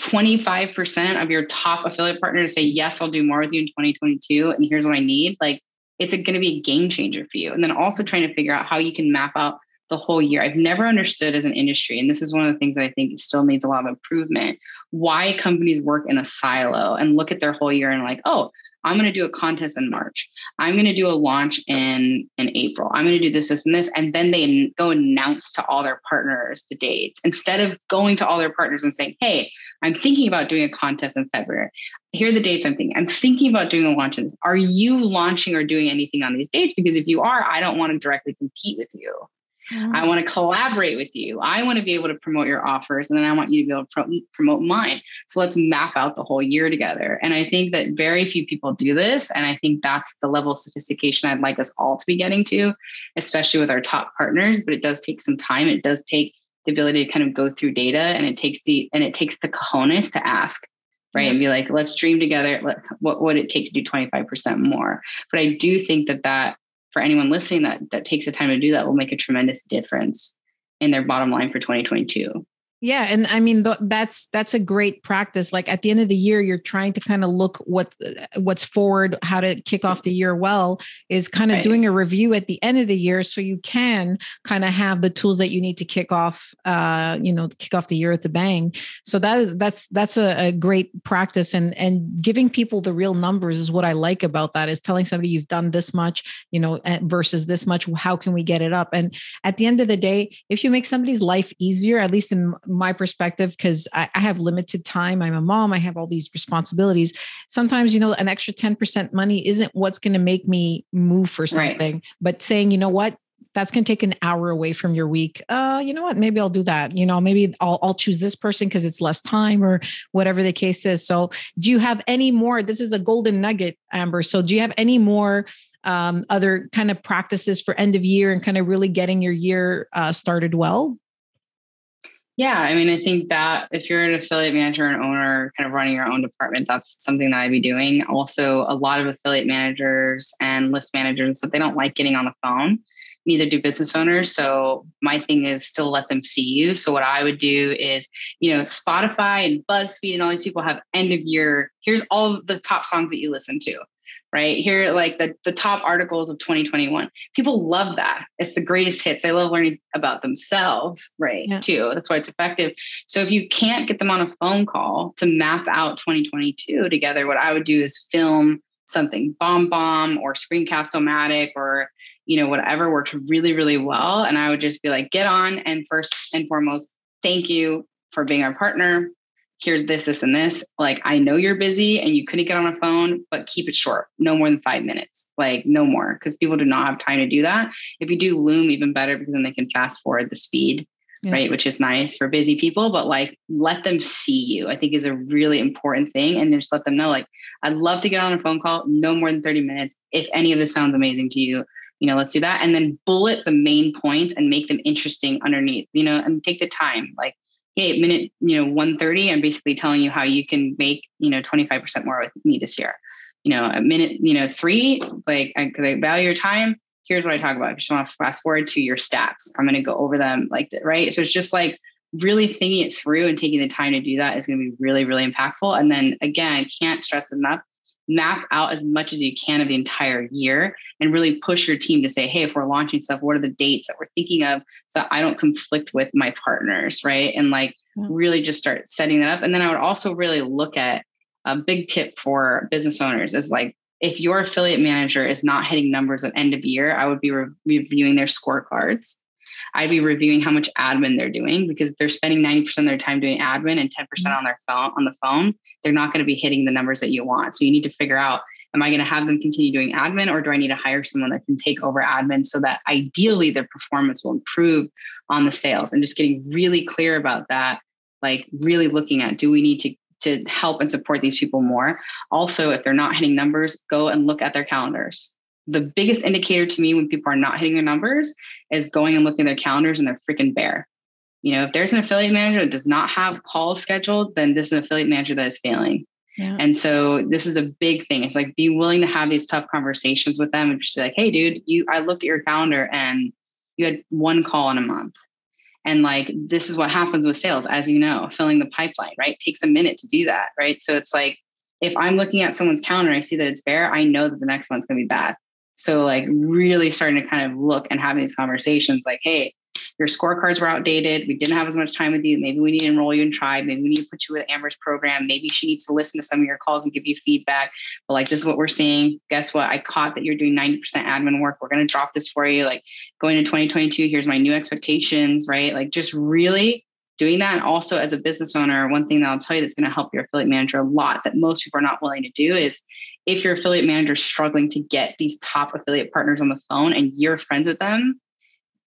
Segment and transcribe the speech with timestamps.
[0.00, 4.50] 25% of your top affiliate partners say, yes, I'll do more with you in 2022.
[4.50, 5.36] And here's what I need.
[5.40, 5.62] Like
[5.98, 7.52] it's going to be a game changer for you.
[7.52, 9.58] And then also trying to figure out how you can map out
[9.90, 10.40] the whole year.
[10.40, 12.92] I've never understood as an industry, and this is one of the things that I
[12.92, 14.58] think still needs a lot of improvement,
[14.90, 18.52] why companies work in a silo and look at their whole year and like, oh,
[18.84, 20.28] I'm going to do a contest in March.
[20.58, 22.90] I'm going to do a launch in in April.
[22.92, 25.82] I'm going to do this, this, and this, and then they go announce to all
[25.82, 29.50] their partners the dates instead of going to all their partners and saying, "Hey,
[29.82, 31.70] I'm thinking about doing a contest in February.
[32.12, 32.96] Here are the dates I'm thinking.
[32.96, 34.18] I'm thinking about doing a launch.
[34.18, 34.28] in.
[34.42, 36.74] Are you launching or doing anything on these dates?
[36.74, 39.14] Because if you are, I don't want to directly compete with you.
[39.72, 39.94] Mm-hmm.
[39.94, 41.40] I want to collaborate with you.
[41.40, 43.66] I want to be able to promote your offers, and then I want you to
[43.66, 45.00] be able to pro- promote mine.
[45.28, 47.18] So let's map out the whole year together.
[47.22, 49.30] And I think that very few people do this.
[49.30, 52.44] And I think that's the level of sophistication I'd like us all to be getting
[52.44, 52.72] to,
[53.16, 54.60] especially with our top partners.
[54.60, 55.68] But it does take some time.
[55.68, 56.34] It does take
[56.66, 59.38] the ability to kind of go through data, and it takes the and it takes
[59.38, 60.66] the cojones to ask
[61.14, 62.60] right and be like let's dream together
[63.00, 66.56] what would it take to do 25% more but i do think that that
[66.92, 69.62] for anyone listening that that takes the time to do that will make a tremendous
[69.62, 70.36] difference
[70.80, 72.46] in their bottom line for 2022
[72.80, 75.52] yeah, and I mean that's that's a great practice.
[75.52, 77.94] Like at the end of the year, you're trying to kind of look what
[78.36, 80.80] what's forward, how to kick off the year well.
[81.10, 81.64] Is kind of right.
[81.64, 85.02] doing a review at the end of the year, so you can kind of have
[85.02, 88.12] the tools that you need to kick off, uh, you know, kick off the year
[88.12, 88.74] with a bang.
[89.04, 93.12] So that is that's that's a, a great practice, and and giving people the real
[93.12, 94.70] numbers is what I like about that.
[94.70, 97.90] Is telling somebody you've done this much, you know, versus this much.
[97.94, 98.88] How can we get it up?
[98.94, 99.14] And
[99.44, 102.54] at the end of the day, if you make somebody's life easier, at least in
[102.70, 106.30] my perspective because I, I, have limited time i'm a mom i have all these
[106.32, 107.12] responsibilities
[107.48, 111.46] sometimes you know an extra 10% money isn't what's going to make me move for
[111.46, 112.04] something right.
[112.20, 113.16] but saying you know what
[113.54, 115.42] that's going to take an hour away from your week.
[115.48, 116.16] Uh, you know what?
[116.16, 116.96] Maybe I'll do that.
[116.96, 119.80] You know, maybe I'll I'll choose this person because it's less time or
[120.12, 121.04] whatever the case is.
[121.04, 122.62] So, do you have any more?
[122.62, 124.22] This is a golden nugget, Amber.
[124.22, 125.46] So, do you have any more
[125.84, 129.32] um, other kind of practices for end of year and kind of really getting your
[129.32, 130.96] year uh, started well?
[132.40, 135.74] Yeah, I mean, I think that if you're an affiliate manager and owner, kind of
[135.74, 138.02] running your own department, that's something that I'd be doing.
[138.08, 142.24] Also, a lot of affiliate managers and list managers that they don't like getting on
[142.24, 142.78] the phone.
[143.26, 144.34] Neither do business owners.
[144.34, 146.74] So my thing is still let them see you.
[146.76, 148.08] So what I would do is,
[148.40, 151.70] you know, Spotify and BuzzFeed and all these people have end of year.
[151.84, 153.80] Here's all the top songs that you listen to
[154.32, 154.58] right?
[154.58, 157.10] Here, like the, the top articles of 2021.
[157.34, 158.26] People love that.
[158.38, 159.22] It's the greatest hits.
[159.22, 161.48] They love learning about themselves, right?
[161.48, 161.60] Yeah.
[161.60, 161.90] Too.
[161.94, 162.72] That's why it's effective.
[163.06, 167.26] So if you can't get them on a phone call to map out 2022 together,
[167.26, 171.90] what I would do is film something BombBomb or Screencast-O-Matic or
[172.26, 175.58] you know whatever worked really really well and i would just be like get on
[175.60, 176.92] and first and foremost
[177.24, 179.10] thank you for being our partner
[179.62, 180.64] here's this, this, and this.
[180.78, 183.74] Like, I know you're busy and you couldn't get on a phone, but keep it
[183.74, 187.18] short, no more than five minutes, like, no more, because people do not have time
[187.18, 187.70] to do that.
[188.00, 190.86] If you do Loom, even better, because then they can fast forward the speed.
[191.22, 191.32] Yeah.
[191.32, 194.94] Right, which is nice for busy people, but like let them see you, I think
[194.94, 196.40] is a really important thing.
[196.40, 197.26] And just let them know, like,
[197.62, 199.94] I'd love to get on a phone call, no more than 30 minutes.
[200.12, 201.66] If any of this sounds amazing to you,
[201.98, 202.62] you know, let's do that.
[202.62, 206.58] And then bullet the main points and make them interesting underneath, you know, and take
[206.58, 207.12] the time.
[207.18, 207.34] Like
[207.76, 211.40] hey, minute, you know, 130, I'm basically telling you how you can make, you know,
[211.40, 212.94] 25% more with me this year.
[213.44, 216.76] You know, a minute, you know, three, like, because I, I value your time.
[217.06, 217.70] Here's what I talk about.
[217.70, 220.18] If you just want to fast forward to your stats, I'm going to go over
[220.18, 221.12] them like that, right?
[221.14, 221.80] So it's just like
[222.22, 224.76] really thinking it through and taking the time to do that is going to be
[224.78, 225.78] really, really impactful.
[225.78, 227.60] And then again, can't stress enough
[228.08, 231.76] map out as much as you can of the entire year and really push your
[231.76, 234.42] team to say, hey, if we're launching stuff, what are the dates that we're thinking
[234.42, 237.32] of so I don't conflict with my partners, right?
[237.34, 239.44] And like really just start setting that up.
[239.44, 241.04] And then I would also really look at
[241.44, 245.90] a big tip for business owners is like if your affiliate manager is not hitting
[245.90, 249.16] numbers at end of year, I would be re- reviewing their scorecards
[249.74, 253.20] I'd be reviewing how much admin they're doing because they're spending 90% of their time
[253.20, 254.32] doing admin and 10% mm-hmm.
[254.32, 255.54] on their phone on the phone.
[255.82, 257.56] They're not going to be hitting the numbers that you want.
[257.56, 258.42] So you need to figure out
[258.74, 261.02] am I going to have them continue doing admin or do I need to hire
[261.02, 264.88] someone that can take over admin so that ideally their performance will improve
[265.28, 267.80] on the sales and just getting really clear about that
[268.22, 271.98] like really looking at do we need to to help and support these people more.
[272.30, 275.30] Also, if they're not hitting numbers, go and look at their calendars.
[275.70, 278.34] The biggest indicator to me when people are not hitting their numbers
[278.70, 280.86] is going and looking at their calendars and they're freaking bare.
[281.42, 284.66] You know, if there's an affiliate manager that does not have calls scheduled, then this
[284.66, 286.06] is an affiliate manager that is failing.
[286.36, 286.56] Yeah.
[286.58, 288.24] And so this is a big thing.
[288.24, 291.14] It's like be willing to have these tough conversations with them and just be like,
[291.16, 293.32] hey, dude, you I looked at your calendar and
[293.76, 295.14] you had one call in a month.
[295.84, 299.34] And like this is what happens with sales, as you know, filling the pipeline, right?
[299.34, 300.80] It takes a minute to do that, right?
[300.80, 301.38] So it's like
[301.80, 304.40] if I'm looking at someone's calendar and I see that it's bare, I know that
[304.40, 305.36] the next month's gonna be bad.
[305.80, 309.54] So like really starting to kind of look and having these conversations like, hey,
[309.98, 311.26] your scorecards were outdated.
[311.26, 312.38] We didn't have as much time with you.
[312.38, 313.64] Maybe we need to enroll you in Tribe.
[313.64, 315.26] Maybe we need to put you with Amber's program.
[315.26, 317.72] Maybe she needs to listen to some of your calls and give you feedback.
[318.06, 319.20] But like, this is what we're seeing.
[319.30, 319.70] Guess what?
[319.70, 321.58] I caught that you're doing 90% admin work.
[321.60, 322.64] We're going to drop this for you.
[322.64, 322.82] Like,
[323.20, 325.72] going to 2022, here's my new expectations, right?
[325.72, 326.84] Like, just really
[327.20, 327.52] doing that.
[327.52, 329.94] And also, as a business owner, one thing that I'll tell you that's going to
[329.94, 332.80] help your affiliate manager a lot that most people are not willing to do is
[333.26, 336.94] if your affiliate manager is struggling to get these top affiliate partners on the phone
[336.94, 338.18] and you're friends with them,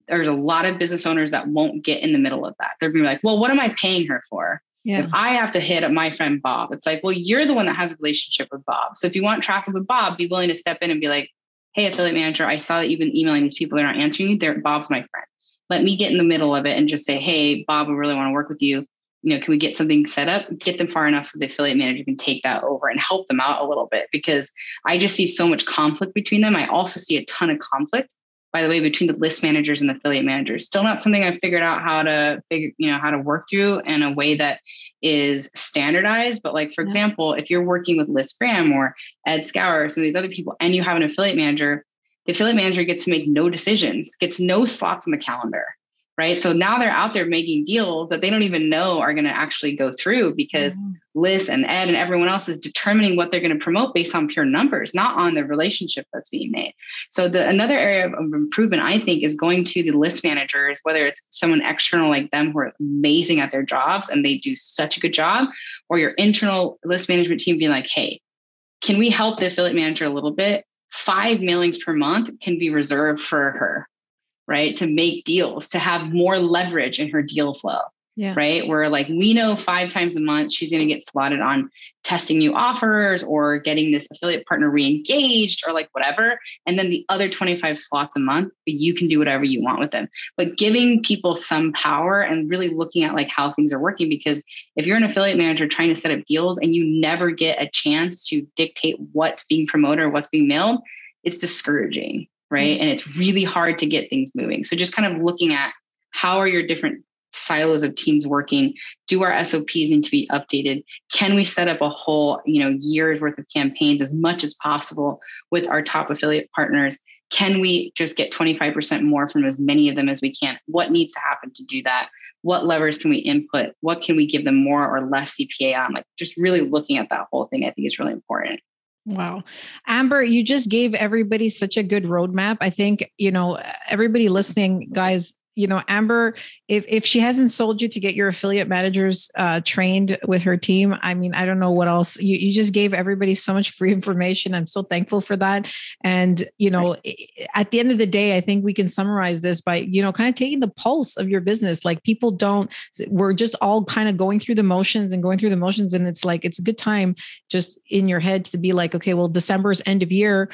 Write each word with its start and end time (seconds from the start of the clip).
there's 0.07 0.27
a 0.27 0.33
lot 0.33 0.65
of 0.65 0.79
business 0.79 1.05
owners 1.05 1.29
that 1.29 1.47
won't 1.47 1.85
get 1.85 2.01
in 2.01 2.11
the 2.11 2.19
middle 2.19 2.43
of 2.43 2.55
that. 2.59 2.71
They're 2.79 2.89
gonna 2.89 3.03
be 3.03 3.07
like, 3.07 3.21
well, 3.23 3.39
what 3.39 3.51
am 3.51 3.59
I 3.59 3.73
paying 3.79 4.07
her 4.07 4.23
for? 4.27 4.61
Yeah. 4.83 5.05
If 5.05 5.11
I 5.13 5.29
have 5.29 5.51
to 5.53 5.59
hit 5.59 5.83
up 5.83 5.91
my 5.91 6.13
friend 6.13 6.41
Bob, 6.41 6.73
it's 6.73 6.87
like, 6.87 7.03
well, 7.03 7.13
you're 7.13 7.45
the 7.45 7.53
one 7.53 7.67
that 7.67 7.75
has 7.75 7.91
a 7.91 7.95
relationship 7.97 8.49
with 8.51 8.65
Bob. 8.65 8.97
So 8.97 9.07
if 9.07 9.15
you 9.15 9.23
want 9.23 9.43
traffic 9.43 9.75
with 9.75 9.87
Bob, 9.87 10.17
be 10.17 10.27
willing 10.27 10.49
to 10.49 10.55
step 10.55 10.79
in 10.81 10.89
and 10.91 10.99
be 10.99 11.07
like, 11.07 11.29
hey, 11.75 11.85
affiliate 11.85 12.15
manager, 12.15 12.45
I 12.45 12.57
saw 12.57 12.79
that 12.79 12.89
you've 12.89 12.99
been 12.99 13.15
emailing 13.15 13.43
these 13.43 13.53
people, 13.53 13.77
they're 13.77 13.87
not 13.87 13.97
answering 13.97 14.31
you. 14.31 14.37
They're 14.37 14.59
Bob's 14.59 14.89
my 14.89 15.05
friend. 15.11 15.27
Let 15.69 15.83
me 15.83 15.97
get 15.97 16.11
in 16.11 16.17
the 16.17 16.23
middle 16.23 16.55
of 16.55 16.65
it 16.65 16.77
and 16.77 16.89
just 16.89 17.05
say, 17.05 17.19
hey, 17.19 17.63
Bob, 17.67 17.87
we 17.87 17.93
really 17.93 18.15
want 18.15 18.27
to 18.27 18.33
work 18.33 18.49
with 18.49 18.61
you. 18.61 18.85
You 19.21 19.33
know, 19.33 19.43
can 19.43 19.51
we 19.51 19.57
get 19.57 19.77
something 19.77 20.05
set 20.05 20.27
up? 20.27 20.45
Get 20.59 20.77
them 20.77 20.87
far 20.87 21.07
enough 21.07 21.27
so 21.27 21.39
the 21.39 21.45
affiliate 21.45 21.77
manager 21.77 22.03
can 22.03 22.17
take 22.17 22.43
that 22.43 22.63
over 22.63 22.89
and 22.89 22.99
help 22.99 23.27
them 23.27 23.39
out 23.39 23.61
a 23.61 23.67
little 23.67 23.87
bit 23.89 24.07
because 24.11 24.51
I 24.85 24.97
just 24.97 25.15
see 25.15 25.27
so 25.27 25.47
much 25.47 25.65
conflict 25.65 26.13
between 26.13 26.41
them. 26.41 26.55
I 26.55 26.67
also 26.67 26.99
see 26.99 27.17
a 27.17 27.25
ton 27.25 27.49
of 27.49 27.59
conflict 27.59 28.13
by 28.53 28.61
the 28.61 28.69
way, 28.69 28.79
between 28.79 29.07
the 29.07 29.17
list 29.17 29.41
managers 29.41 29.81
and 29.81 29.89
the 29.89 29.95
affiliate 29.95 30.23
managers. 30.23 30.67
Still 30.67 30.83
not 30.83 31.01
something 31.01 31.23
I've 31.23 31.39
figured 31.41 31.63
out 31.63 31.81
how 31.81 32.03
to 32.03 32.41
figure, 32.49 32.69
you 32.77 32.89
know, 32.89 32.99
how 32.99 33.09
to 33.09 33.17
work 33.17 33.45
through 33.49 33.79
in 33.79 34.03
a 34.03 34.13
way 34.13 34.37
that 34.37 34.59
is 35.01 35.49
standardized. 35.55 36.41
But 36.43 36.53
like, 36.53 36.71
for 36.71 36.83
example, 36.83 37.33
if 37.33 37.49
you're 37.49 37.65
working 37.65 37.97
with 37.97 38.07
ListGram 38.07 38.73
or 38.75 38.93
Ed 39.25 39.43
Scour 39.43 39.83
or 39.83 39.89
some 39.89 40.03
of 40.03 40.05
these 40.05 40.15
other 40.15 40.29
people 40.29 40.55
and 40.59 40.75
you 40.75 40.83
have 40.83 40.95
an 40.95 41.03
affiliate 41.03 41.35
manager, 41.35 41.83
the 42.25 42.31
affiliate 42.31 42.55
manager 42.55 42.83
gets 42.83 43.05
to 43.05 43.11
make 43.11 43.27
no 43.27 43.49
decisions, 43.49 44.15
gets 44.15 44.39
no 44.39 44.65
slots 44.65 45.07
on 45.07 45.11
the 45.11 45.17
calendar 45.17 45.65
right? 46.17 46.37
So 46.37 46.53
now 46.53 46.77
they're 46.77 46.91
out 46.91 47.13
there 47.13 47.25
making 47.25 47.65
deals 47.65 48.09
that 48.09 48.21
they 48.21 48.29
don't 48.29 48.43
even 48.43 48.69
know 48.69 48.99
are 48.99 49.13
going 49.13 49.25
to 49.25 49.35
actually 49.35 49.75
go 49.75 49.91
through 49.91 50.35
because 50.35 50.77
mm-hmm. 50.77 50.91
Liz 51.15 51.49
and 51.49 51.65
Ed 51.65 51.87
and 51.87 51.97
everyone 51.97 52.27
else 52.27 52.47
is 52.47 52.59
determining 52.59 53.15
what 53.15 53.31
they're 53.31 53.39
going 53.39 53.57
to 53.57 53.63
promote 53.63 53.95
based 53.95 54.13
on 54.13 54.27
pure 54.27 54.45
numbers, 54.45 54.93
not 54.93 55.17
on 55.17 55.33
the 55.33 55.43
relationship 55.43 56.05
that's 56.13 56.29
being 56.29 56.51
made. 56.51 56.73
So 57.09 57.27
the 57.27 57.47
another 57.47 57.77
area 57.77 58.07
of 58.07 58.33
improvement, 58.33 58.83
I 58.83 58.99
think, 58.99 59.23
is 59.23 59.33
going 59.33 59.63
to 59.65 59.83
the 59.83 59.91
list 59.91 60.23
managers, 60.23 60.79
whether 60.83 61.05
it's 61.07 61.21
someone 61.29 61.61
external 61.61 62.09
like 62.09 62.29
them 62.29 62.51
who 62.51 62.59
are 62.59 62.73
amazing 62.79 63.39
at 63.39 63.51
their 63.51 63.63
jobs 63.63 64.09
and 64.09 64.23
they 64.23 64.37
do 64.37 64.55
such 64.55 64.97
a 64.97 64.99
good 64.99 65.13
job, 65.13 65.49
or 65.89 65.97
your 65.97 66.11
internal 66.11 66.79
list 66.85 67.09
management 67.09 67.41
team 67.41 67.57
being 67.57 67.71
like, 67.71 67.87
hey, 67.87 68.21
can 68.81 68.99
we 68.99 69.09
help 69.09 69.39
the 69.39 69.47
affiliate 69.47 69.75
manager 69.75 70.05
a 70.05 70.09
little 70.09 70.33
bit? 70.33 70.65
Five 70.93 71.39
mailings 71.39 71.83
per 71.83 71.93
month 71.93 72.29
can 72.39 72.57
be 72.57 72.69
reserved 72.69 73.21
for 73.21 73.51
her 73.51 73.87
right? 74.47 74.75
To 74.77 74.87
make 74.87 75.23
deals, 75.25 75.69
to 75.69 75.79
have 75.79 76.13
more 76.13 76.37
leverage 76.37 76.99
in 76.99 77.09
her 77.09 77.21
deal 77.21 77.53
flow. 77.53 77.79
Yeah. 78.15 78.35
Right. 78.37 78.67
Where 78.67 78.89
like 78.89 79.07
we 79.07 79.33
know 79.33 79.57
five 79.57 79.89
times 79.89 80.15
a 80.15 80.19
month 80.19 80.53
she's 80.53 80.69
going 80.69 80.87
to 80.87 80.93
get 80.93 81.03
slotted 81.03 81.39
on 81.39 81.71
testing 82.03 82.37
new 82.37 82.53
offers 82.53 83.23
or 83.23 83.57
getting 83.57 83.91
this 83.91 84.07
affiliate 84.11 84.45
partner 84.45 84.69
re-engaged 84.69 85.63
or 85.65 85.73
like 85.73 85.89
whatever. 85.93 86.37
And 86.67 86.77
then 86.77 86.89
the 86.89 87.05
other 87.09 87.27
25 87.27 87.79
slots 87.79 88.15
a 88.15 88.19
month, 88.19 88.53
you 88.65 88.93
can 88.93 89.07
do 89.07 89.17
whatever 89.17 89.43
you 89.43 89.63
want 89.63 89.79
with 89.79 89.91
them. 89.91 90.09
But 90.37 90.57
giving 90.57 91.01
people 91.01 91.33
some 91.33 91.71
power 91.73 92.21
and 92.21 92.49
really 92.49 92.69
looking 92.69 93.03
at 93.03 93.15
like 93.15 93.29
how 93.29 93.51
things 93.51 93.73
are 93.73 93.79
working. 93.79 94.09
Because 94.09 94.43
if 94.75 94.85
you're 94.85 94.97
an 94.97 95.03
affiliate 95.03 95.37
manager 95.37 95.67
trying 95.67 95.89
to 95.89 95.99
set 95.99 96.11
up 96.11 96.23
deals 96.25 96.59
and 96.59 96.75
you 96.75 96.85
never 96.85 97.31
get 97.31 97.61
a 97.61 97.69
chance 97.71 98.27
to 98.27 98.45
dictate 98.55 98.97
what's 99.13 99.43
being 99.45 99.65
promoted 99.65 99.99
or 99.99 100.09
what's 100.09 100.27
being 100.27 100.47
mailed, 100.47 100.81
it's 101.23 101.39
discouraging 101.39 102.27
right? 102.51 102.79
And 102.79 102.87
it's 102.87 103.17
really 103.17 103.43
hard 103.43 103.79
to 103.79 103.87
get 103.87 104.11
things 104.11 104.31
moving. 104.35 104.63
So 104.63 104.75
just 104.75 104.95
kind 104.95 105.11
of 105.11 105.23
looking 105.23 105.51
at 105.53 105.73
how 106.11 106.37
are 106.37 106.47
your 106.47 106.67
different 106.67 107.03
silos 107.33 107.83
of 107.83 107.95
teams 107.95 108.25
working? 108.27 108.73
Do 109.07 109.23
our 109.23 109.43
SOPs 109.43 109.75
need 109.75 110.03
to 110.03 110.11
be 110.11 110.27
updated? 110.31 110.83
Can 111.11 111.35
we 111.35 111.45
set 111.45 111.67
up 111.67 111.81
a 111.81 111.89
whole, 111.89 112.41
you 112.45 112.63
know, 112.63 112.75
year's 112.79 113.19
worth 113.19 113.37
of 113.37 113.45
campaigns 113.53 114.01
as 114.01 114.13
much 114.13 114.43
as 114.43 114.53
possible 114.55 115.19
with 115.51 115.67
our 115.67 115.81
top 115.81 116.09
affiliate 116.09 116.49
partners? 116.55 116.97
Can 117.29 117.59
we 117.59 117.91
just 117.95 118.15
get 118.15 118.31
25% 118.31 119.03
more 119.03 119.27
from 119.27 119.43
as 119.43 119.59
many 119.59 119.89
of 119.89 119.95
them 119.95 120.07
as 120.07 120.21
we 120.21 120.31
can? 120.31 120.59
What 120.67 120.91
needs 120.91 121.13
to 121.13 121.19
happen 121.19 121.51
to 121.53 121.63
do 121.63 121.81
that? 121.83 122.09
What 122.43 122.65
levers 122.65 122.97
can 122.97 123.09
we 123.09 123.17
input? 123.17 123.73
What 123.81 124.01
can 124.01 124.15
we 124.15 124.27
give 124.27 124.45
them 124.45 124.63
more 124.63 124.87
or 124.87 125.01
less 125.01 125.37
CPA 125.37 125.77
on? 125.77 125.93
Like 125.93 126.05
just 126.19 126.37
really 126.37 126.61
looking 126.61 126.97
at 126.97 127.09
that 127.09 127.27
whole 127.31 127.45
thing, 127.45 127.65
I 127.65 127.71
think 127.71 127.87
is 127.87 127.97
really 127.97 128.11
important. 128.11 128.59
Wow. 129.05 129.43
Amber, 129.87 130.23
you 130.23 130.43
just 130.43 130.69
gave 130.69 130.93
everybody 130.93 131.49
such 131.49 131.75
a 131.75 131.83
good 131.83 132.03
roadmap. 132.03 132.57
I 132.61 132.69
think, 132.69 133.09
you 133.17 133.31
know, 133.31 133.59
everybody 133.89 134.29
listening, 134.29 134.89
guys, 134.93 135.33
you 135.55 135.67
know 135.67 135.81
amber 135.87 136.35
if 136.67 136.85
if 136.87 137.05
she 137.05 137.19
hasn't 137.19 137.51
sold 137.51 137.81
you 137.81 137.87
to 137.87 137.99
get 137.99 138.15
your 138.15 138.27
affiliate 138.27 138.67
managers 138.67 139.29
uh, 139.37 139.61
trained 139.63 140.17
with 140.27 140.41
her 140.41 140.57
team 140.57 140.95
i 141.01 141.13
mean 141.13 141.33
i 141.33 141.45
don't 141.45 141.59
know 141.59 141.71
what 141.71 141.87
else. 141.87 142.17
You, 142.19 142.37
you 142.37 142.51
just 142.51 142.73
gave 142.73 142.93
everybody 142.93 143.35
so 143.35 143.53
much 143.53 143.71
free 143.71 143.91
information. 143.99 144.53
I'm 144.53 144.67
so 144.67 144.83
thankful 144.83 145.21
for 145.21 145.35
that. 145.37 145.71
And 146.03 146.43
you 146.57 146.69
know 146.69 146.95
at 147.53 147.71
the 147.71 147.79
end 147.79 147.91
of 147.91 147.97
the 147.97 148.05
day 148.05 148.35
i 148.35 148.41
think 148.41 148.63
we 148.63 148.73
can 148.73 148.89
summarize 148.89 149.41
this 149.41 149.61
by 149.61 149.77
you 149.77 150.01
know 150.01 150.11
kind 150.11 150.29
of 150.29 150.35
taking 150.35 150.59
the 150.59 150.67
pulse 150.67 151.17
of 151.17 151.29
your 151.29 151.41
business. 151.41 151.85
Like 151.85 152.03
people 152.03 152.31
don't 152.31 152.73
we're 153.07 153.33
just 153.33 153.55
all 153.61 153.83
kind 153.83 154.09
of 154.09 154.17
going 154.17 154.39
through 154.39 154.55
the 154.55 154.63
motions 154.63 155.13
and 155.13 155.23
going 155.23 155.37
through 155.37 155.49
the 155.49 155.55
motions. 155.57 155.93
And 155.93 156.07
it's 156.07 156.25
like 156.25 156.45
it's 156.45 156.59
a 156.59 156.63
good 156.63 156.77
time 156.77 157.15
just 157.49 157.79
in 157.89 158.07
your 158.07 158.19
head 158.19 158.45
to 158.45 158.57
be 158.57 158.73
like 158.73 158.95
okay 158.95 159.13
well 159.13 159.27
december's 159.27 159.81
end 159.85 160.03
of 160.03 160.11
year 160.11 160.49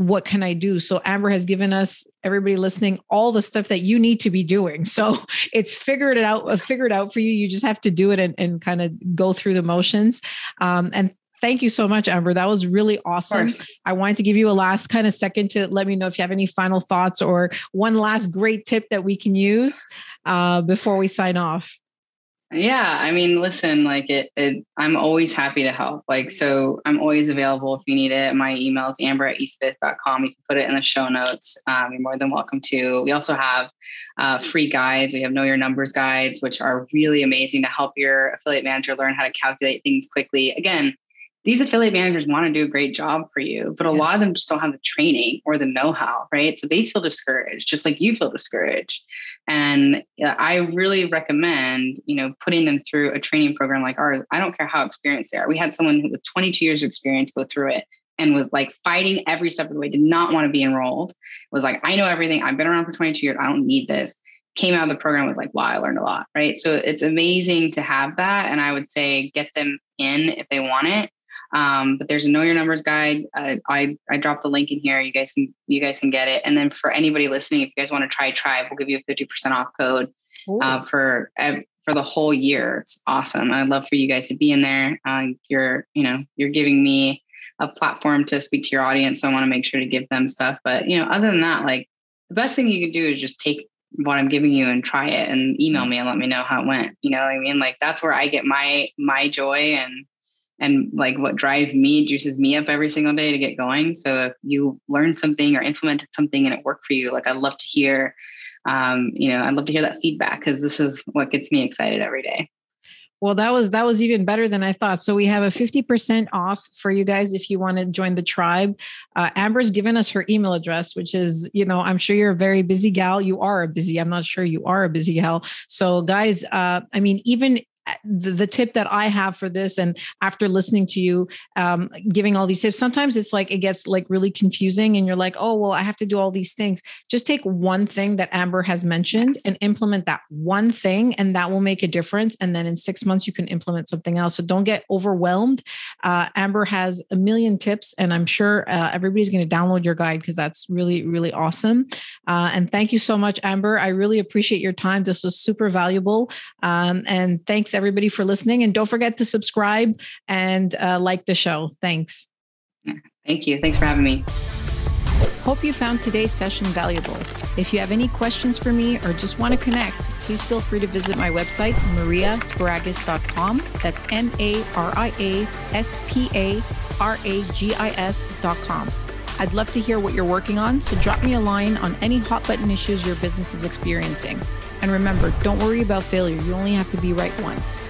what 0.00 0.24
can 0.24 0.42
I 0.42 0.54
do? 0.54 0.78
So 0.78 1.02
Amber 1.04 1.28
has 1.28 1.44
given 1.44 1.74
us 1.74 2.06
everybody 2.24 2.56
listening 2.56 3.00
all 3.10 3.32
the 3.32 3.42
stuff 3.42 3.68
that 3.68 3.80
you 3.80 3.98
need 3.98 4.18
to 4.20 4.30
be 4.30 4.42
doing. 4.42 4.86
So 4.86 5.22
it's 5.52 5.74
figured 5.74 6.16
it 6.16 6.24
out, 6.24 6.48
uh, 6.48 6.56
figured 6.56 6.90
out 6.90 7.12
for 7.12 7.20
you. 7.20 7.30
You 7.30 7.48
just 7.48 7.64
have 7.64 7.80
to 7.82 7.90
do 7.90 8.10
it 8.10 8.18
and, 8.18 8.34
and 8.38 8.62
kind 8.62 8.80
of 8.80 8.92
go 9.14 9.34
through 9.34 9.54
the 9.54 9.62
motions. 9.62 10.22
Um, 10.58 10.88
and 10.94 11.14
thank 11.42 11.60
you 11.60 11.68
so 11.68 11.86
much, 11.86 12.08
Amber. 12.08 12.32
That 12.32 12.48
was 12.48 12.66
really 12.66 12.98
awesome. 13.04 13.48
I 13.84 13.92
wanted 13.92 14.16
to 14.16 14.22
give 14.22 14.38
you 14.38 14.48
a 14.48 14.52
last 14.52 14.88
kind 14.88 15.06
of 15.06 15.12
second 15.12 15.50
to 15.50 15.68
let 15.68 15.86
me 15.86 15.96
know 15.96 16.06
if 16.06 16.18
you 16.18 16.22
have 16.22 16.30
any 16.30 16.46
final 16.46 16.80
thoughts 16.80 17.20
or 17.20 17.50
one 17.72 17.98
last 17.98 18.28
great 18.28 18.64
tip 18.64 18.88
that 18.88 19.04
we 19.04 19.16
can 19.16 19.34
use 19.34 19.84
uh, 20.24 20.62
before 20.62 20.96
we 20.96 21.08
sign 21.08 21.36
off. 21.36 21.78
Yeah, 22.52 22.98
I 23.00 23.12
mean, 23.12 23.40
listen, 23.40 23.84
like 23.84 24.10
it, 24.10 24.32
it, 24.36 24.66
I'm 24.76 24.96
always 24.96 25.36
happy 25.36 25.62
to 25.62 25.70
help. 25.70 26.02
Like, 26.08 26.32
so 26.32 26.80
I'm 26.84 26.98
always 26.98 27.28
available 27.28 27.76
if 27.76 27.82
you 27.86 27.94
need 27.94 28.10
it. 28.10 28.34
My 28.34 28.56
email 28.56 28.88
is 28.88 28.96
amber 29.00 29.28
at 29.28 29.38
eastfifth.com. 29.38 30.24
You 30.24 30.30
can 30.30 30.42
put 30.48 30.58
it 30.58 30.68
in 30.68 30.74
the 30.74 30.82
show 30.82 31.08
notes. 31.08 31.56
Um, 31.68 31.92
you're 31.92 32.00
more 32.00 32.18
than 32.18 32.32
welcome 32.32 32.60
to. 32.62 33.02
We 33.04 33.12
also 33.12 33.34
have 33.34 33.70
uh, 34.18 34.40
free 34.40 34.68
guides. 34.68 35.14
We 35.14 35.22
have 35.22 35.30
know 35.30 35.44
your 35.44 35.56
numbers 35.56 35.92
guides, 35.92 36.42
which 36.42 36.60
are 36.60 36.88
really 36.92 37.22
amazing 37.22 37.62
to 37.62 37.68
help 37.68 37.92
your 37.96 38.30
affiliate 38.30 38.64
manager 38.64 38.96
learn 38.96 39.14
how 39.14 39.26
to 39.26 39.32
calculate 39.32 39.84
things 39.84 40.08
quickly. 40.08 40.50
Again, 40.50 40.96
these 41.44 41.60
affiliate 41.60 41.94
managers 41.94 42.26
want 42.26 42.46
to 42.46 42.52
do 42.52 42.64
a 42.64 42.68
great 42.68 42.94
job 42.94 43.22
for 43.32 43.40
you, 43.40 43.74
but 43.78 43.86
a 43.86 43.90
yeah. 43.90 43.96
lot 43.96 44.14
of 44.14 44.20
them 44.20 44.34
just 44.34 44.48
don't 44.48 44.58
have 44.58 44.72
the 44.72 44.80
training 44.84 45.40
or 45.46 45.56
the 45.56 45.64
know 45.64 45.92
how, 45.92 46.26
right? 46.32 46.58
So 46.58 46.66
they 46.66 46.84
feel 46.84 47.00
discouraged, 47.00 47.66
just 47.66 47.86
like 47.86 48.00
you 48.00 48.14
feel 48.14 48.30
discouraged. 48.30 49.02
And 49.48 50.04
I 50.22 50.56
really 50.56 51.10
recommend, 51.10 51.96
you 52.04 52.14
know, 52.14 52.34
putting 52.44 52.66
them 52.66 52.80
through 52.88 53.12
a 53.12 53.18
training 53.20 53.54
program 53.54 53.82
like 53.82 53.98
ours. 53.98 54.22
I 54.30 54.38
don't 54.38 54.56
care 54.56 54.66
how 54.66 54.84
experienced 54.84 55.32
they 55.32 55.38
are. 55.38 55.48
We 55.48 55.56
had 55.56 55.74
someone 55.74 56.10
with 56.10 56.22
22 56.24 56.64
years 56.64 56.82
of 56.82 56.88
experience 56.88 57.32
go 57.32 57.44
through 57.44 57.72
it 57.72 57.84
and 58.18 58.34
was 58.34 58.52
like 58.52 58.74
fighting 58.84 59.24
every 59.26 59.50
step 59.50 59.68
of 59.68 59.72
the 59.72 59.80
way, 59.80 59.88
did 59.88 60.02
not 60.02 60.34
want 60.34 60.44
to 60.44 60.52
be 60.52 60.62
enrolled, 60.62 61.14
was 61.52 61.64
like, 61.64 61.80
I 61.82 61.96
know 61.96 62.04
everything. 62.04 62.42
I've 62.42 62.58
been 62.58 62.66
around 62.66 62.84
for 62.84 62.92
22 62.92 63.24
years. 63.24 63.38
I 63.40 63.46
don't 63.46 63.66
need 63.66 63.88
this. 63.88 64.14
came 64.56 64.74
out 64.74 64.82
of 64.82 64.88
the 64.90 65.00
program 65.00 65.26
was 65.26 65.38
like, 65.38 65.54
wow, 65.54 65.64
I 65.64 65.78
learned 65.78 65.98
a 65.98 66.02
lot, 66.02 66.26
right? 66.34 66.58
So 66.58 66.74
it's 66.74 67.02
amazing 67.02 67.72
to 67.72 67.80
have 67.80 68.16
that. 68.16 68.50
And 68.50 68.60
I 68.60 68.72
would 68.72 68.90
say 68.90 69.30
get 69.30 69.48
them 69.54 69.78
in 69.96 70.28
if 70.28 70.46
they 70.50 70.60
want 70.60 70.88
it. 70.88 71.10
Um, 71.52 71.98
but 71.98 72.08
there's 72.08 72.26
a 72.26 72.28
know 72.28 72.42
your 72.42 72.54
numbers 72.54 72.82
guide. 72.82 73.24
Uh, 73.34 73.56
I 73.68 73.96
I 74.10 74.16
dropped 74.18 74.42
the 74.42 74.50
link 74.50 74.70
in 74.70 74.78
here. 74.78 75.00
You 75.00 75.12
guys 75.12 75.32
can 75.32 75.52
you 75.66 75.80
guys 75.80 76.00
can 76.00 76.10
get 76.10 76.28
it. 76.28 76.42
And 76.44 76.56
then 76.56 76.70
for 76.70 76.90
anybody 76.90 77.28
listening, 77.28 77.62
if 77.62 77.68
you 77.68 77.82
guys 77.82 77.90
want 77.90 78.02
to 78.02 78.08
try 78.08 78.30
Tribe, 78.30 78.66
we'll 78.70 78.76
give 78.76 78.88
you 78.88 78.98
a 78.98 79.12
50% 79.12 79.50
off 79.50 79.68
code 79.78 80.12
uh, 80.62 80.82
for 80.84 81.30
for 81.84 81.94
the 81.94 82.02
whole 82.02 82.32
year. 82.32 82.78
It's 82.78 83.00
awesome. 83.06 83.50
I'd 83.50 83.68
love 83.68 83.88
for 83.88 83.96
you 83.96 84.08
guys 84.08 84.28
to 84.28 84.36
be 84.36 84.52
in 84.52 84.62
there. 84.62 85.00
Uh, 85.04 85.28
you're 85.48 85.86
you 85.94 86.02
know 86.02 86.24
you're 86.36 86.50
giving 86.50 86.82
me 86.82 87.22
a 87.58 87.68
platform 87.68 88.24
to 88.26 88.40
speak 88.40 88.64
to 88.64 88.70
your 88.70 88.82
audience. 88.82 89.20
So 89.20 89.28
I 89.28 89.32
want 89.32 89.42
to 89.42 89.50
make 89.50 89.64
sure 89.64 89.80
to 89.80 89.86
give 89.86 90.08
them 90.08 90.28
stuff. 90.28 90.58
But 90.64 90.88
you 90.88 90.98
know, 90.98 91.04
other 91.04 91.30
than 91.30 91.42
that, 91.42 91.64
like 91.64 91.88
the 92.28 92.34
best 92.34 92.56
thing 92.56 92.68
you 92.68 92.86
can 92.86 92.92
do 92.92 93.06
is 93.06 93.20
just 93.20 93.40
take 93.40 93.68
what 93.96 94.18
I'm 94.18 94.28
giving 94.28 94.52
you 94.52 94.68
and 94.68 94.84
try 94.84 95.08
it 95.08 95.28
and 95.28 95.60
email 95.60 95.84
me 95.84 95.98
and 95.98 96.06
let 96.06 96.16
me 96.16 96.26
know 96.26 96.42
how 96.42 96.62
it 96.62 96.66
went. 96.66 96.96
You 97.02 97.10
know 97.10 97.18
what 97.18 97.24
I 97.24 97.38
mean? 97.38 97.58
Like 97.58 97.76
that's 97.80 98.02
where 98.02 98.12
I 98.12 98.28
get 98.28 98.44
my 98.44 98.88
my 98.98 99.28
joy 99.28 99.74
and 99.74 100.06
and 100.60 100.90
like 100.94 101.18
what 101.18 101.36
drives 101.36 101.74
me, 101.74 102.06
juices 102.06 102.38
me 102.38 102.56
up 102.56 102.68
every 102.68 102.90
single 102.90 103.14
day 103.14 103.32
to 103.32 103.38
get 103.38 103.56
going. 103.56 103.94
So 103.94 104.26
if 104.26 104.34
you 104.42 104.80
learned 104.88 105.18
something 105.18 105.56
or 105.56 105.62
implemented 105.62 106.08
something 106.12 106.44
and 106.44 106.54
it 106.54 106.64
worked 106.64 106.86
for 106.86 106.92
you, 106.92 107.12
like 107.12 107.26
I'd 107.26 107.36
love 107.36 107.56
to 107.56 107.66
hear 107.66 108.14
um, 108.66 109.10
you 109.14 109.30
know, 109.30 109.42
I'd 109.42 109.54
love 109.54 109.66
to 109.66 109.72
hear 109.72 109.82
that 109.82 110.00
feedback 110.00 110.40
because 110.40 110.60
this 110.60 110.80
is 110.80 111.02
what 111.12 111.30
gets 111.30 111.50
me 111.50 111.62
excited 111.62 112.02
every 112.02 112.22
day. 112.22 112.50
Well, 113.22 113.34
that 113.34 113.52
was 113.52 113.70
that 113.70 113.84
was 113.84 114.02
even 114.02 114.24
better 114.24 114.48
than 114.48 114.62
I 114.62 114.72
thought. 114.72 115.02
So 115.02 115.14
we 115.14 115.26
have 115.26 115.42
a 115.42 115.48
50% 115.48 116.28
off 116.32 116.66
for 116.74 116.90
you 116.90 117.04
guys 117.04 117.34
if 117.34 117.50
you 117.50 117.58
want 117.58 117.76
to 117.76 117.84
join 117.84 118.14
the 118.14 118.22
tribe. 118.22 118.80
Uh, 119.14 119.28
Amber's 119.36 119.70
given 119.70 119.98
us 119.98 120.08
her 120.10 120.24
email 120.30 120.54
address, 120.54 120.96
which 120.96 121.14
is, 121.14 121.48
you 121.52 121.66
know, 121.66 121.80
I'm 121.80 121.98
sure 121.98 122.16
you're 122.16 122.30
a 122.30 122.36
very 122.36 122.62
busy 122.62 122.90
gal. 122.90 123.20
You 123.20 123.40
are 123.40 123.62
a 123.62 123.68
busy, 123.68 124.00
I'm 124.00 124.08
not 124.08 124.24
sure 124.24 124.42
you 124.42 124.64
are 124.64 124.84
a 124.84 124.88
busy 124.88 125.14
gal. 125.14 125.44
So 125.68 126.00
guys, 126.00 126.44
uh, 126.44 126.80
I 126.94 127.00
mean, 127.00 127.20
even 127.26 127.60
the, 128.04 128.30
the, 128.32 128.46
tip 128.46 128.74
that 128.74 128.90
I 128.90 129.06
have 129.06 129.36
for 129.36 129.48
this, 129.48 129.78
and 129.78 129.96
after 130.22 130.48
listening 130.48 130.86
to 130.88 131.00
you 131.00 131.28
um, 131.56 131.90
giving 132.12 132.36
all 132.36 132.46
these 132.46 132.60
tips, 132.60 132.78
sometimes 132.78 133.16
it's 133.16 133.32
like 133.32 133.50
it 133.50 133.58
gets 133.58 133.86
like 133.86 134.06
really 134.08 134.30
confusing, 134.30 134.96
and 134.96 135.06
you're 135.06 135.16
like, 135.16 135.36
oh, 135.38 135.54
well, 135.54 135.72
I 135.72 135.82
have 135.82 135.96
to 135.98 136.06
do 136.06 136.18
all 136.18 136.30
these 136.30 136.52
things. 136.52 136.82
Just 137.08 137.26
take 137.26 137.42
one 137.42 137.86
thing 137.86 138.16
that 138.16 138.28
Amber 138.32 138.62
has 138.62 138.84
mentioned 138.84 139.38
and 139.44 139.56
implement 139.60 140.06
that 140.06 140.20
one 140.28 140.72
thing, 140.72 141.14
and 141.14 141.34
that 141.36 141.50
will 141.50 141.60
make 141.60 141.82
a 141.82 141.88
difference. 141.88 142.36
And 142.40 142.54
then 142.54 142.66
in 142.66 142.76
six 142.76 143.04
months, 143.04 143.26
you 143.26 143.32
can 143.32 143.46
implement 143.48 143.88
something 143.88 144.18
else. 144.18 144.34
So 144.34 144.42
don't 144.42 144.64
get 144.64 144.84
overwhelmed. 144.90 145.62
Uh, 146.02 146.28
Amber 146.36 146.64
has 146.64 147.02
a 147.10 147.16
million 147.16 147.58
tips, 147.58 147.94
and 147.98 148.12
I'm 148.12 148.26
sure 148.26 148.68
uh, 148.68 148.90
everybody's 148.92 149.30
going 149.30 149.46
to 149.48 149.56
download 149.56 149.84
your 149.84 149.94
guide 149.94 150.20
because 150.20 150.36
that's 150.36 150.66
really, 150.68 151.06
really 151.06 151.32
awesome. 151.32 151.86
Uh, 152.26 152.50
and 152.52 152.70
thank 152.70 152.92
you 152.92 152.98
so 152.98 153.16
much, 153.16 153.40
Amber. 153.42 153.78
I 153.78 153.88
really 153.88 154.18
appreciate 154.18 154.60
your 154.60 154.72
time. 154.72 155.04
This 155.04 155.22
was 155.22 155.38
super 155.38 155.68
valuable. 155.68 156.30
Um, 156.62 157.02
and 157.06 157.44
thanks, 157.46 157.74
everybody, 157.80 158.08
for 158.08 158.24
listening. 158.24 158.62
And 158.62 158.74
don't 158.74 158.88
forget 158.88 159.16
to 159.16 159.24
subscribe 159.24 160.00
and 160.28 160.74
uh, 160.76 160.98
like 161.00 161.24
the 161.24 161.34
show. 161.34 161.70
Thanks. 161.80 162.28
Thank 163.26 163.46
you. 163.46 163.58
Thanks 163.60 163.78
for 163.78 163.86
having 163.86 164.04
me. 164.04 164.24
Hope 165.42 165.64
you 165.64 165.72
found 165.72 166.02
today's 166.02 166.32
session 166.32 166.66
valuable. 166.66 167.16
If 167.56 167.72
you 167.72 167.78
have 167.80 167.90
any 167.90 168.08
questions 168.08 168.58
for 168.58 168.72
me 168.72 168.96
or 168.98 169.12
just 169.12 169.38
want 169.38 169.52
to 169.52 169.58
connect, 169.58 170.00
please 170.20 170.42
feel 170.42 170.60
free 170.60 170.78
to 170.80 170.86
visit 170.86 171.16
my 171.16 171.30
website, 171.30 171.74
mariasparagis.com. 171.96 173.62
That's 173.82 174.02
M 174.12 174.30
A 174.38 174.62
R 174.74 174.92
I 174.96 175.12
A 175.18 175.46
S 175.74 175.98
P 176.06 176.28
A 176.34 176.62
R 177.00 177.16
A 177.24 177.42
G 177.52 177.74
I 177.74 177.88
S.com. 177.90 178.88
I'd 179.40 179.54
love 179.54 179.72
to 179.72 179.80
hear 179.80 179.98
what 179.98 180.12
you're 180.12 180.26
working 180.26 180.58
on, 180.58 180.82
so 180.82 180.94
drop 181.00 181.24
me 181.24 181.32
a 181.32 181.40
line 181.40 181.78
on 181.78 181.96
any 182.02 182.18
hot 182.18 182.46
button 182.46 182.70
issues 182.70 183.06
your 183.06 183.16
business 183.16 183.54
is 183.54 183.64
experiencing. 183.64 184.38
And 184.82 184.90
remember, 184.90 185.32
don't 185.40 185.58
worry 185.60 185.80
about 185.80 186.02
failure. 186.02 186.38
You 186.42 186.52
only 186.52 186.74
have 186.74 186.90
to 186.90 186.98
be 186.98 187.14
right 187.14 187.32
once. 187.40 187.82